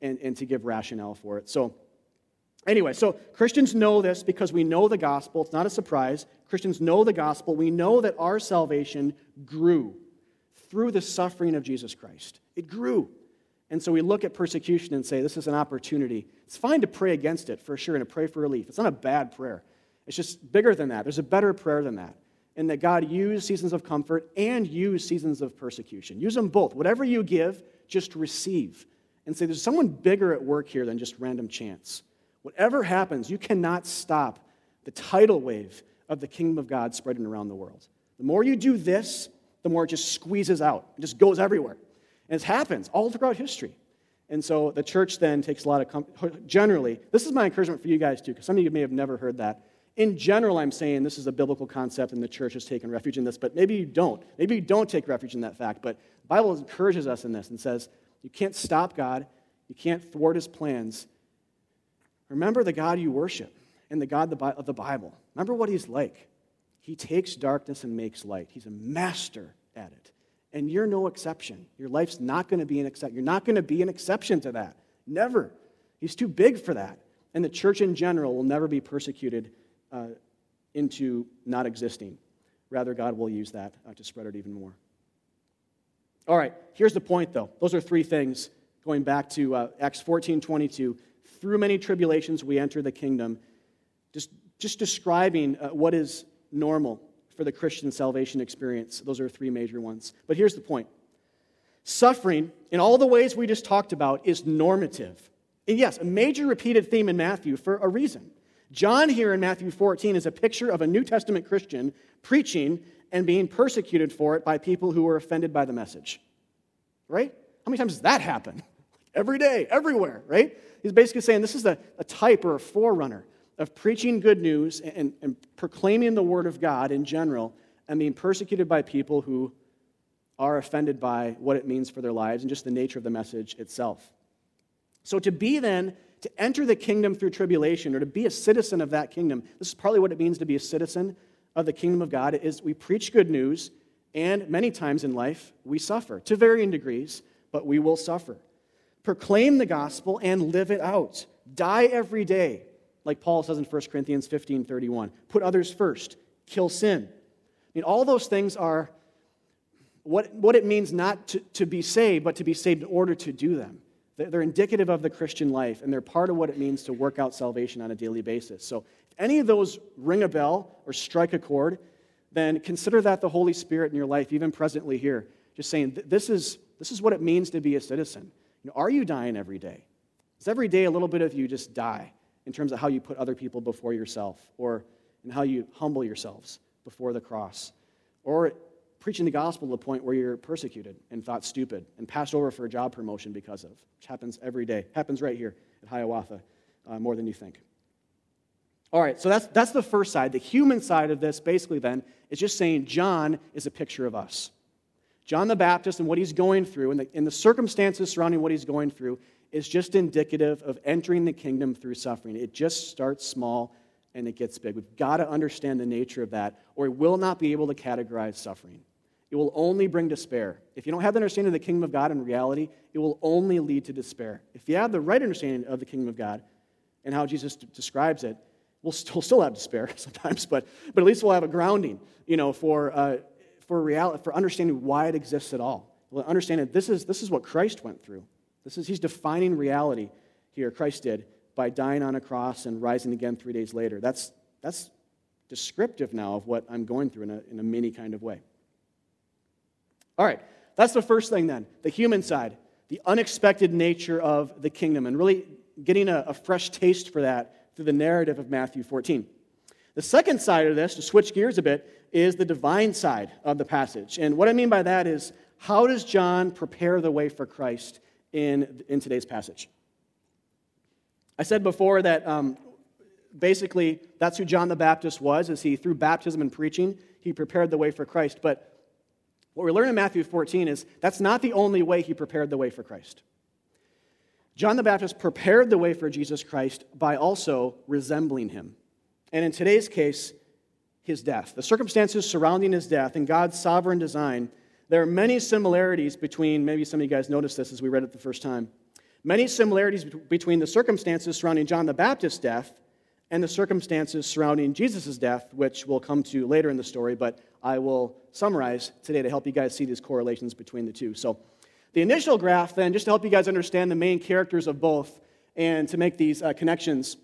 and, 0.01 0.19
and 0.19 0.35
to 0.37 0.45
give 0.45 0.65
rationale 0.65 1.15
for 1.15 1.37
it. 1.37 1.49
So, 1.49 1.73
Anyway, 2.65 2.93
so 2.93 3.13
Christians 3.33 3.75
know 3.75 4.01
this 4.01 4.23
because 4.23 4.53
we 4.53 4.63
know 4.63 4.87
the 4.87 4.97
gospel. 4.97 5.41
It's 5.41 5.53
not 5.53 5.65
a 5.65 5.69
surprise. 5.69 6.25
Christians 6.47 6.79
know 6.79 7.03
the 7.03 7.13
gospel. 7.13 7.55
We 7.55 7.71
know 7.71 8.01
that 8.01 8.15
our 8.17 8.39
salvation 8.39 9.13
grew 9.45 9.95
through 10.69 10.91
the 10.91 11.01
suffering 11.01 11.55
of 11.55 11.63
Jesus 11.63 11.93
Christ. 11.93 12.39
It 12.55 12.67
grew. 12.67 13.09
And 13.69 13.81
so 13.81 13.91
we 13.91 14.01
look 14.01 14.23
at 14.23 14.33
persecution 14.33 14.93
and 14.93 15.05
say, 15.05 15.21
this 15.21 15.35
is 15.35 15.47
an 15.47 15.55
opportunity. 15.55 16.27
It's 16.45 16.57
fine 16.57 16.81
to 16.81 16.87
pray 16.87 17.13
against 17.13 17.49
it, 17.49 17.59
for 17.59 17.75
sure, 17.75 17.95
and 17.95 18.07
to 18.07 18.11
pray 18.11 18.27
for 18.27 18.39
relief. 18.41 18.69
It's 18.69 18.77
not 18.77 18.87
a 18.87 18.91
bad 18.91 19.35
prayer. 19.35 19.63
It's 20.05 20.15
just 20.15 20.51
bigger 20.51 20.75
than 20.75 20.89
that. 20.89 21.03
There's 21.03 21.19
a 21.19 21.23
better 21.23 21.53
prayer 21.53 21.83
than 21.83 21.95
that. 21.95 22.15
And 22.55 22.69
that 22.69 22.77
God 22.77 23.09
use 23.09 23.45
seasons 23.47 23.73
of 23.73 23.83
comfort 23.83 24.29
and 24.37 24.67
use 24.67 25.07
seasons 25.07 25.41
of 25.41 25.57
persecution. 25.57 26.19
Use 26.19 26.35
them 26.35 26.49
both. 26.49 26.75
Whatever 26.75 27.03
you 27.03 27.23
give, 27.23 27.63
just 27.87 28.15
receive. 28.15 28.85
And 29.25 29.35
say, 29.35 29.47
there's 29.47 29.61
someone 29.61 29.87
bigger 29.87 30.33
at 30.33 30.43
work 30.43 30.67
here 30.67 30.85
than 30.85 30.99
just 30.99 31.15
random 31.17 31.47
chance. 31.47 32.03
Whatever 32.43 32.83
happens, 32.83 33.29
you 33.29 33.37
cannot 33.37 33.87
stop 33.87 34.39
the 34.85 34.91
tidal 34.91 35.41
wave 35.41 35.81
of 36.09 36.19
the 36.19 36.27
kingdom 36.27 36.57
of 36.57 36.67
God 36.67 36.93
spreading 36.93 37.25
around 37.25 37.47
the 37.47 37.55
world. 37.55 37.87
The 38.17 38.25
more 38.25 38.43
you 38.43 38.55
do 38.55 38.77
this, 38.77 39.29
the 39.63 39.69
more 39.69 39.85
it 39.85 39.87
just 39.87 40.11
squeezes 40.11 40.61
out. 40.61 40.89
It 40.97 41.01
just 41.01 41.17
goes 41.17 41.39
everywhere. 41.39 41.77
And 42.29 42.39
it 42.39 42.43
happens 42.43 42.89
all 42.89 43.09
throughout 43.09 43.37
history. 43.37 43.73
And 44.29 44.43
so 44.43 44.71
the 44.71 44.83
church 44.83 45.19
then 45.19 45.41
takes 45.41 45.65
a 45.65 45.69
lot 45.69 45.81
of, 45.81 46.47
generally, 46.47 46.99
this 47.11 47.25
is 47.25 47.31
my 47.31 47.45
encouragement 47.45 47.81
for 47.81 47.87
you 47.87 47.97
guys 47.97 48.21
too, 48.21 48.33
because 48.33 48.45
some 48.45 48.57
of 48.57 48.63
you 48.63 48.71
may 48.71 48.81
have 48.81 48.91
never 48.91 49.17
heard 49.17 49.37
that, 49.37 49.63
In 49.95 50.17
general, 50.17 50.57
I'm 50.57 50.71
saying 50.71 51.03
this 51.03 51.19
is 51.19 51.27
a 51.27 51.31
biblical 51.31 51.67
concept 51.67 52.13
and 52.13 52.23
the 52.23 52.27
church 52.27 52.53
has 52.53 52.65
taken 52.65 52.89
refuge 52.89 53.17
in 53.17 53.23
this, 53.23 53.37
but 53.37 53.55
maybe 53.55 53.75
you 53.75 53.85
don't. 53.85 54.23
Maybe 54.39 54.55
you 54.55 54.61
don't 54.61 54.89
take 54.89 55.07
refuge 55.07 55.35
in 55.35 55.41
that 55.41 55.57
fact, 55.57 55.81
but 55.83 55.97
the 56.21 56.27
Bible 56.27 56.55
encourages 56.55 57.05
us 57.05 57.25
in 57.25 57.31
this 57.31 57.49
and 57.51 57.59
says 57.59 57.89
you 58.23 58.29
can't 58.29 58.55
stop 58.55 58.95
God, 58.95 59.27
you 59.67 59.75
can't 59.75 60.03
thwart 60.11 60.35
his 60.35 60.47
plans. 60.47 61.05
Remember 62.33 62.63
the 62.63 62.73
God 62.73 62.99
you 62.99 63.11
worship 63.11 63.55
and 63.91 64.01
the 64.01 64.07
God 64.07 64.33
of 64.41 64.65
the 64.65 64.73
Bible. 64.73 65.15
Remember 65.35 65.53
what 65.53 65.69
he's 65.69 65.87
like. 65.87 66.27
He 66.81 66.95
takes 66.95 67.35
darkness 67.35 67.83
and 67.83 67.95
makes 67.95 68.25
light. 68.25 68.49
He's 68.49 68.65
a 68.65 68.71
master 68.71 69.53
at 69.75 69.91
it. 69.91 70.11
And 70.51 70.69
you're 70.69 70.87
no 70.87 71.05
exception. 71.07 71.67
Your 71.77 71.89
life's 71.89 72.19
not 72.19 72.49
going 72.49 72.59
to 72.59 72.65
be 72.65 72.79
an 72.79 72.87
exception. 72.87 73.15
You're 73.15 73.23
not 73.23 73.45
going 73.45 73.55
to 73.55 73.61
be 73.61 73.81
an 73.83 73.89
exception 73.89 74.41
to 74.41 74.51
that. 74.53 74.75
Never. 75.05 75.51
He's 75.99 76.15
too 76.15 76.27
big 76.27 76.59
for 76.59 76.73
that. 76.73 76.97
And 77.35 77.45
the 77.45 77.49
church 77.49 77.81
in 77.81 77.93
general 77.93 78.35
will 78.35 78.43
never 78.43 78.67
be 78.67 78.81
persecuted 78.81 79.51
uh, 79.91 80.07
into 80.73 81.27
not 81.45 81.67
existing. 81.67 82.17
Rather, 82.71 82.95
God 82.95 83.15
will 83.15 83.29
use 83.29 83.51
that 83.51 83.75
uh, 83.87 83.93
to 83.93 84.03
spread 84.03 84.25
it 84.25 84.35
even 84.35 84.53
more. 84.53 84.75
All 86.27 86.37
right, 86.37 86.53
here's 86.73 86.93
the 86.93 87.01
point, 87.01 87.33
though. 87.33 87.49
Those 87.61 87.75
are 87.75 87.81
three 87.81 88.03
things 88.03 88.49
going 88.83 89.03
back 89.03 89.29
to 89.31 89.55
uh, 89.55 89.67
Acts 89.79 90.01
14 90.01 90.41
22. 90.41 90.97
Through 91.39 91.57
many 91.57 91.77
tribulations, 91.77 92.43
we 92.43 92.59
enter 92.59 92.81
the 92.81 92.91
kingdom. 92.91 93.39
Just, 94.13 94.29
just 94.59 94.79
describing 94.79 95.57
uh, 95.57 95.69
what 95.69 95.93
is 95.93 96.25
normal 96.51 97.01
for 97.35 97.43
the 97.43 97.51
Christian 97.51 97.91
salvation 97.91 98.41
experience. 98.41 99.01
Those 99.01 99.19
are 99.19 99.27
three 99.27 99.49
major 99.49 99.81
ones. 99.81 100.13
But 100.27 100.37
here's 100.37 100.55
the 100.55 100.61
point 100.61 100.87
suffering, 101.83 102.51
in 102.71 102.79
all 102.79 102.97
the 102.97 103.07
ways 103.07 103.35
we 103.35 103.47
just 103.47 103.65
talked 103.65 103.93
about, 103.93 104.25
is 104.25 104.45
normative. 104.45 105.29
And 105.67 105.77
yes, 105.77 105.97
a 105.97 106.03
major 106.03 106.45
repeated 106.47 106.89
theme 106.89 107.09
in 107.09 107.17
Matthew 107.17 107.57
for 107.57 107.77
a 107.77 107.87
reason. 107.87 108.31
John, 108.71 109.09
here 109.09 109.33
in 109.33 109.39
Matthew 109.39 109.69
14, 109.71 110.15
is 110.15 110.25
a 110.25 110.31
picture 110.31 110.69
of 110.69 110.81
a 110.81 110.87
New 110.87 111.03
Testament 111.03 111.47
Christian 111.47 111.93
preaching 112.21 112.79
and 113.11 113.25
being 113.25 113.47
persecuted 113.47 114.11
for 114.11 114.35
it 114.35 114.43
by 114.43 114.57
people 114.57 114.91
who 114.91 115.03
were 115.03 115.15
offended 115.15 115.53
by 115.53 115.65
the 115.65 115.73
message. 115.73 116.19
Right? 117.07 117.33
How 117.65 117.69
many 117.69 117.77
times 117.77 117.93
does 117.93 118.01
that 118.01 118.21
happen? 118.21 118.63
Every 119.15 119.37
day, 119.37 119.67
everywhere, 119.69 120.23
right? 120.25 120.57
He's 120.83 120.91
basically 120.91 121.21
saying 121.21 121.41
this 121.41 121.55
is 121.55 121.65
a, 121.65 121.77
a 121.97 122.03
type 122.03 122.45
or 122.45 122.55
a 122.55 122.59
forerunner 122.59 123.25
of 123.57 123.73
preaching 123.73 124.19
good 124.19 124.41
news 124.41 124.81
and, 124.81 125.13
and 125.21 125.35
proclaiming 125.55 126.13
the 126.13 126.23
word 126.23 126.45
of 126.45 126.59
God 126.59 126.91
in 126.91 127.05
general 127.05 127.53
and 127.87 127.99
being 127.99 128.13
persecuted 128.13 128.67
by 128.67 128.81
people 128.81 129.21
who 129.21 129.53
are 130.37 130.57
offended 130.57 130.99
by 130.99 131.35
what 131.39 131.55
it 131.55 131.65
means 131.65 131.89
for 131.89 132.01
their 132.01 132.11
lives 132.11 132.43
and 132.43 132.49
just 132.49 132.65
the 132.65 132.71
nature 132.71 132.99
of 132.99 133.03
the 133.03 133.09
message 133.09 133.55
itself. 133.59 134.11
So, 135.03 135.19
to 135.19 135.31
be 135.31 135.59
then, 135.59 135.95
to 136.21 136.41
enter 136.41 136.65
the 136.65 136.75
kingdom 136.75 137.15
through 137.15 137.29
tribulation 137.29 137.95
or 137.95 137.99
to 137.99 138.05
be 138.05 138.25
a 138.25 138.31
citizen 138.31 138.81
of 138.81 138.89
that 138.91 139.11
kingdom, 139.11 139.43
this 139.59 139.69
is 139.69 139.73
partly 139.73 139.99
what 139.99 140.11
it 140.11 140.19
means 140.19 140.37
to 140.39 140.45
be 140.45 140.55
a 140.55 140.59
citizen 140.59 141.15
of 141.55 141.65
the 141.65 141.73
kingdom 141.73 142.01
of 142.01 142.09
God, 142.09 142.33
is 142.35 142.61
we 142.61 142.73
preach 142.73 143.13
good 143.13 143.29
news, 143.29 143.71
and 144.15 144.49
many 144.49 144.71
times 144.71 145.03
in 145.03 145.13
life 145.13 145.53
we 145.63 145.77
suffer 145.77 146.19
to 146.21 146.35
varying 146.35 146.71
degrees, 146.71 147.21
but 147.51 147.65
we 147.65 147.79
will 147.79 147.97
suffer. 147.97 148.37
Proclaim 149.03 149.57
the 149.57 149.65
gospel 149.65 150.19
and 150.23 150.53
live 150.53 150.71
it 150.71 150.81
out. 150.81 151.25
Die 151.53 151.85
every 151.85 152.25
day 152.25 152.63
like 153.05 153.21
Paul 153.21 153.43
says 153.43 153.57
in 153.57 153.65
1 153.65 153.81
Corinthians 153.91 154.27
15 154.27 154.65
31. 154.65 155.11
Put 155.29 155.43
others 155.43 155.71
first, 155.71 156.17
kill 156.45 156.69
sin. 156.69 157.07
I 157.11 157.71
mean, 157.75 157.83
all 157.83 158.05
those 158.05 158.27
things 158.27 158.55
are 158.55 158.89
what, 160.03 160.33
what 160.33 160.55
it 160.55 160.65
means 160.65 160.93
not 160.93 161.27
to, 161.29 161.39
to 161.53 161.65
be 161.65 161.81
saved, 161.81 162.23
but 162.23 162.35
to 162.37 162.43
be 162.43 162.53
saved 162.53 162.81
in 162.81 162.87
order 162.87 163.15
to 163.15 163.31
do 163.31 163.55
them. 163.55 163.79
They're 164.17 164.41
indicative 164.41 164.89
of 164.89 165.01
the 165.01 165.09
Christian 165.09 165.49
life, 165.49 165.81
and 165.81 165.91
they're 165.91 166.01
part 166.01 166.29
of 166.29 166.35
what 166.35 166.49
it 166.49 166.57
means 166.57 166.83
to 166.83 166.93
work 166.93 167.17
out 167.17 167.33
salvation 167.33 167.81
on 167.81 167.89
a 167.89 167.95
daily 167.95 168.21
basis. 168.21 168.63
So, 168.63 168.85
if 169.09 169.15
any 169.17 169.39
of 169.39 169.47
those 169.47 169.79
ring 169.97 170.23
a 170.23 170.27
bell 170.27 170.79
or 170.85 170.93
strike 170.93 171.33
a 171.33 171.39
chord, 171.39 171.79
then 172.31 172.59
consider 172.59 173.01
that 173.01 173.21
the 173.21 173.29
Holy 173.29 173.53
Spirit 173.53 173.91
in 173.91 173.97
your 173.97 174.05
life, 174.05 174.31
even 174.31 174.51
presently 174.51 174.97
here, 174.97 175.27
just 175.55 175.69
saying, 175.69 175.97
this 176.05 176.29
is, 176.29 176.57
this 176.79 176.91
is 176.91 177.01
what 177.01 177.13
it 177.13 177.21
means 177.21 177.49
to 177.51 177.61
be 177.61 177.75
a 177.75 177.81
citizen. 177.81 178.31
You 178.63 178.69
know, 178.69 178.73
are 178.75 178.89
you 178.89 179.05
dying 179.05 179.37
every 179.37 179.59
day? 179.59 179.85
Is 180.39 180.47
every 180.47 180.67
day 180.67 180.85
a 180.85 180.91
little 180.91 181.07
bit 181.07 181.21
of 181.21 181.33
you 181.33 181.47
just 181.47 181.73
die? 181.73 182.13
in 182.45 182.51
terms 182.51 182.71
of 182.71 182.79
how 182.79 182.87
you 182.87 182.99
put 182.99 183.17
other 183.17 183.35
people 183.35 183.61
before 183.61 183.93
yourself 183.93 184.39
or 184.57 184.85
in 185.23 185.29
how 185.29 185.43
you 185.43 185.67
humble 185.73 186.03
yourselves 186.03 186.59
before 186.83 187.13
the 187.13 187.21
cross 187.21 187.71
or 188.23 188.53
preaching 188.99 189.25
the 189.25 189.31
gospel 189.31 189.67
to 189.67 189.71
the 189.71 189.77
point 189.77 190.03
where 190.03 190.15
you're 190.15 190.37
persecuted 190.37 190.95
and 191.11 191.23
thought 191.25 191.43
stupid 191.43 191.85
and 191.97 192.07
passed 192.07 192.33
over 192.33 192.51
for 192.51 192.65
a 192.65 192.69
job 192.69 192.93
promotion 192.93 193.31
because 193.31 193.63
of, 193.63 193.71
which 193.71 194.05
happens 194.07 194.39
every 194.41 194.65
day. 194.65 194.85
Happens 194.93 195.21
right 195.21 195.37
here 195.37 195.55
at 195.81 195.89
Hiawatha 195.89 196.41
uh, 196.89 196.99
more 196.99 197.15
than 197.15 197.27
you 197.27 197.33
think. 197.33 197.59
All 198.91 199.01
right, 199.01 199.19
so 199.19 199.27
that's, 199.27 199.47
that's 199.47 199.71
the 199.71 199.81
first 199.81 200.11
side. 200.11 200.31
The 200.31 200.37
human 200.37 200.79
side 200.79 201.09
of 201.09 201.19
this, 201.19 201.39
basically, 201.39 201.79
then, 201.79 202.03
is 202.29 202.39
just 202.39 202.57
saying 202.57 202.85
John 202.85 203.39
is 203.53 203.65
a 203.65 203.71
picture 203.71 204.05
of 204.05 204.13
us. 204.13 204.51
John 205.25 205.47
the 205.47 205.55
Baptist 205.55 205.99
and 205.99 206.07
what 206.07 206.17
he's 206.17 206.33
going 206.33 206.65
through 206.65 206.91
and 206.91 206.99
the, 206.99 207.07
and 207.13 207.25
the 207.25 207.31
circumstances 207.31 208.11
surrounding 208.11 208.41
what 208.41 208.51
he's 208.51 208.65
going 208.65 208.91
through 208.91 209.19
is 209.51 209.67
just 209.67 209.95
indicative 209.95 210.61
of 210.63 210.79
entering 210.83 211.25
the 211.25 211.31
kingdom 211.31 211.73
through 211.75 211.93
suffering. 211.93 212.35
It 212.35 212.53
just 212.53 212.89
starts 212.89 213.25
small 213.25 213.75
and 214.15 214.27
it 214.27 214.35
gets 214.35 214.57
big. 214.57 214.75
We've 214.75 214.95
got 214.95 215.17
to 215.17 215.29
understand 215.29 215.79
the 215.79 215.85
nature 215.85 216.23
of 216.23 216.31
that, 216.31 216.59
or 216.75 216.89
we 216.89 216.97
will 216.97 217.17
not 217.17 217.39
be 217.39 217.51
able 217.51 217.67
to 217.67 217.73
categorize 217.73 218.35
suffering. 218.35 218.81
It 219.31 219.35
will 219.35 219.51
only 219.55 219.87
bring 219.87 220.07
despair. 220.07 220.59
If 220.75 220.85
you 220.85 220.91
don't 220.91 221.01
have 221.01 221.15
the 221.15 221.17
understanding 221.17 221.47
of 221.47 221.53
the 221.53 221.65
kingdom 221.65 221.83
of 221.83 221.91
God 221.91 222.11
in 222.11 222.23
reality, 222.23 222.69
it 222.93 222.99
will 222.99 223.17
only 223.21 223.59
lead 223.59 223.85
to 223.85 223.93
despair. 223.93 224.41
If 224.53 224.69
you 224.69 224.75
have 224.75 224.91
the 224.91 225.01
right 225.01 225.21
understanding 225.21 225.67
of 225.67 225.79
the 225.79 225.85
kingdom 225.85 226.07
of 226.07 226.15
God 226.15 226.43
and 227.03 227.15
how 227.15 227.25
Jesus 227.25 227.55
d- 227.55 227.67
describes 227.73 228.23
it, 228.23 228.37
we'll 228.83 228.91
still, 228.91 229.21
still 229.21 229.41
have 229.41 229.55
despair 229.55 229.89
sometimes, 229.95 230.45
but, 230.45 230.67
but 230.93 231.01
at 231.01 231.07
least 231.07 231.23
we'll 231.23 231.33
have 231.33 231.43
a 231.43 231.47
grounding, 231.47 231.99
you 232.27 232.37
know, 232.37 232.53
for, 232.53 232.95
uh, 232.95 233.17
for, 233.73 233.81
reality, 233.81 234.23
for 234.23 234.35
understanding 234.35 234.83
why 234.83 235.07
it 235.07 235.15
exists 235.15 235.51
at 235.51 235.59
all. 235.59 235.97
We'll 236.11 236.23
understand 236.25 236.61
that 236.61 236.73
this 236.73 236.89
is, 236.89 237.05
this 237.05 237.23
is 237.23 237.31
what 237.31 237.41
Christ 237.41 237.83
went 237.83 238.03
through. 238.03 238.23
This 238.63 238.77
is, 238.77 238.85
he's 238.85 238.99
defining 238.99 239.57
reality 239.57 240.11
here, 240.51 240.69
Christ 240.69 241.01
did, 241.01 241.25
by 241.55 241.71
dying 241.71 242.03
on 242.03 242.13
a 242.13 242.21
cross 242.21 242.67
and 242.67 242.83
rising 242.83 243.13
again 243.13 243.35
three 243.35 243.51
days 243.51 243.73
later. 243.73 243.99
That's, 243.99 244.31
that's 244.61 244.91
descriptive 245.49 246.13
now 246.13 246.35
of 246.35 246.45
what 246.45 246.67
I'm 246.69 246.85
going 246.85 247.09
through 247.09 247.23
in 247.23 247.29
a, 247.31 247.41
in 247.49 247.59
a 247.59 247.63
mini 247.63 247.89
kind 247.89 248.13
of 248.13 248.21
way. 248.21 248.41
All 250.19 250.25
right, 250.27 250.39
that's 250.75 250.93
the 250.93 251.01
first 251.01 251.31
thing 251.31 251.47
then 251.47 251.65
the 251.81 251.89
human 251.89 252.21
side, 252.21 252.55
the 252.89 253.01
unexpected 253.07 253.73
nature 253.73 254.21
of 254.21 254.61
the 254.61 254.69
kingdom, 254.69 255.07
and 255.07 255.17
really 255.17 255.47
getting 255.83 256.09
a, 256.09 256.25
a 256.27 256.35
fresh 256.35 256.69
taste 256.69 257.11
for 257.11 257.23
that 257.23 257.75
through 257.75 257.85
the 257.85 257.93
narrative 257.93 258.37
of 258.37 258.51
Matthew 258.51 258.83
14. 258.83 259.25
The 259.95 260.03
second 260.03 260.41
side 260.43 260.67
of 260.67 260.75
this, 260.75 260.93
to 260.93 261.01
switch 261.01 261.33
gears 261.33 261.57
a 261.57 261.63
bit, 261.63 262.02
is 262.13 262.35
the 262.35 262.45
divine 262.45 262.93
side 262.93 263.31
of 263.43 263.57
the 263.57 263.65
passage. 263.65 264.17
And 264.19 264.37
what 264.37 264.47
I 264.47 264.53
mean 264.53 264.69
by 264.69 264.83
that 264.83 265.07
is 265.07 265.33
how 265.57 265.87
does 265.87 266.03
John 266.03 266.51
prepare 266.51 267.01
the 267.01 267.11
way 267.11 267.27
for 267.27 267.45
Christ 267.45 267.99
in, 268.33 268.83
in 268.89 268.99
today's 268.99 269.25
passage. 269.25 269.69
I 271.39 271.43
said 271.43 271.63
before 271.63 272.01
that 272.01 272.27
um, 272.27 272.57
basically 273.37 274.01
that's 274.19 274.37
who 274.37 274.45
John 274.45 274.67
the 274.67 274.75
Baptist 274.75 275.21
was, 275.21 275.49
as 275.49 275.61
he, 275.61 275.75
through 275.75 275.95
baptism 275.95 276.41
and 276.41 276.51
preaching, 276.51 276.97
he 277.21 277.31
prepared 277.31 277.71
the 277.71 277.77
way 277.77 277.91
for 277.91 278.05
Christ. 278.05 278.39
But 278.41 278.69
what 279.53 279.63
we 279.63 279.71
learn 279.71 279.87
in 279.87 279.95
Matthew 279.95 280.23
14 280.23 280.67
is 280.67 280.85
that's 280.99 281.21
not 281.21 281.41
the 281.41 281.53
only 281.53 281.83
way 281.83 282.01
he 282.01 282.13
prepared 282.13 282.49
the 282.49 282.57
way 282.57 282.69
for 282.69 282.83
Christ. 282.83 283.21
John 284.55 284.75
the 284.75 284.83
Baptist 284.83 285.17
prepared 285.17 285.69
the 285.69 285.77
way 285.77 285.93
for 285.93 286.09
Jesus 286.09 286.43
Christ 286.43 286.83
by 286.93 287.15
also 287.15 287.75
resembling 287.87 288.49
him. 288.49 288.75
And 289.31 289.43
in 289.43 289.51
today's 289.51 289.89
case, 289.89 290.33
his 291.03 291.21
death. 291.21 291.53
The 291.55 291.63
circumstances 291.63 292.29
surrounding 292.29 292.71
his 292.71 292.87
death 292.87 293.15
and 293.15 293.27
God's 293.27 293.59
sovereign 293.59 293.99
design 293.99 294.49
there 294.89 295.01
are 295.01 295.07
many 295.07 295.39
similarities 295.39 296.15
between, 296.15 296.65
maybe 296.65 296.85
some 296.85 296.99
of 296.99 297.03
you 297.03 297.09
guys 297.09 297.27
noticed 297.29 297.57
this 297.57 297.71
as 297.71 297.81
we 297.81 297.89
read 297.89 298.03
it 298.03 298.11
the 298.11 298.19
first 298.19 298.41
time, 298.41 298.69
many 299.23 299.47
similarities 299.47 300.03
between 300.03 300.59
the 300.59 300.67
circumstances 300.67 301.37
surrounding 301.37 301.65
John 301.65 301.85
the 301.85 301.95
Baptist's 301.95 302.37
death 302.37 302.73
and 303.31 303.41
the 303.41 303.47
circumstances 303.47 304.27
surrounding 304.27 304.73
Jesus' 304.73 305.17
death, 305.17 305.51
which 305.53 305.87
we'll 305.87 305.99
come 305.99 306.21
to 306.23 306.45
later 306.45 306.69
in 306.69 306.77
the 306.77 306.83
story, 306.83 307.15
but 307.15 307.39
I 307.63 307.79
will 307.79 308.15
summarize 308.33 308.91
today 309.01 309.21
to 309.21 309.29
help 309.29 309.47
you 309.47 309.51
guys 309.51 309.75
see 309.75 309.85
these 309.85 309.99
correlations 309.99 310.53
between 310.53 310.85
the 310.85 310.93
two. 310.93 311.15
So, 311.15 311.39
the 311.93 312.01
initial 312.01 312.37
graph, 312.37 312.75
then, 312.75 312.93
just 312.93 313.05
to 313.05 313.11
help 313.11 313.23
you 313.23 313.31
guys 313.31 313.47
understand 313.47 313.89
the 313.89 313.95
main 313.95 314.19
characters 314.19 314.67
of 314.67 314.79
both 314.79 315.19
and 315.55 315.87
to 315.89 315.97
make 315.97 316.17
these 316.17 316.43
uh, 316.43 316.53
connections. 316.53 317.17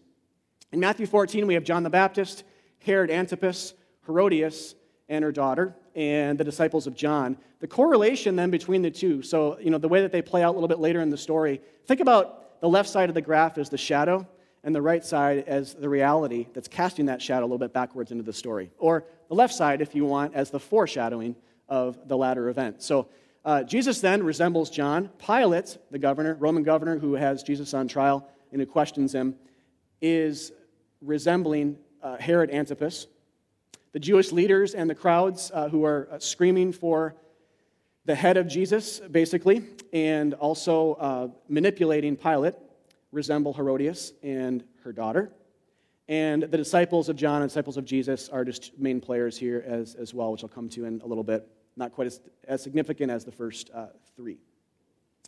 In 0.72 0.80
Matthew 0.80 1.06
14, 1.06 1.46
we 1.46 1.56
have 1.56 1.64
John 1.64 1.84
the 1.84 1.90
Baptist, 1.90 2.44
Herod 2.80 3.12
Antipas, 3.12 3.74
Herodias, 4.06 4.76
and 5.08 5.24
her 5.24 5.32
daughter 5.32 5.76
and 5.96 6.38
the 6.38 6.44
disciples 6.44 6.88
of 6.88 6.96
John. 6.96 7.38
The 7.60 7.68
correlation 7.68 8.36
then 8.36 8.52
between 8.52 8.82
the 8.82 8.92
two, 8.92 9.22
so 9.22 9.58
you 9.60 9.70
know 9.70 9.78
the 9.78 9.88
way 9.88 10.02
that 10.02 10.12
they 10.12 10.22
play 10.22 10.44
out 10.44 10.52
a 10.52 10.56
little 10.56 10.68
bit 10.68 10.80
later 10.80 11.02
in 11.02 11.10
the 11.10 11.18
story. 11.18 11.62
Think 11.86 12.00
about 12.00 12.62
the 12.62 12.70
left 12.70 12.90
side 12.90 13.10
of 13.10 13.16
the 13.16 13.22
graph 13.22 13.58
as 13.58 13.70
the 13.70 13.78
shadow, 13.78 14.28
and 14.64 14.76
the 14.76 14.82
right 14.82 15.04
side 15.04 15.46
as 15.48 15.74
the 15.74 15.88
reality 15.88 16.48
that's 16.54 16.68
casting 16.68 17.06
that 17.06 17.22
shadow 17.22 17.44
a 17.44 17.48
little 17.48 17.58
bit 17.58 17.74
backwards 17.74 18.12
into 18.12 18.24
the 18.24 18.34
story, 18.34 18.72
or 18.78 19.06
the 19.30 19.36
left 19.36 19.54
side, 19.54 19.82
if 19.82 19.96
you 19.96 20.06
want, 20.06 20.34
as 20.36 20.50
the 20.50 20.60
foreshadowing 20.60 21.36
of 21.68 21.98
the 22.08 22.18
latter 22.18 22.50
event. 22.50 22.82
So 22.82 23.08
uh, 23.46 23.64
Jesus 23.64 24.02
then 24.02 24.24
resembles 24.24 24.70
John. 24.70 25.10
Pilate, 25.26 25.78
the 25.92 26.00
governor, 26.00 26.36
Roman 26.36 26.64
governor, 26.64 26.98
who 26.98 27.14
has 27.14 27.44
Jesus 27.44 27.74
on 27.74 27.88
trial 27.88 28.28
and 28.52 28.60
who 28.60 28.66
questions 28.66 29.14
him, 29.14 29.36
is 30.02 30.52
resembling 31.02 31.78
uh, 32.02 32.18
Herod 32.18 32.52
Antipas, 32.52 33.08
the 33.92 34.00
Jewish 34.00 34.32
leaders 34.32 34.74
and 34.74 34.90
the 34.90 34.96
crowds 34.96 35.52
uh, 35.54 35.70
who 35.70 35.84
are 35.86 36.08
uh, 36.12 36.20
screaming 36.20 36.72
for 36.72 37.16
the 38.06 38.16
head 38.16 38.38
of 38.38 38.48
Jesus, 38.48 39.00
basically, 39.00 39.64
and 39.94 40.34
also 40.36 40.94
uh, 40.94 41.28
manipulating 41.48 42.16
Pilate, 42.16 42.56
resemble 43.12 43.54
Herodias 43.54 44.14
and 44.24 44.64
her 44.84 44.92
daughter. 44.92 45.32
And 46.08 46.42
the 46.42 46.58
disciples 46.58 47.08
of 47.08 47.16
John 47.16 47.44
and 47.44 47.50
disciples 47.50 47.78
of 47.78 47.86
Jesus 47.86 48.30
are 48.30 48.44
just 48.44 48.78
main 48.80 49.00
players 49.00 49.38
here 49.38 49.64
as, 49.68 49.94
as 49.94 50.14
well, 50.14 50.32
which 50.32 50.44
I'll 50.44 50.50
come 50.50 50.68
to 50.70 50.86
in 50.86 51.02
a 51.02 51.08
little 51.08 51.24
bit. 51.24 51.48
Not 51.78 51.94
quite 51.94 52.08
as, 52.08 52.20
as 52.48 52.64
significant 52.64 53.12
as 53.12 53.24
the 53.24 53.32
first 53.32 53.70
uh, 53.74 53.88
three. 54.16 54.40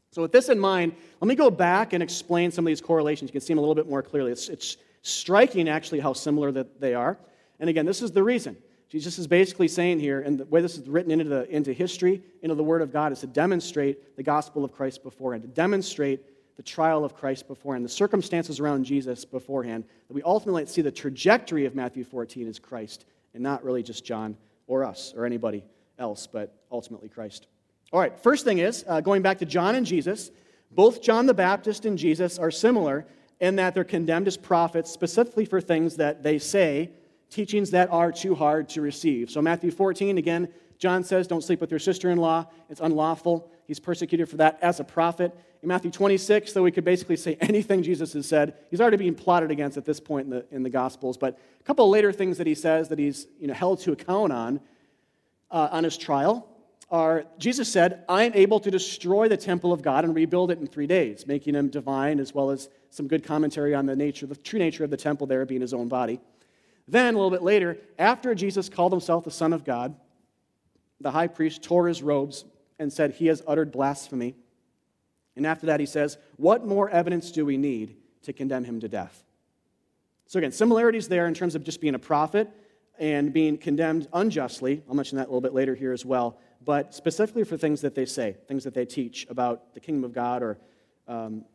So, 0.10 0.24
with 0.24 0.32
this 0.32 0.50
in 0.50 0.60
mind, 0.60 0.94
let 1.22 1.28
me 1.28 1.36
go 1.36 1.52
back 1.52 1.94
and 1.94 2.02
explain 2.02 2.52
some 2.52 2.66
of 2.66 2.68
these 2.68 2.82
correlations. 2.82 3.30
You 3.30 3.34
can 3.34 3.42
see 3.42 3.54
them 3.54 3.60
a 3.60 3.62
little 3.62 3.76
bit 3.76 3.88
more 3.88 4.02
clearly. 4.02 4.32
It's, 4.32 4.50
it's 4.50 4.78
striking, 5.02 5.70
actually, 5.70 6.00
how 6.00 6.14
similar 6.14 6.52
that 6.52 6.80
they 6.80 6.94
are. 6.94 7.18
And 7.60 7.70
again, 7.70 7.86
this 7.86 8.02
is 8.02 8.12
the 8.12 8.24
reason. 8.24 8.58
Jesus 8.90 9.18
is 9.18 9.26
basically 9.26 9.70
saying 9.70 10.00
here, 10.00 10.20
and 10.20 10.38
the 10.38 10.46
way 10.46 10.62
this 10.62 10.78
is 10.78 10.88
written 10.88 11.12
into, 11.12 11.24
the, 11.24 11.50
into 11.50 11.72
history, 11.72 12.22
into 12.42 12.56
the 12.56 12.64
Word 12.64 12.82
of 12.82 12.92
God, 12.92 13.14
is 13.14 13.22
to 13.22 13.28
demonstrate 13.28 14.18
the 14.18 14.24
gospel 14.24 14.66
of 14.66 14.74
Christ 14.74 15.02
beforehand, 15.02 15.44
to 15.44 15.48
demonstrate 15.48 16.26
the 16.58 16.64
trial 16.64 17.06
of 17.06 17.16
Christ 17.16 17.48
beforehand, 17.48 17.86
the 17.86 17.90
circumstances 17.90 18.60
around 18.60 18.84
Jesus 18.84 19.24
beforehand, 19.24 19.86
that 20.08 20.14
we 20.14 20.22
ultimately 20.24 20.66
see 20.66 20.82
the 20.82 20.92
trajectory 20.92 21.66
of 21.66 21.74
Matthew 21.74 22.04
14 22.04 22.48
as 22.50 22.60
Christ, 22.60 23.06
and 23.34 23.42
not 23.42 23.64
really 23.64 23.82
just 23.82 24.04
John 24.04 24.36
or 24.68 24.84
us 24.84 25.14
or 25.16 25.26
anybody 25.26 25.64
else, 25.98 26.28
but 26.28 26.54
ultimately 26.72 27.08
Christ. 27.08 27.48
All 27.94 28.00
right, 28.00 28.20
first 28.20 28.44
thing 28.44 28.58
is, 28.58 28.84
uh, 28.88 29.00
going 29.00 29.22
back 29.22 29.40
to 29.40 29.46
John 29.46 29.76
and 29.76 29.86
Jesus, 29.86 30.32
both 30.70 31.02
John 31.02 31.26
the 31.26 31.34
Baptist 31.34 31.86
and 31.86 31.98
Jesus 31.98 32.38
are 32.38 32.52
similar 32.52 33.06
in 33.42 33.58
that 33.58 33.74
they're 33.74 33.84
condemned 33.84 34.28
as 34.28 34.38
prophets 34.38 34.90
specifically 34.90 35.44
for 35.44 35.60
things 35.60 35.98
that 35.98 36.24
they 36.24 36.40
say 36.40 36.92
teachings 37.30 37.72
that 37.72 37.92
are 37.92 38.12
too 38.12 38.36
hard 38.36 38.70
to 38.70 38.82
receive. 38.82 39.30
So, 39.32 39.42
Matthew 39.42 39.72
14, 39.72 40.18
again, 40.18 40.48
John 40.78 41.04
says, 41.04 41.28
Don't 41.28 41.44
sleep 41.44 41.60
with 41.60 41.72
your 41.72 41.80
sister 41.80 42.10
in 42.12 42.18
law. 42.18 42.46
It's 42.70 42.82
unlawful. 42.82 43.52
He's 43.68 43.80
persecuted 43.80 44.30
for 44.30 44.38
that 44.38 44.60
as 44.62 44.80
a 44.80 44.84
prophet. 44.84 45.36
In 45.64 45.68
Matthew 45.68 45.92
26, 45.92 46.54
though 46.54 46.64
we 46.64 46.72
could 46.72 46.84
basically 46.84 47.16
say 47.16 47.38
anything 47.42 47.84
Jesus 47.84 48.14
has 48.14 48.28
said, 48.28 48.56
he's 48.70 48.80
already 48.80 48.98
being 48.98 49.16
plotted 49.16 49.50
against 49.50 49.78
at 49.78 49.86
this 49.86 50.00
point 50.00 50.26
in 50.26 50.30
the, 50.30 50.46
in 50.52 50.64
the 50.64 50.70
Gospels. 50.70 51.18
But 51.18 51.40
a 51.60 51.64
couple 51.64 51.90
later 51.90 52.12
things 52.12 52.38
that 52.38 52.48
he 52.48 52.56
says 52.56 52.90
that 52.90 53.00
he's 53.00 53.28
you 53.40 53.48
know, 53.48 53.54
held 53.54 53.80
to 53.82 53.92
account 53.92 54.32
on 54.32 54.60
uh, 55.50 55.70
on 55.72 55.84
his 55.84 55.98
trial 55.98 56.48
are 56.92 57.26
Jesus 57.38 57.72
said, 57.72 58.04
I 58.10 58.24
am 58.24 58.34
able 58.36 58.60
to 58.60 58.70
destroy 58.70 59.30
the 59.30 59.38
temple 59.38 59.72
of 59.72 59.82
God 59.82 60.04
and 60.04 60.14
rebuild 60.14 60.52
it 60.52 60.60
in 60.60 60.68
three 60.68 60.88
days, 60.88 61.26
making 61.26 61.56
him 61.56 61.70
divine 61.70 62.20
as 62.20 62.36
well 62.36 62.52
as 62.52 62.70
some 62.90 63.08
good 63.08 63.24
commentary 63.24 63.74
on 63.74 63.86
the 63.86 63.96
nature, 63.96 64.28
the 64.28 64.36
true 64.36 64.60
nature 64.60 64.84
of 64.84 64.90
the 64.90 64.98
temple 64.98 65.26
there 65.26 65.46
being 65.46 65.62
his 65.62 65.74
own 65.74 65.88
body. 65.88 66.20
Then, 66.88 67.14
a 67.14 67.18
little 67.18 67.32
bit 67.32 67.44
later, 67.44 67.78
after 67.98 68.36
Jesus 68.36 68.68
called 68.68 68.92
himself 68.92 69.24
the 69.24 69.32
Son 69.32 69.54
of 69.54 69.64
God, 69.64 69.96
the 71.00 71.12
high 71.12 71.28
priest 71.28 71.64
tore 71.64 71.88
his 71.88 72.04
robes 72.04 72.44
and 72.78 72.92
said, 72.92 73.14
He 73.14 73.28
has 73.28 73.42
uttered 73.48 73.72
blasphemy. 73.72 74.36
And 75.38 75.48
after 75.48 75.68
that, 75.68 75.80
he 75.80 75.86
says, 75.86 76.18
What 76.36 76.68
more 76.68 76.90
evidence 76.90 77.32
do 77.32 77.46
we 77.46 77.56
need 77.56 77.96
to 78.24 78.34
condemn 78.34 78.66
him 78.66 78.82
to 78.82 78.90
death? 78.90 79.24
So, 80.28 80.40
again, 80.40 80.52
similarities 80.52 81.08
there 81.08 81.28
in 81.28 81.34
terms 81.34 81.56
of 81.56 81.64
just 81.64 81.80
being 81.80 81.96
a 81.96 82.00
prophet 82.00 82.50
and 83.00 83.34
being 83.34 83.58
condemned 83.58 84.08
unjustly. 84.14 84.84
I'll 84.88 84.96
mention 84.96 85.18
that 85.18 85.24
a 85.24 85.30
little 85.30 85.42
bit 85.42 85.54
later 85.54 85.76
here 85.76 85.92
as 85.92 86.06
well. 86.06 86.40
But 86.64 86.94
specifically 86.94 87.44
for 87.44 87.58
things 87.58 87.82
that 87.82 87.96
they 87.96 88.06
say, 88.06 88.38
things 88.48 88.64
that 88.64 88.74
they 88.74 88.86
teach 88.86 89.26
about 89.30 89.74
the 89.74 89.80
kingdom 89.80 90.04
of 90.04 90.14
God 90.14 90.44
or 90.44 90.60
um, 91.08 91.46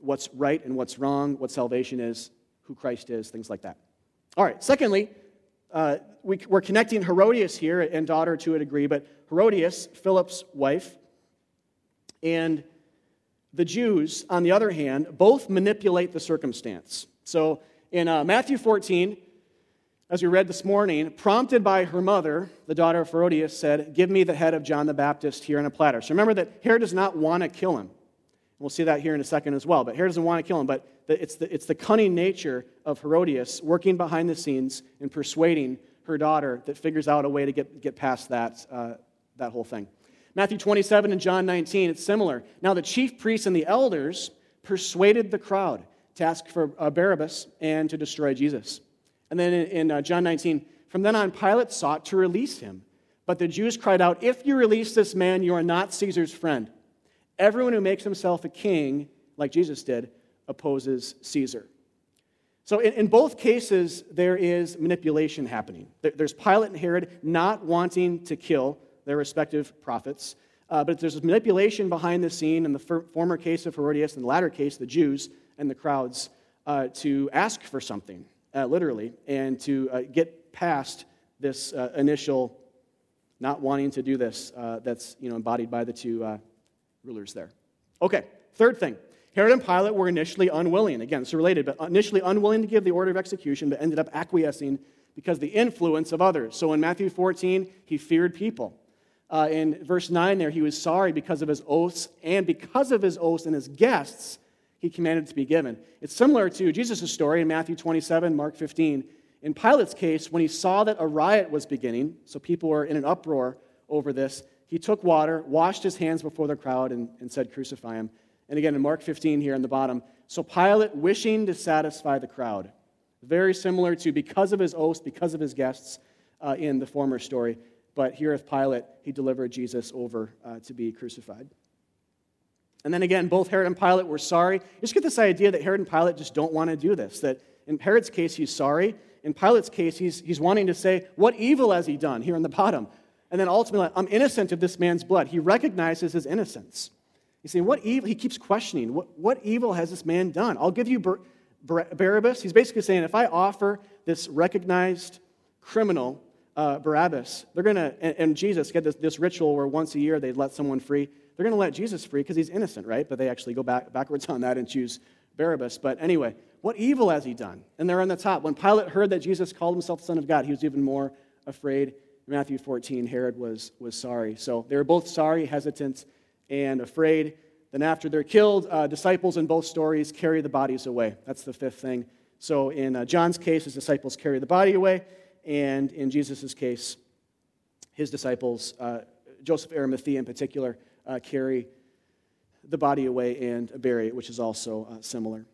what's 0.00 0.28
right 0.34 0.64
and 0.64 0.76
what's 0.76 0.98
wrong, 0.98 1.38
what 1.38 1.50
salvation 1.50 1.98
is, 1.98 2.30
who 2.62 2.74
Christ 2.74 3.10
is, 3.10 3.30
things 3.30 3.50
like 3.50 3.62
that. 3.62 3.76
All 4.36 4.44
right, 4.44 4.62
secondly, 4.62 5.10
uh, 5.72 5.98
we, 6.22 6.38
are 6.50 6.60
connecting 6.60 7.02
Herodias 7.02 7.56
here 7.56 7.80
and 7.80 8.06
daughter 8.06 8.36
to 8.38 8.54
a 8.54 8.58
degree, 8.58 8.86
but 8.86 9.06
Herodias, 9.28 9.86
Philip's 9.86 10.44
wife, 10.52 10.96
and 12.22 12.62
the 13.52 13.64
Jews, 13.64 14.24
on 14.30 14.42
the 14.42 14.52
other 14.52 14.70
hand, 14.70 15.18
both 15.18 15.48
manipulate 15.48 16.12
the 16.12 16.20
circumstance. 16.20 17.06
So 17.24 17.60
in 17.92 18.08
uh, 18.08 18.24
Matthew 18.24 18.58
14, 18.58 19.16
as 20.10 20.22
we 20.22 20.28
read 20.28 20.46
this 20.46 20.64
morning, 20.64 21.10
prompted 21.10 21.64
by 21.64 21.84
her 21.84 22.02
mother, 22.02 22.50
the 22.66 22.74
daughter 22.74 23.00
of 23.00 23.10
Herodias 23.10 23.58
said, 23.58 23.94
Give 23.94 24.10
me 24.10 24.22
the 24.22 24.34
head 24.34 24.52
of 24.52 24.62
John 24.62 24.86
the 24.86 24.94
Baptist 24.94 25.44
here 25.44 25.58
on 25.58 25.64
a 25.64 25.70
platter. 25.70 26.02
So 26.02 26.10
remember 26.10 26.34
that 26.34 26.60
Herod 26.62 26.82
does 26.82 26.92
not 26.92 27.16
want 27.16 27.42
to 27.42 27.48
kill 27.48 27.78
him. 27.78 27.90
We'll 28.58 28.70
see 28.70 28.84
that 28.84 29.00
here 29.00 29.14
in 29.14 29.20
a 29.20 29.24
second 29.24 29.54
as 29.54 29.64
well. 29.64 29.82
But 29.82 29.96
Herod 29.96 30.10
doesn't 30.10 30.22
want 30.22 30.44
to 30.44 30.46
kill 30.46 30.60
him, 30.60 30.66
but 30.66 30.86
it's 31.08 31.36
the, 31.36 31.52
it's 31.52 31.66
the 31.66 31.74
cunning 31.74 32.14
nature 32.14 32.66
of 32.84 33.00
Herodias 33.00 33.62
working 33.62 33.96
behind 33.96 34.28
the 34.28 34.36
scenes 34.36 34.82
and 35.00 35.10
persuading 35.10 35.78
her 36.04 36.18
daughter 36.18 36.62
that 36.66 36.76
figures 36.76 37.08
out 37.08 37.24
a 37.24 37.28
way 37.28 37.46
to 37.46 37.52
get, 37.52 37.80
get 37.80 37.96
past 37.96 38.28
that, 38.28 38.64
uh, 38.70 38.94
that 39.36 39.52
whole 39.52 39.64
thing. 39.64 39.88
Matthew 40.34 40.58
27 40.58 41.12
and 41.12 41.20
John 41.20 41.46
19, 41.46 41.90
it's 41.90 42.04
similar. 42.04 42.44
Now, 42.60 42.74
the 42.74 42.82
chief 42.82 43.18
priests 43.18 43.46
and 43.46 43.56
the 43.56 43.66
elders 43.66 44.30
persuaded 44.62 45.30
the 45.30 45.38
crowd 45.38 45.82
to 46.16 46.24
ask 46.24 46.46
for 46.46 46.70
uh, 46.78 46.90
Barabbas 46.90 47.46
and 47.60 47.88
to 47.88 47.96
destroy 47.96 48.34
Jesus. 48.34 48.80
And 49.30 49.38
then 49.38 49.52
in, 49.52 49.90
uh, 49.90 50.02
John 50.02 50.24
19, 50.24 50.64
from 50.88 51.02
then 51.02 51.16
on, 51.16 51.30
Pilate 51.30 51.72
sought 51.72 52.06
to 52.06 52.16
release 52.16 52.58
him. 52.58 52.82
But 53.26 53.38
the 53.38 53.48
Jews 53.48 53.76
cried 53.76 54.00
out, 54.00 54.22
If 54.22 54.46
you 54.46 54.56
release 54.56 54.94
this 54.94 55.14
man, 55.14 55.42
you 55.42 55.54
are 55.54 55.62
not 55.62 55.92
Caesar's 55.94 56.32
friend. 56.32 56.70
Everyone 57.38 57.72
who 57.72 57.80
makes 57.80 58.04
himself 58.04 58.44
a 58.44 58.48
king, 58.48 59.08
like 59.36 59.50
Jesus 59.50 59.82
did, 59.82 60.10
opposes 60.46 61.14
Caesar. 61.22 61.68
So, 62.66 62.78
in, 62.78 62.92
in 62.94 63.06
both 63.08 63.36
cases, 63.36 64.04
there 64.10 64.36
is 64.36 64.78
manipulation 64.78 65.46
happening. 65.46 65.88
There's 66.00 66.32
Pilate 66.32 66.70
and 66.70 66.78
Herod 66.78 67.18
not 67.22 67.64
wanting 67.64 68.24
to 68.24 68.36
kill 68.36 68.78
their 69.04 69.16
respective 69.16 69.80
prophets, 69.82 70.36
uh, 70.70 70.82
but 70.82 70.98
there's 70.98 71.22
manipulation 71.22 71.88
behind 71.88 72.24
the 72.24 72.30
scene 72.30 72.64
in 72.64 72.72
the 72.72 72.78
for, 72.78 73.02
former 73.12 73.36
case 73.36 73.66
of 73.66 73.74
Herodias, 73.74 74.14
and 74.14 74.22
the 74.22 74.28
latter 74.28 74.48
case, 74.48 74.76
the 74.76 74.86
Jews 74.86 75.28
and 75.58 75.68
the 75.68 75.74
crowds, 75.74 76.30
uh, 76.66 76.88
to 76.88 77.28
ask 77.32 77.62
for 77.62 77.80
something, 77.80 78.24
uh, 78.54 78.66
literally, 78.66 79.12
and 79.26 79.58
to 79.60 79.90
uh, 79.90 80.02
get 80.02 80.52
past 80.52 81.04
this 81.40 81.72
uh, 81.72 81.92
initial 81.96 82.58
not 83.40 83.60
wanting 83.60 83.90
to 83.90 84.02
do 84.02 84.16
this 84.16 84.52
uh, 84.56 84.80
that's 84.82 85.16
you 85.20 85.28
know, 85.28 85.36
embodied 85.36 85.70
by 85.70 85.84
the 85.84 85.92
two 85.92 86.38
rulers 87.04 87.34
there. 87.34 87.50
Okay, 88.00 88.24
third 88.54 88.78
thing. 88.78 88.96
Herod 89.34 89.52
and 89.52 89.64
Pilate 89.64 89.94
were 89.94 90.08
initially 90.08 90.48
unwilling, 90.48 91.00
again, 91.00 91.22
it's 91.22 91.34
related, 91.34 91.66
but 91.66 91.80
initially 91.80 92.20
unwilling 92.24 92.62
to 92.62 92.68
give 92.68 92.84
the 92.84 92.92
order 92.92 93.10
of 93.10 93.16
execution, 93.16 93.68
but 93.68 93.82
ended 93.82 93.98
up 93.98 94.08
acquiescing 94.12 94.78
because 95.16 95.40
the 95.40 95.48
influence 95.48 96.12
of 96.12 96.22
others. 96.22 96.56
So 96.56 96.72
in 96.72 96.80
Matthew 96.80 97.10
14, 97.10 97.68
he 97.84 97.98
feared 97.98 98.34
people. 98.34 98.78
Uh, 99.28 99.48
in 99.50 99.84
verse 99.84 100.10
9 100.10 100.38
there, 100.38 100.50
he 100.50 100.62
was 100.62 100.80
sorry 100.80 101.10
because 101.10 101.42
of 101.42 101.48
his 101.48 101.62
oaths, 101.66 102.08
and 102.22 102.46
because 102.46 102.92
of 102.92 103.02
his 103.02 103.18
oaths 103.20 103.46
and 103.46 103.54
his 103.54 103.66
guests, 103.66 104.38
he 104.84 104.90
commanded 104.90 105.26
to 105.26 105.34
be 105.34 105.46
given. 105.46 105.78
It's 106.02 106.14
similar 106.14 106.50
to 106.50 106.70
Jesus' 106.70 107.10
story 107.10 107.40
in 107.40 107.48
Matthew 107.48 107.74
27, 107.74 108.36
Mark 108.36 108.54
15. 108.54 109.02
In 109.40 109.54
Pilate's 109.54 109.94
case, 109.94 110.30
when 110.30 110.42
he 110.42 110.48
saw 110.48 110.84
that 110.84 110.98
a 111.00 111.06
riot 111.06 111.50
was 111.50 111.64
beginning, 111.64 112.16
so 112.26 112.38
people 112.38 112.68
were 112.68 112.84
in 112.84 112.94
an 112.98 113.04
uproar 113.06 113.56
over 113.88 114.12
this, 114.12 114.42
he 114.66 114.78
took 114.78 115.02
water, 115.02 115.42
washed 115.46 115.82
his 115.82 115.96
hands 115.96 116.20
before 116.20 116.48
the 116.48 116.54
crowd, 116.54 116.92
and, 116.92 117.08
and 117.20 117.32
said, 117.32 117.50
Crucify 117.50 117.94
him. 117.94 118.10
And 118.50 118.58
again, 118.58 118.74
in 118.74 118.82
Mark 118.82 119.00
15 119.00 119.40
here 119.40 119.54
in 119.54 119.62
the 119.62 119.68
bottom, 119.68 120.02
so 120.26 120.42
Pilate, 120.42 120.94
wishing 120.94 121.46
to 121.46 121.54
satisfy 121.54 122.18
the 122.18 122.26
crowd, 122.26 122.70
very 123.22 123.54
similar 123.54 123.94
to 123.96 124.12
because 124.12 124.52
of 124.52 124.60
his 124.60 124.74
oaths, 124.74 125.00
because 125.00 125.32
of 125.32 125.40
his 125.40 125.54
guests 125.54 125.98
uh, 126.42 126.56
in 126.58 126.78
the 126.78 126.86
former 126.86 127.18
story. 127.18 127.56
But 127.94 128.12
here 128.12 128.32
with 128.32 128.46
Pilate, 128.46 128.84
he 129.00 129.12
delivered 129.12 129.50
Jesus 129.50 129.92
over 129.94 130.34
uh, 130.44 130.58
to 130.58 130.74
be 130.74 130.92
crucified. 130.92 131.48
And 132.84 132.92
then 132.92 133.02
again, 133.02 133.28
both 133.28 133.48
Herod 133.48 133.66
and 133.66 133.78
Pilate 133.78 134.06
were 134.06 134.18
sorry. 134.18 134.56
You 134.56 134.80
just 134.80 134.94
get 134.94 135.02
this 135.02 135.18
idea 135.18 135.50
that 135.50 135.62
Herod 135.62 135.80
and 135.80 135.88
Pilate 135.88 136.16
just 136.16 136.34
don't 136.34 136.52
want 136.52 136.70
to 136.70 136.76
do 136.76 136.94
this. 136.94 137.20
That 137.20 137.40
in 137.66 137.78
Herod's 137.78 138.10
case, 138.10 138.36
he's 138.36 138.54
sorry. 138.54 138.94
In 139.22 139.32
Pilate's 139.32 139.70
case, 139.70 139.96
he's, 139.96 140.20
he's 140.20 140.38
wanting 140.38 140.66
to 140.66 140.74
say, 140.74 141.06
What 141.16 141.34
evil 141.36 141.72
has 141.72 141.86
he 141.86 141.96
done? 141.96 142.20
Here 142.20 142.36
in 142.36 142.42
the 142.42 142.48
bottom. 142.50 142.86
And 143.30 143.40
then 143.40 143.48
ultimately, 143.48 143.88
I'm 143.96 144.06
innocent 144.10 144.52
of 144.52 144.60
this 144.60 144.78
man's 144.78 145.02
blood. 145.02 145.28
He 145.28 145.38
recognizes 145.38 146.12
his 146.12 146.26
innocence. 146.26 146.90
He's 147.42 147.52
saying, 147.52 147.64
What 147.64 147.80
evil? 147.80 148.06
He 148.06 148.14
keeps 148.14 148.36
questioning, 148.36 148.92
What, 148.92 149.18
what 149.18 149.40
evil 149.42 149.72
has 149.72 149.90
this 149.90 150.04
man 150.04 150.30
done? 150.30 150.58
I'll 150.58 150.70
give 150.70 150.88
you 150.88 151.00
Bar- 151.00 151.20
Bar- 151.62 151.88
Barabbas. 151.96 152.42
He's 152.42 152.52
basically 152.52 152.82
saying, 152.82 153.02
If 153.02 153.14
I 153.14 153.26
offer 153.26 153.80
this 154.04 154.28
recognized 154.28 155.20
criminal, 155.62 156.22
uh, 156.54 156.78
Barabbas, 156.78 157.46
they're 157.54 157.64
going 157.64 157.76
to, 157.76 157.94
and, 158.00 158.14
and, 158.18 158.36
Jesus, 158.36 158.70
get 158.70 158.84
this, 158.84 158.94
this 158.94 159.18
ritual 159.18 159.56
where 159.56 159.66
once 159.66 159.94
a 159.94 159.98
year 159.98 160.20
they 160.20 160.32
let 160.32 160.52
someone 160.52 160.78
free. 160.78 161.08
They're 161.36 161.44
going 161.44 161.52
to 161.52 161.58
let 161.58 161.72
Jesus 161.72 162.04
free 162.04 162.20
because 162.20 162.36
he's 162.36 162.50
innocent, 162.50 162.86
right? 162.86 163.08
But 163.08 163.18
they 163.18 163.28
actually 163.28 163.54
go 163.54 163.62
back, 163.62 163.92
backwards 163.92 164.26
on 164.26 164.40
that 164.42 164.56
and 164.56 164.68
choose 164.68 165.00
Barabbas. 165.36 165.78
But 165.78 165.98
anyway, 166.00 166.36
what 166.60 166.76
evil 166.76 167.10
has 167.10 167.24
he 167.24 167.34
done? 167.34 167.64
And 167.78 167.88
they're 167.88 168.00
on 168.00 168.08
the 168.08 168.16
top. 168.16 168.42
When 168.42 168.54
Pilate 168.54 168.88
heard 168.88 169.10
that 169.10 169.18
Jesus 169.18 169.52
called 169.52 169.74
himself 169.74 170.00
the 170.00 170.06
Son 170.06 170.18
of 170.18 170.26
God, 170.28 170.44
he 170.44 170.52
was 170.52 170.64
even 170.64 170.82
more 170.82 171.12
afraid. 171.46 171.94
Matthew 172.26 172.56
14, 172.58 173.06
Herod 173.06 173.36
was, 173.36 173.72
was 173.78 173.98
sorry. 173.98 174.36
So 174.36 174.64
they 174.68 174.76
were 174.76 174.84
both 174.84 175.08
sorry, 175.08 175.44
hesitant, 175.44 176.06
and 176.48 176.80
afraid. 176.80 177.34
Then, 177.72 177.82
after 177.82 178.08
they're 178.08 178.22
killed, 178.22 178.68
uh, 178.70 178.86
disciples 178.86 179.36
in 179.36 179.46
both 179.46 179.66
stories 179.66 180.12
carry 180.12 180.40
the 180.40 180.48
bodies 180.48 180.86
away. 180.86 181.16
That's 181.26 181.42
the 181.42 181.52
fifth 181.52 181.80
thing. 181.80 182.06
So 182.38 182.70
in 182.70 182.94
uh, 182.94 183.04
John's 183.04 183.36
case, 183.36 183.64
his 183.64 183.74
disciples 183.74 184.16
carry 184.16 184.38
the 184.38 184.46
body 184.46 184.74
away, 184.74 185.02
and 185.44 185.90
in 185.92 186.10
Jesus' 186.10 186.54
case, 186.54 186.96
his 187.92 188.10
disciples, 188.10 188.74
uh, 188.78 189.00
Joseph 189.42 189.72
Arimathea 189.72 190.18
in 190.18 190.24
particular, 190.24 190.78
uh, 191.06 191.20
carry 191.22 191.68
the 192.68 192.78
body 192.78 193.06
away 193.06 193.50
and 193.50 193.70
bury 193.80 194.06
it, 194.06 194.14
which 194.14 194.30
is 194.30 194.40
also 194.40 194.86
uh, 194.90 194.96
similar. 195.00 195.44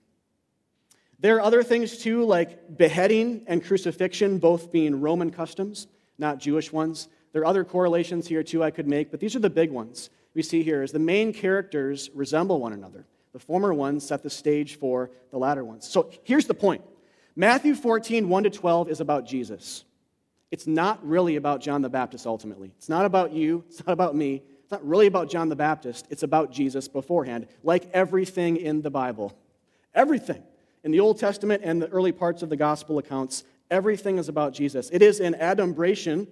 There 1.18 1.36
are 1.36 1.42
other 1.42 1.62
things 1.62 1.98
too, 1.98 2.24
like 2.24 2.76
beheading 2.78 3.42
and 3.46 3.64
crucifixion, 3.64 4.38
both 4.38 4.72
being 4.72 5.00
Roman 5.00 5.30
customs, 5.30 5.86
not 6.18 6.38
Jewish 6.38 6.72
ones. 6.72 7.08
There 7.32 7.42
are 7.42 7.46
other 7.46 7.64
correlations 7.64 8.26
here 8.26 8.42
too 8.42 8.64
I 8.64 8.70
could 8.70 8.88
make, 8.88 9.10
but 9.10 9.20
these 9.20 9.36
are 9.36 9.40
the 9.40 9.50
big 9.50 9.70
ones 9.70 10.10
we 10.34 10.42
see 10.42 10.62
here 10.62 10.82
is 10.82 10.92
the 10.92 10.98
main 10.98 11.32
characters 11.32 12.10
resemble 12.14 12.60
one 12.60 12.72
another. 12.72 13.06
The 13.32 13.38
former 13.38 13.72
ones 13.72 14.06
set 14.06 14.22
the 14.22 14.30
stage 14.30 14.76
for 14.76 15.10
the 15.30 15.38
latter 15.38 15.64
ones. 15.64 15.88
So 15.88 16.10
here's 16.24 16.46
the 16.46 16.54
point 16.54 16.82
Matthew 17.36 17.74
14, 17.74 18.28
1 18.28 18.42
to 18.44 18.50
12 18.50 18.90
is 18.90 19.00
about 19.00 19.26
Jesus. 19.26 19.84
It's 20.50 20.66
not 20.66 21.04
really 21.06 21.36
about 21.36 21.60
John 21.60 21.80
the 21.82 21.88
Baptist 21.88 22.26
ultimately. 22.26 22.72
It's 22.76 22.88
not 22.88 23.04
about 23.04 23.32
you, 23.32 23.64
it's 23.68 23.84
not 23.86 23.92
about 23.92 24.14
me. 24.14 24.42
It's 24.70 24.80
not 24.80 24.88
really 24.88 25.08
about 25.08 25.28
John 25.28 25.48
the 25.48 25.56
Baptist. 25.56 26.06
It's 26.10 26.22
about 26.22 26.52
Jesus 26.52 26.86
beforehand, 26.86 27.48
like 27.64 27.90
everything 27.92 28.56
in 28.56 28.82
the 28.82 28.90
Bible. 28.90 29.36
Everything. 29.96 30.44
In 30.84 30.92
the 30.92 31.00
Old 31.00 31.18
Testament 31.18 31.62
and 31.64 31.82
the 31.82 31.88
early 31.88 32.12
parts 32.12 32.44
of 32.44 32.50
the 32.50 32.56
gospel 32.56 32.98
accounts, 32.98 33.42
everything 33.68 34.16
is 34.16 34.28
about 34.28 34.52
Jesus. 34.52 34.88
It 34.92 35.02
is 35.02 35.18
an 35.18 35.34
adumbration 35.34 36.28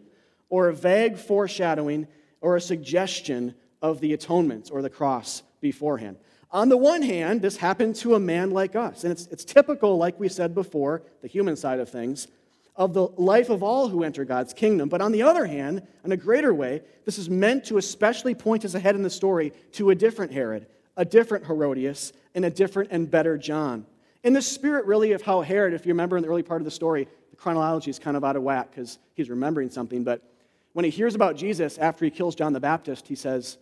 or 0.51 0.69
a 0.69 0.73
vague 0.73 1.19
foreshadowing 1.19 2.07
or 2.41 2.55
a 2.55 2.61
suggestion 2.61 3.57
of 3.83 3.99
the 3.99 4.13
atonement 4.13 4.71
or 4.73 4.83
the 4.83 4.91
cross 4.91 5.43
beforehand. 5.61 6.17
On 6.53 6.69
the 6.69 6.77
one 6.77 7.03
hand, 7.03 7.43
this 7.43 7.57
happened 7.57 7.97
to 7.97 8.15
a 8.15 8.21
man 8.21 8.53
like 8.53 8.77
us, 8.77 9.03
and 9.03 9.11
it's, 9.11 9.27
it's 9.33 9.45
typical, 9.45 9.99
like 9.99 10.21
we 10.21 10.29
said 10.29 10.55
before, 10.55 11.03
the 11.23 11.29
human 11.29 11.57
side 11.57 11.81
of 11.81 11.89
things, 11.89 12.29
of 12.79 12.95
the 12.95 13.09
life 13.17 13.51
of 13.51 13.65
all 13.65 13.89
who 13.89 14.05
enter 14.05 14.25
God's 14.25 14.55
kingdom. 14.55 14.89
But 14.89 15.03
on 15.03 15.11
the 15.11 15.23
other 15.23 15.45
hand, 15.45 15.83
in 16.05 16.13
a 16.13 16.17
greater 16.17 16.55
way, 16.55 16.81
this 17.05 17.19
is 17.19 17.29
meant 17.29 17.65
to 17.67 17.77
especially 17.77 18.37
point 18.37 18.65
us 18.65 18.75
ahead 18.75 18.95
in 18.95 19.03
the 19.03 19.11
story 19.11 19.53
to 19.73 19.91
a 19.91 19.97
different 19.97 20.33
Herod, 20.33 20.67
a 20.97 21.05
different 21.05 21.45
Herodias, 21.47 22.13
and 22.37 22.45
a 22.45 22.51
different 22.51 22.91
and 22.93 23.11
better 23.11 23.37
John. 23.37 23.85
In 24.23 24.33
the 24.33 24.41
spirit, 24.41 24.87
really, 24.87 25.11
of 25.11 25.23
how 25.23 25.41
Herod, 25.43 25.75
if 25.75 25.87
you 25.87 25.91
remember 25.91 26.17
in 26.17 26.23
the 26.23 26.29
early 26.29 26.45
part 26.45 26.61
of 26.61 26.65
the 26.65 26.71
story, 26.71 27.09
the 27.31 27.37
chronology 27.37 27.91
is 27.91 27.99
kind 27.99 28.17
of 28.17 28.23
out 28.23 28.37
of 28.37 28.45
whack 28.45 28.71
because 28.71 29.01
he's 29.15 29.29
remembering 29.29 29.71
something. 29.71 30.05
But 30.05 30.23
when 30.73 30.85
he 30.85 30.91
hears 30.91 31.17
about 31.17 31.37
Jesus 31.37 31.79
after 31.79 32.05
he 32.05 32.13
kills 32.13 32.37
John 32.37 32.53
the 32.53 32.61
Baptist, 32.61 33.09
he 33.09 33.17
says, 33.17 33.59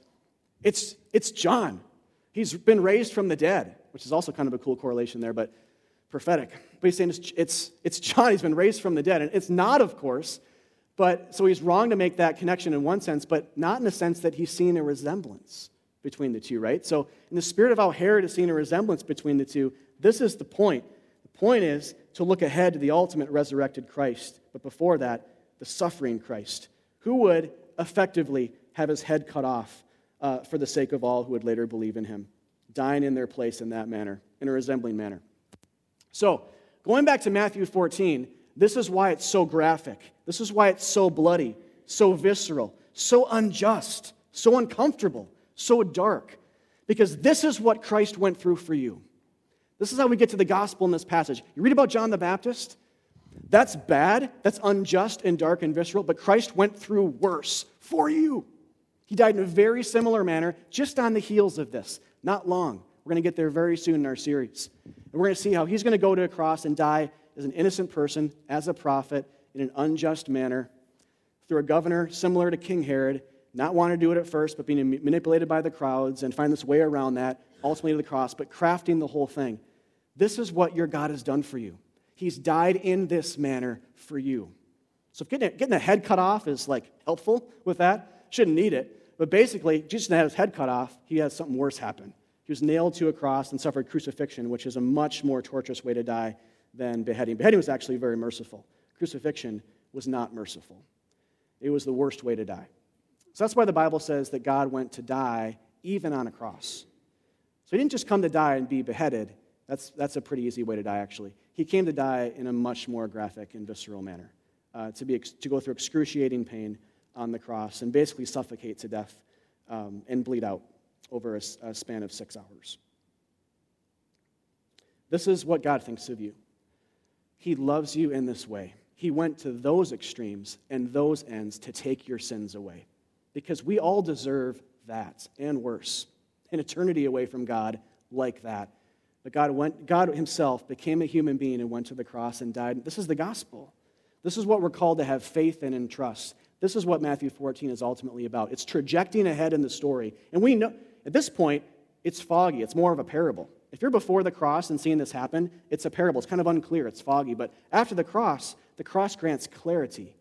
it's, 0.62 0.94
it's 1.14 1.30
John. 1.30 1.80
He's 2.32 2.52
been 2.52 2.82
raised 2.82 3.14
from 3.14 3.28
the 3.28 3.36
dead, 3.36 3.76
which 3.92 4.04
is 4.04 4.12
also 4.12 4.30
kind 4.30 4.46
of 4.46 4.52
a 4.52 4.58
cool 4.58 4.76
correlation 4.76 5.22
there, 5.22 5.32
but 5.32 5.54
prophetic. 6.16 6.48
But 6.80 6.88
he's 6.88 6.96
saying 6.96 7.10
it's, 7.10 7.32
it's, 7.36 7.70
it's 7.84 8.00
John. 8.00 8.30
He's 8.30 8.40
been 8.40 8.54
raised 8.54 8.80
from 8.80 8.94
the 8.94 9.02
dead. 9.02 9.20
And 9.20 9.30
it's 9.34 9.50
not, 9.50 9.82
of 9.82 9.98
course, 9.98 10.40
but 10.96 11.34
so 11.34 11.44
he's 11.44 11.60
wrong 11.60 11.90
to 11.90 11.96
make 11.96 12.16
that 12.16 12.38
connection 12.38 12.72
in 12.72 12.82
one 12.82 13.02
sense, 13.02 13.26
but 13.26 13.54
not 13.56 13.78
in 13.78 13.84
the 13.84 13.90
sense 13.90 14.20
that 14.20 14.34
he's 14.34 14.50
seen 14.50 14.78
a 14.78 14.82
resemblance 14.82 15.68
between 16.02 16.32
the 16.32 16.40
two, 16.40 16.58
right? 16.58 16.86
So, 16.86 17.06
in 17.30 17.36
the 17.36 17.42
spirit 17.42 17.70
of 17.70 17.78
how 17.78 17.90
Herod 17.90 18.24
has 18.24 18.32
seen 18.32 18.48
a 18.48 18.54
resemblance 18.54 19.02
between 19.02 19.36
the 19.36 19.44
two, 19.44 19.74
this 20.00 20.22
is 20.22 20.36
the 20.36 20.44
point. 20.44 20.84
The 21.22 21.38
point 21.38 21.64
is 21.64 21.94
to 22.14 22.24
look 22.24 22.40
ahead 22.40 22.72
to 22.72 22.78
the 22.78 22.92
ultimate 22.92 23.28
resurrected 23.28 23.88
Christ, 23.88 24.40
but 24.54 24.62
before 24.62 24.96
that, 24.98 25.26
the 25.58 25.66
suffering 25.66 26.18
Christ, 26.18 26.68
who 27.00 27.16
would 27.16 27.50
effectively 27.78 28.52
have 28.72 28.88
his 28.88 29.02
head 29.02 29.26
cut 29.26 29.44
off 29.44 29.84
uh, 30.22 30.38
for 30.38 30.56
the 30.56 30.66
sake 30.66 30.92
of 30.92 31.04
all 31.04 31.24
who 31.24 31.32
would 31.32 31.44
later 31.44 31.66
believe 31.66 31.98
in 31.98 32.04
him, 32.04 32.28
dying 32.72 33.02
in 33.02 33.14
their 33.14 33.26
place 33.26 33.60
in 33.60 33.70
that 33.70 33.88
manner, 33.88 34.22
in 34.40 34.48
a 34.48 34.52
resembling 34.52 34.96
manner. 34.96 35.20
So, 36.16 36.44
going 36.82 37.04
back 37.04 37.20
to 37.22 37.30
Matthew 37.30 37.66
14, 37.66 38.26
this 38.56 38.78
is 38.78 38.88
why 38.88 39.10
it's 39.10 39.26
so 39.26 39.44
graphic. 39.44 40.00
This 40.24 40.40
is 40.40 40.50
why 40.50 40.68
it's 40.68 40.86
so 40.86 41.10
bloody, 41.10 41.54
so 41.84 42.14
visceral, 42.14 42.74
so 42.94 43.26
unjust, 43.30 44.14
so 44.32 44.56
uncomfortable, 44.56 45.28
so 45.56 45.82
dark. 45.82 46.38
Because 46.86 47.18
this 47.18 47.44
is 47.44 47.60
what 47.60 47.82
Christ 47.82 48.16
went 48.16 48.38
through 48.38 48.56
for 48.56 48.72
you. 48.72 49.02
This 49.78 49.92
is 49.92 49.98
how 49.98 50.06
we 50.06 50.16
get 50.16 50.30
to 50.30 50.38
the 50.38 50.46
gospel 50.46 50.86
in 50.86 50.90
this 50.90 51.04
passage. 51.04 51.42
You 51.54 51.60
read 51.60 51.72
about 51.72 51.90
John 51.90 52.08
the 52.08 52.16
Baptist, 52.16 52.78
that's 53.50 53.76
bad, 53.76 54.32
that's 54.42 54.58
unjust 54.64 55.20
and 55.22 55.38
dark 55.38 55.62
and 55.62 55.74
visceral, 55.74 56.02
but 56.02 56.16
Christ 56.16 56.56
went 56.56 56.78
through 56.78 57.04
worse 57.04 57.66
for 57.80 58.08
you. 58.08 58.46
He 59.04 59.16
died 59.16 59.36
in 59.36 59.42
a 59.42 59.46
very 59.46 59.84
similar 59.84 60.24
manner, 60.24 60.56
just 60.70 60.98
on 60.98 61.12
the 61.12 61.20
heels 61.20 61.58
of 61.58 61.72
this. 61.72 62.00
Not 62.22 62.48
long. 62.48 62.84
We're 63.06 63.10
going 63.10 63.22
to 63.22 63.26
get 63.28 63.36
there 63.36 63.50
very 63.50 63.76
soon 63.76 63.94
in 63.94 64.06
our 64.06 64.16
series. 64.16 64.68
And 64.84 65.12
we're 65.12 65.26
going 65.26 65.36
to 65.36 65.40
see 65.40 65.52
how 65.52 65.64
he's 65.64 65.84
going 65.84 65.92
to 65.92 65.98
go 65.98 66.16
to 66.16 66.24
a 66.24 66.28
cross 66.28 66.64
and 66.64 66.76
die 66.76 67.12
as 67.36 67.44
an 67.44 67.52
innocent 67.52 67.92
person, 67.92 68.32
as 68.48 68.66
a 68.66 68.74
prophet, 68.74 69.30
in 69.54 69.60
an 69.60 69.70
unjust 69.76 70.28
manner, 70.28 70.68
through 71.46 71.58
a 71.58 71.62
governor 71.62 72.10
similar 72.10 72.50
to 72.50 72.56
King 72.56 72.82
Herod, 72.82 73.22
not 73.54 73.76
wanting 73.76 74.00
to 74.00 74.04
do 74.04 74.10
it 74.10 74.18
at 74.18 74.26
first, 74.26 74.56
but 74.56 74.66
being 74.66 74.90
manipulated 74.90 75.46
by 75.46 75.60
the 75.60 75.70
crowds 75.70 76.24
and 76.24 76.34
find 76.34 76.52
this 76.52 76.64
way 76.64 76.80
around 76.80 77.14
that, 77.14 77.44
ultimately 77.62 77.92
to 77.92 77.98
the 77.98 78.02
cross, 78.02 78.34
but 78.34 78.50
crafting 78.50 78.98
the 78.98 79.06
whole 79.06 79.28
thing. 79.28 79.60
This 80.16 80.40
is 80.40 80.50
what 80.50 80.74
your 80.74 80.88
God 80.88 81.12
has 81.12 81.22
done 81.22 81.44
for 81.44 81.58
you. 81.58 81.78
He's 82.16 82.36
died 82.36 82.74
in 82.74 83.06
this 83.06 83.38
manner 83.38 83.80
for 83.94 84.18
you. 84.18 84.50
So 85.12 85.22
if 85.22 85.28
getting, 85.28 85.56
getting 85.56 85.74
a 85.74 85.78
head 85.78 86.02
cut 86.02 86.18
off 86.18 86.48
is 86.48 86.66
like 86.66 86.90
helpful 87.04 87.48
with 87.64 87.78
that, 87.78 88.16
Shouldn't 88.30 88.56
need 88.56 88.72
it. 88.72 89.16
But 89.18 89.30
basically, 89.30 89.82
Jesus 89.82 90.08
had 90.08 90.24
his 90.24 90.34
head 90.34 90.52
cut 90.52 90.68
off. 90.68 90.96
He 91.06 91.18
had 91.18 91.32
something 91.32 91.56
worse 91.56 91.78
happen. 91.78 92.12
He 92.46 92.52
was 92.52 92.62
nailed 92.62 92.94
to 92.94 93.08
a 93.08 93.12
cross 93.12 93.50
and 93.50 93.60
suffered 93.60 93.90
crucifixion, 93.90 94.48
which 94.50 94.66
is 94.66 94.76
a 94.76 94.80
much 94.80 95.24
more 95.24 95.42
torturous 95.42 95.84
way 95.84 95.94
to 95.94 96.04
die 96.04 96.36
than 96.72 97.02
beheading. 97.02 97.36
Beheading 97.36 97.58
was 97.58 97.68
actually 97.68 97.96
very 97.96 98.16
merciful. 98.16 98.64
Crucifixion 98.96 99.60
was 99.92 100.06
not 100.06 100.32
merciful. 100.32 100.80
It 101.60 101.70
was 101.70 101.84
the 101.84 101.92
worst 101.92 102.22
way 102.22 102.36
to 102.36 102.44
die. 102.44 102.68
So 103.32 103.42
that's 103.42 103.56
why 103.56 103.64
the 103.64 103.72
Bible 103.72 103.98
says 103.98 104.30
that 104.30 104.44
God 104.44 104.70
went 104.70 104.92
to 104.92 105.02
die 105.02 105.58
even 105.82 106.12
on 106.12 106.28
a 106.28 106.30
cross. 106.30 106.86
So 107.64 107.70
he 107.72 107.78
didn't 107.78 107.90
just 107.90 108.06
come 108.06 108.22
to 108.22 108.28
die 108.28 108.54
and 108.54 108.68
be 108.68 108.80
beheaded. 108.80 109.34
That's, 109.66 109.90
that's 109.90 110.14
a 110.14 110.20
pretty 110.20 110.44
easy 110.44 110.62
way 110.62 110.76
to 110.76 110.84
die, 110.84 110.98
actually. 110.98 111.34
He 111.52 111.64
came 111.64 111.84
to 111.86 111.92
die 111.92 112.32
in 112.36 112.46
a 112.46 112.52
much 112.52 112.86
more 112.86 113.08
graphic 113.08 113.54
and 113.54 113.66
visceral 113.66 114.02
manner, 114.02 114.30
uh, 114.72 114.92
to, 114.92 115.04
be, 115.04 115.18
to 115.18 115.48
go 115.48 115.58
through 115.58 115.72
excruciating 115.72 116.44
pain 116.44 116.78
on 117.16 117.32
the 117.32 117.40
cross 117.40 117.82
and 117.82 117.92
basically 117.92 118.24
suffocate 118.24 118.78
to 118.78 118.88
death 118.88 119.16
um, 119.68 120.02
and 120.06 120.22
bleed 120.22 120.44
out 120.44 120.62
over 121.10 121.36
a, 121.36 121.40
a 121.62 121.74
span 121.74 122.02
of 122.02 122.12
six 122.12 122.36
hours. 122.36 122.78
This 125.10 125.26
is 125.26 125.44
what 125.44 125.62
God 125.62 125.82
thinks 125.82 126.08
of 126.08 126.20
you. 126.20 126.34
He 127.38 127.54
loves 127.54 127.94
you 127.94 128.10
in 128.10 128.26
this 128.26 128.48
way. 128.48 128.74
He 128.94 129.10
went 129.10 129.38
to 129.38 129.52
those 129.52 129.92
extremes 129.92 130.58
and 130.70 130.92
those 130.92 131.22
ends 131.24 131.58
to 131.60 131.72
take 131.72 132.08
your 132.08 132.18
sins 132.18 132.54
away. 132.54 132.86
Because 133.34 133.62
we 133.62 133.78
all 133.78 134.02
deserve 134.02 134.60
that 134.86 135.26
and 135.38 135.62
worse 135.62 136.06
an 136.52 136.60
eternity 136.60 137.04
away 137.04 137.26
from 137.26 137.44
God 137.44 137.80
like 138.10 138.42
that. 138.42 138.70
But 139.22 139.32
God, 139.32 139.50
went, 139.50 139.86
God 139.86 140.08
Himself 140.08 140.66
became 140.68 141.02
a 141.02 141.06
human 141.06 141.36
being 141.36 141.60
and 141.60 141.70
went 141.70 141.86
to 141.88 141.94
the 141.94 142.04
cross 142.04 142.40
and 142.40 142.54
died. 142.54 142.84
This 142.84 142.98
is 142.98 143.06
the 143.06 143.14
gospel. 143.14 143.72
This 144.22 144.36
is 144.36 144.46
what 144.46 144.62
we're 144.62 144.70
called 144.70 144.98
to 144.98 145.04
have 145.04 145.22
faith 145.22 145.62
in 145.62 145.74
and 145.74 145.90
trust. 145.90 146.34
This 146.60 146.76
is 146.76 146.86
what 146.86 147.02
Matthew 147.02 147.30
14 147.30 147.70
is 147.70 147.82
ultimately 147.82 148.24
about. 148.24 148.52
It's 148.52 148.64
trajecting 148.64 149.26
ahead 149.26 149.52
in 149.52 149.60
the 149.60 149.70
story. 149.70 150.14
And 150.32 150.40
we 150.40 150.54
know, 150.54 150.72
at 151.06 151.12
this 151.12 151.28
point, 151.28 151.62
it's 152.04 152.20
foggy. 152.20 152.62
It's 152.62 152.74
more 152.74 152.92
of 152.92 152.98
a 152.98 153.04
parable. 153.04 153.48
If 153.72 153.82
you're 153.82 153.90
before 153.90 154.22
the 154.22 154.30
cross 154.30 154.70
and 154.70 154.80
seeing 154.80 154.98
this 154.98 155.12
happen, 155.12 155.50
it's 155.70 155.84
a 155.84 155.90
parable. 155.90 156.18
It's 156.18 156.28
kind 156.28 156.40
of 156.40 156.46
unclear. 156.46 156.86
It's 156.86 157.00
foggy. 157.00 157.34
But 157.34 157.52
after 157.72 157.94
the 157.94 158.04
cross, 158.04 158.56
the 158.76 158.84
cross 158.84 159.16
grants 159.16 159.46
clarity. 159.46 160.14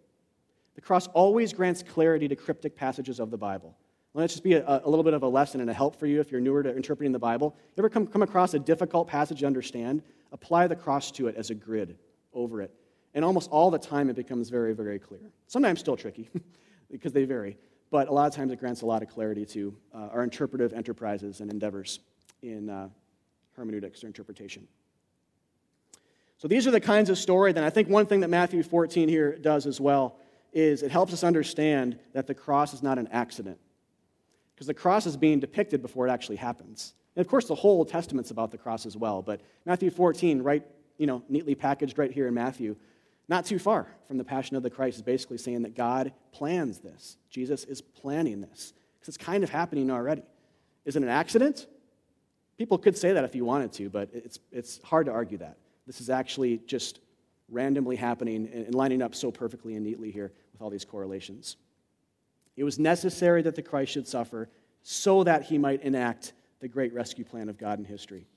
The 0.76 0.82
cross 0.82 1.08
always 1.08 1.54
grants 1.54 1.84
clarity 1.84 2.28
to 2.28 2.36
cryptic 2.36 2.76
passages 2.76 3.20
of 3.20 3.32
the 3.32 3.38
Bible. 3.38 3.76
Let 4.14 4.26
us 4.26 4.32
just 4.32 4.44
be 4.44 4.54
a, 4.54 4.82
a, 4.86 4.90
little 4.90 5.04
bit 5.04 5.14
of 5.14 5.24
a 5.24 5.28
lesson 5.28 5.60
and 5.60 5.70
a 5.70 5.74
help 5.74 5.98
for 5.98 6.06
you 6.06 6.22
if 6.22 6.32
you're 6.32 6.42
newer 6.42 6.64
to 6.64 6.74
interpreting 6.74 7.12
the 7.12 7.20
Bible. 7.20 7.56
You 7.76 7.82
ever 7.82 7.90
come, 7.90 8.08
come 8.08 8.22
across 8.22 8.54
a 8.54 8.60
difficult 8.60 9.08
passage 9.08 9.40
to 9.40 9.46
understand? 9.46 10.04
Apply 10.32 10.68
the 10.68 10.76
cross 10.76 11.12
to 11.12 11.28
it 11.28 11.36
as 11.36 11.50
a 11.50 11.56
grid 11.56 11.98
over 12.34 12.62
it 12.62 12.72
and 13.16 13.24
almost 13.24 13.50
all 13.50 13.72
the 13.72 13.80
time, 13.80 14.10
it 14.10 14.16
becomes 14.16 14.50
very, 14.50 14.74
very 14.76 15.00
clear. 15.00 15.32
Sometimes 15.48 15.80
still 15.80 15.96
tricky 15.96 16.30
because 16.92 17.14
they 17.14 17.24
vary, 17.24 17.58
but 17.96 18.10
a 18.10 18.12
lot 18.12 18.28
of 18.28 18.36
times 18.36 18.52
it 18.52 18.60
grants 18.60 18.82
a 18.82 18.86
lot 18.86 19.02
of 19.02 19.08
clarity 19.08 19.46
to 19.46 19.74
uh, 19.94 20.10
our 20.12 20.22
interpretive 20.22 20.74
enterprises 20.74 21.40
and 21.40 21.50
endeavors 21.50 22.02
in 22.42 22.70
uh, 22.70 22.90
hermeneutics 23.56 24.04
or 24.04 24.08
interpretation. 24.08 24.68
So 26.38 26.50
these 26.50 26.68
are 26.68 26.72
the 26.72 26.82
kinds 26.82 27.10
of 27.10 27.18
story. 27.18 27.54
Then 27.54 27.64
I 27.64 27.70
think 27.70 27.88
one 27.88 28.06
thing 28.06 28.20
that 28.20 28.30
Matthew 28.30 28.64
14 28.64 29.08
here 29.08 29.38
does 29.38 29.66
as 29.66 29.80
well 29.80 30.18
is 30.52 30.84
it 30.84 30.92
helps 30.92 31.14
us 31.14 31.24
understand 31.24 31.98
that 32.12 32.28
the 32.28 32.34
cross 32.34 32.74
is 32.74 32.84
not 32.84 33.00
an 33.00 33.08
accident. 33.14 33.60
Because 34.54 34.68
the 34.68 34.74
cross 34.74 35.06
is 35.06 35.16
being 35.16 35.40
depicted 35.40 35.82
before 35.82 36.06
it 36.06 36.12
actually 36.12 36.36
happens. 36.36 36.96
And 37.16 37.26
of 37.26 37.30
course, 37.30 37.48
the 37.48 37.56
whole 37.56 37.86
Testament's 37.86 38.30
about 38.30 38.52
the 38.52 38.58
cross 38.58 38.86
as 38.86 38.98
well. 38.98 39.22
But 39.22 39.40
Matthew 39.64 39.90
14, 39.90 40.42
right, 40.42 40.68
you 40.98 41.08
know, 41.08 41.24
neatly 41.30 41.56
packaged 41.56 41.98
right 41.98 42.12
here 42.12 42.28
in 42.28 42.34
Matthew, 42.34 42.76
not 43.28 43.46
too 43.46 43.60
far 43.60 43.88
from 44.08 44.18
the 44.18 44.24
Passion 44.24 44.56
of 44.56 44.64
the 44.64 44.70
Christ 44.70 44.98
is 44.98 45.02
basically 45.02 45.38
saying 45.38 45.64
that 45.64 45.76
God 45.76 46.14
plans 46.32 46.80
this. 46.80 47.18
Jesus 47.30 47.64
is 47.64 47.82
planning 47.82 48.42
this 48.42 48.74
because 49.00 49.16
it's 49.16 49.24
kind 49.24 49.44
of 49.44 49.50
happening 49.50 49.90
already. 49.90 50.24
Is 50.86 50.96
it 50.96 51.04
an 51.04 51.10
accident? 51.10 51.68
People 52.58 52.78
could 52.78 52.98
say 52.98 53.14
that 53.14 53.24
if 53.24 53.36
you 53.36 53.44
wanted 53.44 53.74
to, 53.74 53.90
but 53.90 54.10
it's, 54.14 54.40
it's 54.52 54.80
hard 54.84 55.08
to 55.08 55.12
argue 55.12 55.40
that. 55.40 55.58
This 55.88 56.02
is 56.02 56.10
actually 56.10 56.60
just 56.66 57.00
randomly 57.50 57.96
happening 57.96 58.48
and 58.54 58.74
lining 58.74 59.02
up 59.02 59.14
so 59.14 59.32
perfectly 59.32 59.76
and 59.76 59.84
neatly 59.84 60.12
here 60.12 60.32
with 60.52 60.62
all 60.62 60.70
these 60.70 60.86
correlations. 60.86 61.58
It 62.56 62.64
was 62.64 62.80
necessary 62.80 63.42
that 63.42 63.56
the 63.56 63.62
Christ 63.62 63.92
should 63.92 64.08
suffer 64.08 64.50
so 64.84 65.24
that 65.24 65.44
he 65.44 65.58
might 65.58 65.82
enact 65.82 66.34
the 66.60 66.68
great 66.68 66.94
rescue 66.94 67.26
plan 67.26 67.50
of 67.50 67.58
God 67.58 67.80
in 67.80 67.86
history. 67.86 68.28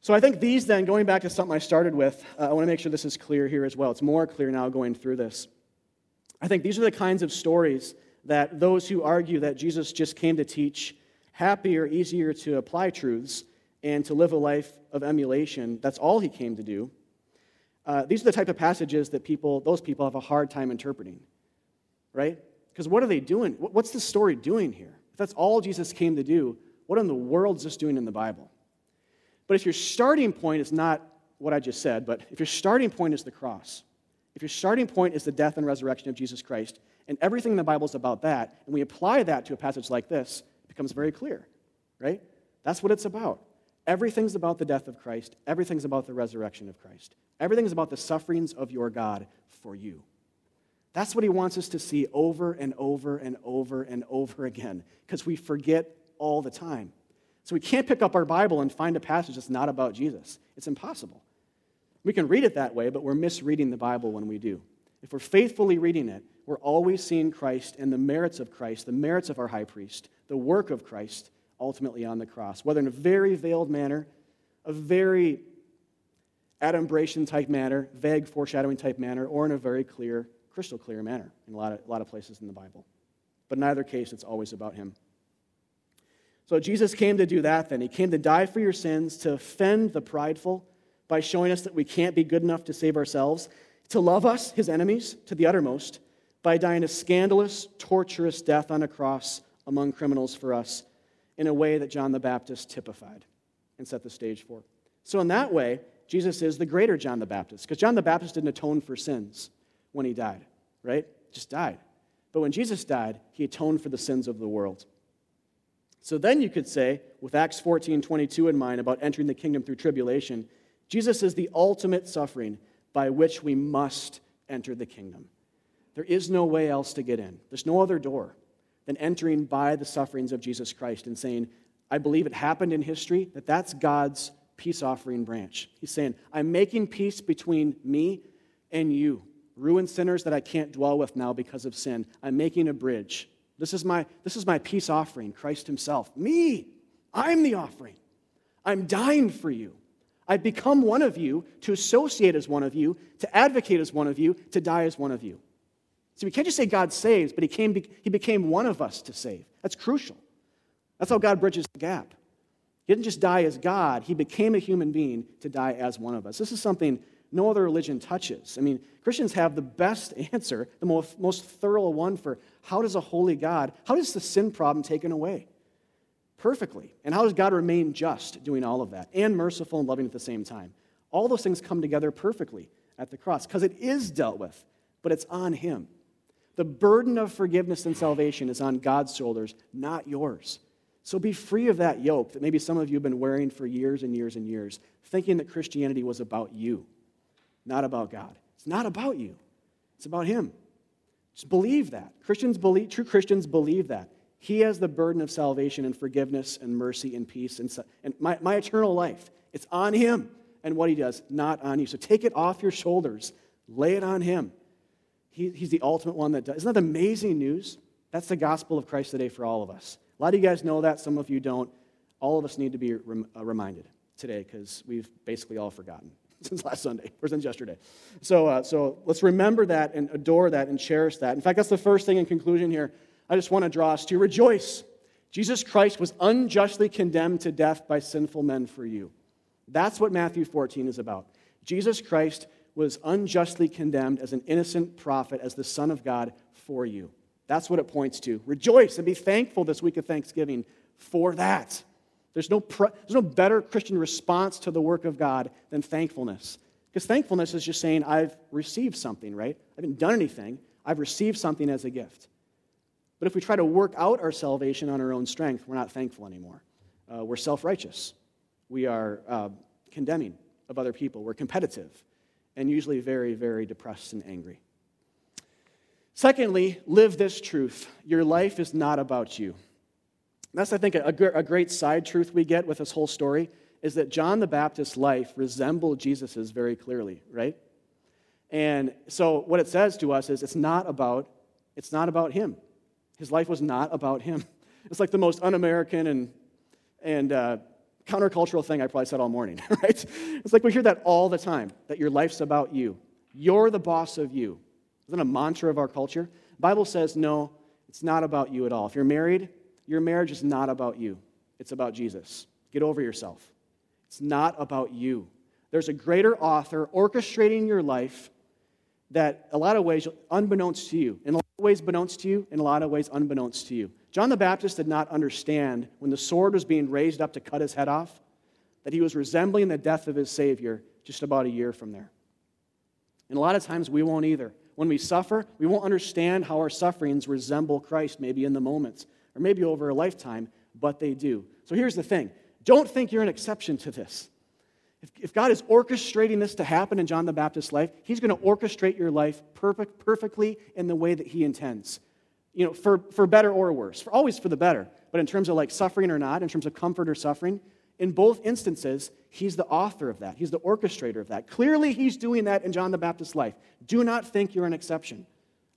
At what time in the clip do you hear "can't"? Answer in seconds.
57.60-57.86, 91.84-92.14, 140.40-140.72, 156.30-156.46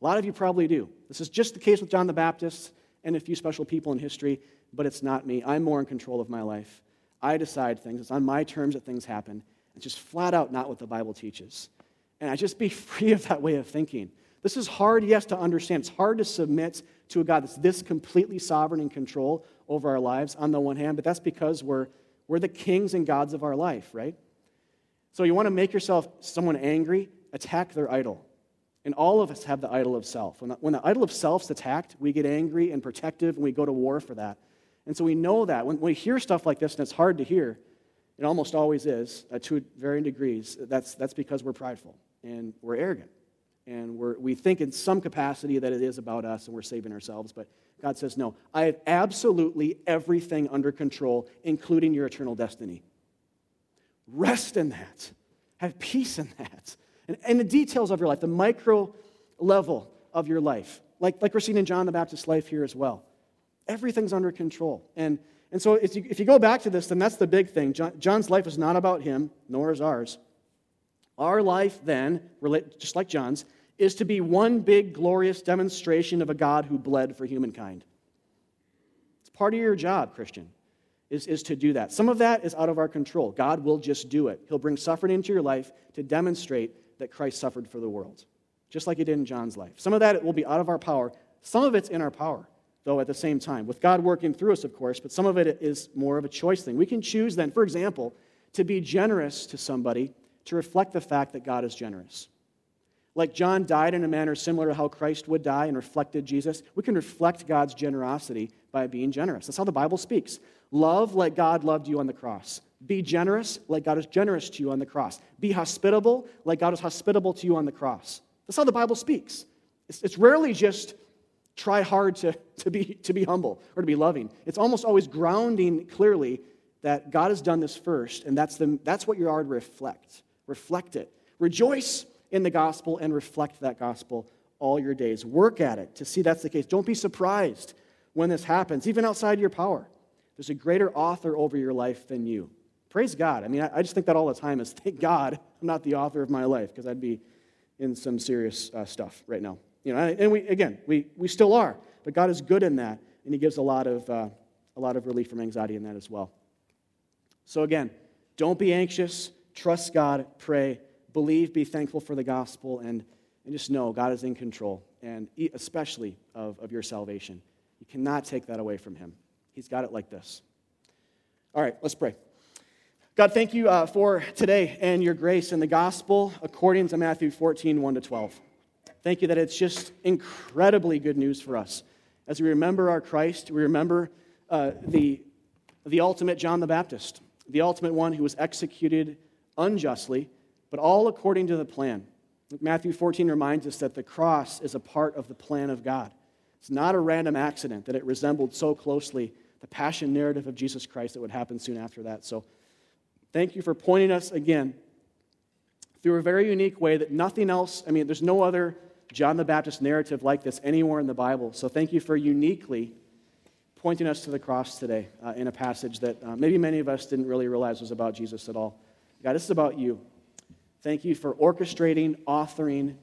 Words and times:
A 0.02 0.06
lot 0.06 0.18
of 0.18 0.26
you 0.26 0.34
probably 0.34 0.68
do. 0.68 0.90
This 1.08 1.22
is 1.22 1.30
just 1.30 1.54
the 1.54 1.60
case 1.60 1.80
with 1.80 1.92
John 1.92 2.08
the 2.08 2.14
Baptist 2.14 2.72
and 3.04 3.16
a 3.16 3.20
few 3.20 3.36
special 3.36 3.66
people 3.66 3.92
in 3.92 4.00
history, 4.00 4.40
but 4.74 4.86
it's 4.86 5.04
not 5.04 5.26
me. 5.26 5.44
I'm 5.46 5.64
more 5.64 5.80
in 5.80 5.86
control 5.86 6.22
of 6.22 6.30
my 6.30 6.42
life. 6.42 6.82
I 7.22 7.38
decide 7.38 7.80
things. 7.80 8.02
It's 8.02 8.12
on 8.12 8.24
my 8.24 8.44
terms 8.44 8.74
that 8.74 8.84
things 8.84 9.06
happen. 9.06 9.44
It's 9.76 9.84
just 9.84 10.00
flat 10.00 10.34
out 10.34 10.52
not 10.52 10.70
what 10.70 10.80
the 10.80 10.88
Bible 10.88 11.14
teaches. 11.14 11.70
And 12.20 12.30
I 12.30 12.36
just 12.36 12.58
be 12.58 12.70
free 12.70 13.12
of 13.12 13.28
that 13.28 13.42
way 13.42 13.56
of 13.56 13.68
thinking. 13.68 14.12
This 14.42 14.58
is 14.58 14.68
hard, 14.68 15.04
yes, 15.04 15.26
to 15.26 15.38
understand. 15.38 15.82
It's 15.82 15.90
hard 15.90 16.18
to 16.18 16.26
submit 16.26 16.82
to 17.10 17.22
a 17.22 17.24
God 17.24 17.44
that's 17.44 17.58
this 17.58 17.82
completely 17.82 18.40
sovereign 18.40 18.82
and 18.82 18.92
control 18.92 19.46
over 19.68 19.90
our 19.90 20.00
lives 20.00 20.36
on 20.36 20.52
the 20.52 20.60
one 20.60 20.78
hand, 20.78 20.98
but 20.98 21.06
that's 21.06 21.20
because 21.20 21.64
we're, 21.64 21.88
we're 22.28 22.40
the 22.40 22.48
kings 22.48 22.94
and 22.94 23.06
gods 23.06 23.34
of 23.34 23.44
our 23.44 23.56
life, 23.56 23.90
right? 23.94 24.16
So 25.14 25.24
you 25.24 25.36
want 25.36 25.46
to 25.46 25.52
make 25.52 25.74
yourself 25.74 26.08
someone 26.22 26.56
angry, 26.56 27.10
attack 27.34 27.74
their 27.74 27.92
idol. 27.92 28.26
And 28.84 28.94
all 28.96 29.22
of 29.22 29.30
us 29.30 29.44
have 29.44 29.62
the 29.62 29.72
idol 29.72 29.96
of 29.96 30.06
self. 30.06 30.42
When 30.42 30.50
the, 30.50 30.56
when 30.56 30.74
the 30.74 30.82
idol 30.84 31.04
of 31.04 31.12
self's 31.12 31.50
attacked, 31.50 31.96
we 32.00 32.12
get 32.12 32.26
angry 32.26 32.72
and 32.72 32.82
protective, 32.82 33.36
and 33.36 33.44
we 33.44 33.52
go 33.52 33.66
to 33.66 33.72
war 33.72 34.00
for 34.00 34.16
that. 34.16 34.38
And 34.88 34.98
so 34.98 35.04
we 35.04 35.14
know 35.14 35.46
that. 35.46 35.66
When 35.66 35.80
we 35.80 35.94
hear 35.94 36.20
stuff 36.20 36.46
like 36.46 36.60
this, 36.60 36.74
and 36.74 36.82
it's 36.82 36.92
hard 36.92 37.20
to 37.20 37.24
hear, 37.24 37.60
it 38.18 38.26
almost 38.26 38.56
always 38.56 38.86
is, 38.86 39.26
uh, 39.32 39.40
to 39.44 39.64
varying 39.78 40.04
degrees, 40.04 40.58
that's, 40.62 40.96
that's 40.96 41.14
because 41.14 41.44
we're 41.44 41.54
prideful 41.54 41.96
and 42.24 42.54
we're 42.62 42.76
arrogant. 42.76 43.10
And 43.68 43.98
we're, 43.98 44.18
we 44.18 44.36
think 44.36 44.62
in 44.62 44.72
some 44.72 45.02
capacity 45.02 45.60
that 45.60 45.72
it 45.72 45.82
is 45.82 45.98
about 45.98 46.26
us 46.26 46.48
and 46.48 46.56
we're 46.56 46.62
saving 46.64 46.92
ourselves. 46.92 47.32
But 47.32 47.48
God 47.82 47.98
says, 47.98 48.18
no, 48.18 48.36
I 48.54 48.64
have 48.66 48.78
absolutely 48.88 49.78
everything 49.86 50.50
under 50.50 50.72
control, 50.72 51.28
including 51.44 51.94
your 51.94 52.08
eternal 52.08 52.36
destiny. 52.36 52.82
Rest 54.08 54.58
in 54.58 54.70
that. 54.70 55.12
Have 55.58 55.78
peace 55.78 56.18
in 56.18 56.30
that. 56.38 56.76
And, 57.12 57.20
and 57.26 57.40
the 57.42 57.44
details 57.44 57.92
of 57.92 58.00
your 58.00 58.08
life, 58.08 58.22
the 58.22 58.28
micro 58.28 58.96
level 59.38 59.92
of 60.14 60.30
your 60.30 60.40
life, 60.40 60.80
like, 61.02 61.22
like 61.22 61.34
we're 61.34 61.42
seeing 61.42 61.58
in 61.58 61.66
John 61.66 61.86
the 61.86 61.92
Baptist's 61.92 62.26
life 62.26 62.48
here 62.48 62.64
as 62.64 62.74
well. 62.74 63.04
Everything's 63.68 64.14
under 64.14 64.32
control. 64.32 64.90
And, 64.96 65.20
and 65.52 65.62
so 65.62 65.74
if 65.74 65.94
you, 65.94 66.06
if 66.10 66.20
you 66.20 66.26
go 66.26 66.40
back 66.40 66.62
to 66.62 66.70
this, 66.70 66.88
then 66.88 67.00
that's 67.00 67.18
the 67.18 67.28
big 67.28 67.50
thing. 67.50 67.74
John, 67.74 68.00
John's 68.00 68.30
life 68.30 68.48
is 68.48 68.58
not 68.58 68.78
about 68.78 69.02
him, 69.02 69.30
nor 69.50 69.74
is 69.74 69.82
ours. 69.82 70.20
Our 71.18 71.42
life, 71.42 71.80
then, 71.84 72.22
just 72.80 72.96
like 72.96 73.10
John's, 73.10 73.44
is 73.78 73.96
to 73.96 74.06
be 74.06 74.22
one 74.22 74.62
big, 74.62 74.94
glorious 74.94 75.42
demonstration 75.42 76.22
of 76.22 76.30
a 76.30 76.34
God 76.34 76.64
who 76.64 76.80
bled 76.80 77.18
for 77.18 77.26
humankind. 77.26 77.84
It's 79.20 79.30
part 79.30 79.54
of 79.54 79.60
your 79.60 79.76
job, 79.76 80.16
Christian, 80.16 80.50
is, 81.10 81.28
is 81.28 81.44
to 81.44 81.58
do 81.58 81.74
that. 81.74 81.92
Some 81.92 82.08
of 82.08 82.20
that 82.20 82.46
is 82.46 82.56
out 82.56 82.70
of 82.70 82.78
our 82.78 82.88
control. 82.88 83.32
God 83.32 83.66
will 83.66 83.80
just 83.80 84.08
do 84.08 84.30
it. 84.30 84.40
He'll 84.48 84.60
bring 84.60 84.78
suffering 84.78 85.14
into 85.14 85.34
your 85.34 85.42
life 85.42 85.74
to 85.96 86.04
demonstrate 86.04 86.74
that 87.02 87.12
Christ 87.12 87.40
suffered 87.40 87.68
for 87.68 87.80
the 87.80 87.90
world, 87.90 88.26
just 88.70 88.88
like 88.88 88.98
he 88.98 89.04
did 89.04 89.18
in 89.18 89.26
John's 89.26 89.58
life. 89.58 89.74
Some 89.76 89.94
of 89.94 90.00
that 90.00 90.24
will 90.24 90.34
be 90.34 90.46
out 90.46 90.60
of 90.60 90.70
our 90.70 90.80
power. 90.80 91.12
Some 91.42 91.64
of 91.64 91.76
it's 91.76 91.90
in 91.90 92.02
our 92.02 92.12
power 92.12 92.48
though, 92.84 93.00
at 93.00 93.08
the 93.08 93.14
same 93.14 93.40
time. 93.40 93.68
With 93.68 93.80
God 93.80 94.04
working 94.04 94.34
through 94.34 94.54
us, 94.54 94.64
of 94.64 94.74
course, 94.74 95.00
but 95.00 95.12
some 95.12 95.26
of 95.26 95.38
it 95.38 95.60
is 95.62 95.90
more 95.96 96.18
of 96.18 96.26
a 96.26 96.30
choice 96.30 96.64
thing. 96.64 96.78
We 96.78 96.86
can 96.86 97.02
choose 97.02 97.36
then, 97.36 97.52
for 97.52 97.64
example, 97.64 98.16
to 98.54 98.64
be 98.64 98.82
generous 98.82 99.46
to 99.48 99.58
somebody 99.58 100.14
to 100.46 100.56
reflect 100.56 100.94
the 100.94 101.02
fact 101.02 101.34
that 101.34 101.44
God 101.44 101.64
is 101.64 101.76
generous. 101.76 102.28
Like 103.14 103.34
John 103.34 103.66
died 103.66 103.94
in 103.94 104.04
a 104.04 104.08
manner 104.08 104.36
similar 104.36 104.70
to 104.70 104.74
how 104.74 104.88
Christ 104.88 105.28
would 105.28 105.44
die 105.44 105.66
and 105.66 105.76
reflected 105.76 106.26
Jesus, 106.26 106.64
we 106.76 106.84
can 106.84 106.96
reflect 106.96 107.48
God's 107.48 107.74
generosity 107.74 108.52
by 108.72 108.88
being 108.88 109.12
generous. 109.12 109.48
That's 109.48 109.58
how 109.58 109.64
the 109.64 109.72
Bible 109.72 109.98
speaks. 109.98 110.40
Love 110.72 111.14
like 111.14 111.36
God 111.36 111.64
loved 111.64 111.88
you 111.88 112.00
on 112.00 112.08
the 112.08 112.14
cross. 112.14 112.62
Be 112.86 113.02
generous 113.02 113.60
like 113.68 113.84
God 113.84 113.98
is 113.98 114.06
generous 114.06 114.50
to 114.52 114.64
you 114.64 114.72
on 114.72 114.80
the 114.80 114.86
cross. 114.86 115.20
Be 115.40 115.52
hospitable 115.52 116.28
like 116.46 116.60
God 116.60 116.74
is 116.74 116.80
hospitable 116.80 117.34
to 117.34 117.46
you 117.46 117.56
on 117.56 117.66
the 117.66 117.72
cross. 117.72 118.22
That's 118.48 118.58
how 118.58 118.64
the 118.64 118.72
Bible 118.72 118.96
speaks. 118.96 119.46
It's, 119.88 120.02
it's 120.02 120.18
rarely 120.18 120.54
just 120.54 120.96
try 121.56 121.82
hard 121.82 122.16
to, 122.18 122.34
to, 122.58 122.72
be, 122.72 122.86
to 123.04 123.14
be 123.14 123.24
humble 123.24 123.62
or 123.76 123.84
to 123.84 123.88
be 123.88 123.96
loving. 123.96 124.32
It's 124.46 124.58
almost 124.58 124.86
always 124.86 125.08
grounding 125.08 125.86
clearly 125.86 126.42
that 126.82 127.12
God 127.12 127.30
has 127.30 127.42
done 127.42 127.60
this 127.60 127.76
first, 127.78 128.24
and 128.24 128.36
that's, 128.38 128.58
the, 128.58 128.80
that's 128.84 129.06
what 129.06 129.20
you 129.20 129.30
are 129.30 129.44
to 129.44 129.50
reflect. 129.50 130.24
Reflect 130.48 130.96
it. 130.96 131.14
Rejoice 131.38 132.06
in 132.32 132.44
the 132.44 132.50
gospel 132.50 132.98
and 132.98 133.14
reflect 133.14 133.60
that 133.62 133.80
gospel 133.80 134.28
all 134.60 134.80
your 134.80 134.96
days. 134.96 135.24
Work 135.26 135.62
at 135.62 135.78
it 135.78 135.96
to 135.96 136.06
see 136.06 136.22
that's 136.22 136.42
the 136.42 136.50
case. 136.50 136.66
Don't 136.66 136.86
be 136.86 136.96
surprised 136.96 137.74
when 138.14 138.30
this 138.30 138.44
happens, 138.44 138.88
even 138.88 139.06
outside 139.06 139.40
your 139.40 139.50
power. 139.50 139.88
There's 140.38 140.50
a 140.50 140.56
greater 140.56 140.92
author 140.96 141.38
over 141.38 141.58
your 141.58 141.74
life 141.74 142.08
than 142.08 142.26
you. 142.26 142.50
Praise 142.92 143.16
God. 143.16 143.46
I 143.46 143.48
mean, 143.48 143.62
I, 143.62 143.82
just 143.82 143.94
think 143.94 144.06
that 144.08 144.18
all 144.18 144.28
the 144.28 144.34
time 144.34 144.60
is 144.60 144.74
thank 144.74 145.00
God 145.00 145.40
I'm 145.62 145.68
not 145.68 145.82
the 145.82 145.96
author 145.96 146.22
of 146.22 146.30
my 146.30 146.44
life 146.44 146.70
because 146.70 146.86
I'd 146.86 147.00
be 147.00 147.22
in 147.80 147.96
some 147.96 148.20
serious 148.20 148.70
uh, 148.74 148.84
stuff 148.84 149.24
right 149.28 149.42
now. 149.42 149.58
You 149.86 149.94
know, 149.94 150.00
and 150.20 150.30
we, 150.30 150.42
again, 150.42 150.78
we, 150.86 151.08
we 151.16 151.30
still 151.30 151.54
are, 151.54 151.78
but 152.04 152.14
God 152.14 152.30
is 152.30 152.42
good 152.42 152.64
in 152.64 152.76
that, 152.76 153.00
and 153.24 153.34
He 153.34 153.40
gives 153.40 153.56
a 153.56 153.62
lot, 153.62 153.88
of, 153.88 154.08
uh, 154.10 154.28
a 154.76 154.80
lot 154.80 154.98
of 154.98 155.08
relief 155.08 155.30
from 155.30 155.40
anxiety 155.40 155.78
in 155.78 155.84
that 155.84 155.96
as 155.96 156.10
well. 156.10 156.34
So, 157.46 157.64
again, 157.64 157.92
don't 158.36 158.60
be 158.60 158.74
anxious, 158.74 159.32
trust 159.56 159.94
God, 159.94 160.26
pray, 160.38 160.82
believe, 161.14 161.54
be 161.54 161.64
thankful 161.64 162.02
for 162.02 162.14
the 162.14 162.26
gospel, 162.26 162.80
and, 162.80 163.06
and 163.46 163.54
just 163.54 163.72
know 163.72 163.94
God 163.94 164.12
is 164.12 164.26
in 164.26 164.36
control, 164.36 164.86
and 165.02 165.30
especially 165.54 166.18
of, 166.36 166.60
of 166.60 166.74
your 166.74 166.84
salvation. 166.84 167.42
You 167.80 167.86
cannot 167.86 168.26
take 168.26 168.48
that 168.48 168.60
away 168.60 168.76
from 168.76 168.96
Him. 168.96 169.14
He's 169.54 169.70
got 169.70 169.86
it 169.86 169.94
like 169.94 170.10
this. 170.10 170.42
All 171.56 171.64
right, 171.64 171.76
let's 171.82 171.96
pray. 171.96 172.16
God, 173.18 173.34
thank 173.34 173.54
you 173.54 173.68
uh, 173.68 173.86
for 173.88 174.24
today 174.38 174.78
and 174.80 175.04
your 175.04 175.14
grace 175.14 175.52
and 175.52 175.62
the 175.62 175.68
gospel 175.68 176.34
according 176.42 176.88
to 176.88 176.98
Matthew 176.98 177.30
14, 177.30 177.82
1 177.82 177.96
to 177.96 178.02
12. 178.02 178.40
Thank 179.04 179.22
you 179.22 179.28
that 179.28 179.38
it's 179.38 179.58
just 179.58 179.92
incredibly 180.06 180.98
good 180.98 181.18
news 181.18 181.42
for 181.42 181.58
us. 181.58 181.84
As 182.26 182.40
we 182.40 182.48
remember 182.48 182.90
our 182.90 183.02
Christ, 183.02 183.52
we 183.52 183.64
remember 183.64 184.10
uh, 184.50 184.72
the, 184.88 185.22
the 185.86 186.00
ultimate 186.00 186.38
John 186.38 186.62
the 186.62 186.68
Baptist, 186.68 187.22
the 187.50 187.60
ultimate 187.60 187.94
one 187.94 188.14
who 188.14 188.24
was 188.24 188.34
executed 188.40 189.18
unjustly, 189.58 190.30
but 190.70 190.80
all 190.80 191.10
according 191.10 191.48
to 191.48 191.58
the 191.58 191.66
plan. 191.66 192.08
Matthew 192.62 192.94
14 192.94 193.30
reminds 193.30 193.68
us 193.68 193.76
that 193.78 193.94
the 193.94 194.04
cross 194.04 194.62
is 194.62 194.74
a 194.74 194.80
part 194.80 195.18
of 195.18 195.28
the 195.28 195.36
plan 195.36 195.70
of 195.70 195.84
God. 195.84 196.14
It's 196.62 196.72
not 196.72 196.96
a 196.96 197.00
random 197.00 197.36
accident 197.36 197.88
that 197.88 197.96
it 197.96 198.06
resembled 198.06 198.56
so 198.56 198.74
closely 198.74 199.34
the 199.60 199.68
passion 199.68 200.14
narrative 200.14 200.48
of 200.48 200.56
Jesus 200.56 200.86
Christ 200.86 201.16
that 201.16 201.20
would 201.20 201.30
happen 201.30 201.60
soon 201.60 201.76
after 201.76 202.04
that. 202.04 202.24
So, 202.24 202.46
thank 203.34 203.56
you 203.56 203.62
for 203.62 203.74
pointing 203.74 204.12
us 204.12 204.32
again 204.32 204.74
through 206.02 206.18
a 206.18 206.22
very 206.22 206.50
unique 206.50 206.82
way 206.82 206.98
that 206.98 207.12
nothing 207.12 207.50
else, 207.50 207.84
I 207.88 207.92
mean, 207.92 208.08
there's 208.08 208.22
no 208.22 208.42
other 208.42 208.78
John 209.14 209.38
the 209.38 209.46
Baptist 209.46 209.82
narrative 209.82 210.24
like 210.24 210.44
this 210.44 210.60
anywhere 210.64 211.00
in 211.00 211.08
the 211.08 211.14
Bible. 211.14 211.54
So 211.54 211.68
thank 211.68 211.94
you 211.94 212.00
for 212.00 212.16
uniquely 212.16 212.94
pointing 213.76 214.08
us 214.08 214.24
to 214.24 214.32
the 214.32 214.40
cross 214.40 214.80
today 214.80 215.10
uh, 215.24 215.34
in 215.36 215.48
a 215.48 215.52
passage 215.52 216.00
that 216.00 216.24
uh, 216.24 216.36
maybe 216.36 216.58
many 216.58 216.80
of 216.80 216.88
us 216.88 217.06
didn't 217.08 217.28
really 217.28 217.48
realize 217.48 217.82
was 217.82 217.92
about 217.92 218.14
Jesus 218.14 218.48
at 218.48 218.56
all. 218.56 218.80
God, 219.24 219.34
this 219.34 219.44
is 219.44 219.52
about 219.52 219.78
you. 219.78 220.00
Thank 220.82 221.04
you 221.04 221.14
for 221.14 221.34
orchestrating, 221.36 222.16
authoring, 222.26 222.96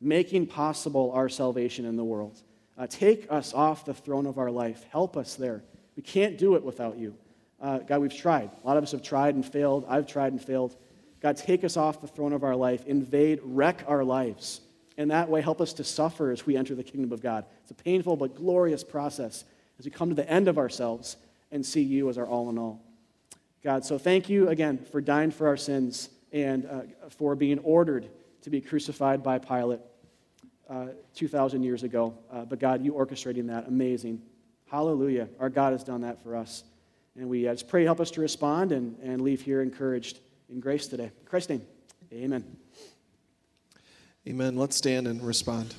making 0.00 0.46
possible 0.46 1.10
our 1.12 1.28
salvation 1.28 1.84
in 1.84 1.96
the 1.96 2.04
world. 2.04 2.40
Uh, 2.78 2.86
take 2.86 3.26
us 3.30 3.54
off 3.54 3.84
the 3.84 3.94
throne 3.94 4.26
of 4.26 4.38
our 4.38 4.50
life. 4.50 4.84
Help 4.90 5.16
us 5.16 5.34
there. 5.34 5.62
We 5.96 6.02
can't 6.02 6.36
do 6.36 6.54
it 6.54 6.62
without 6.62 6.98
you. 6.98 7.14
Uh, 7.60 7.78
God, 7.78 8.00
we've 8.00 8.14
tried. 8.14 8.50
A 8.62 8.66
lot 8.66 8.76
of 8.76 8.82
us 8.82 8.92
have 8.92 9.02
tried 9.02 9.34
and 9.34 9.44
failed. 9.44 9.86
I've 9.88 10.06
tried 10.06 10.32
and 10.32 10.42
failed. 10.42 10.76
God, 11.20 11.36
take 11.36 11.64
us 11.64 11.76
off 11.76 12.00
the 12.00 12.06
throne 12.06 12.32
of 12.32 12.44
our 12.44 12.54
life, 12.54 12.86
invade, 12.86 13.40
wreck 13.42 13.82
our 13.86 14.04
lives. 14.04 14.60
And 14.98 15.10
that 15.10 15.28
way, 15.28 15.40
help 15.40 15.60
us 15.60 15.72
to 15.74 15.84
suffer 15.84 16.30
as 16.30 16.46
we 16.46 16.56
enter 16.56 16.74
the 16.74 16.84
kingdom 16.84 17.12
of 17.12 17.22
God. 17.22 17.44
It's 17.62 17.70
a 17.70 17.74
painful 17.74 18.16
but 18.16 18.34
glorious 18.34 18.84
process 18.84 19.44
as 19.78 19.84
we 19.84 19.90
come 19.90 20.08
to 20.08 20.14
the 20.14 20.28
end 20.28 20.48
of 20.48 20.58
ourselves 20.58 21.16
and 21.50 21.64
see 21.64 21.82
you 21.82 22.08
as 22.08 22.18
our 22.18 22.26
all 22.26 22.48
in 22.50 22.58
all. 22.58 22.82
God, 23.62 23.84
so 23.84 23.98
thank 23.98 24.28
you 24.28 24.48
again 24.48 24.78
for 24.92 25.00
dying 25.00 25.30
for 25.30 25.48
our 25.48 25.56
sins 25.56 26.10
and 26.32 26.66
uh, 26.66 26.82
for 27.10 27.34
being 27.34 27.58
ordered 27.60 28.08
to 28.42 28.50
be 28.50 28.60
crucified 28.60 29.22
by 29.22 29.38
Pilate 29.38 29.80
uh, 30.68 30.86
2,000 31.14 31.62
years 31.62 31.82
ago. 31.82 32.16
Uh, 32.30 32.44
but 32.44 32.58
God, 32.58 32.84
you 32.84 32.92
orchestrating 32.92 33.48
that, 33.48 33.66
amazing. 33.66 34.22
Hallelujah. 34.66 35.28
Our 35.40 35.48
God 35.48 35.72
has 35.72 35.82
done 35.84 36.02
that 36.02 36.22
for 36.22 36.36
us. 36.36 36.64
And 37.18 37.28
we 37.28 37.48
uh, 37.48 37.52
just 37.54 37.68
pray, 37.68 37.84
help 37.84 38.00
us 38.00 38.10
to 38.12 38.20
respond 38.20 38.72
and, 38.72 38.98
and 39.02 39.22
leave 39.22 39.40
here 39.40 39.62
encouraged 39.62 40.20
in 40.50 40.60
grace 40.60 40.86
today. 40.86 41.04
In 41.04 41.26
Christ's 41.26 41.50
name, 41.50 41.62
amen. 42.12 42.44
Amen. 44.28 44.56
Let's 44.56 44.76
stand 44.76 45.06
and 45.06 45.22
respond. 45.22 45.74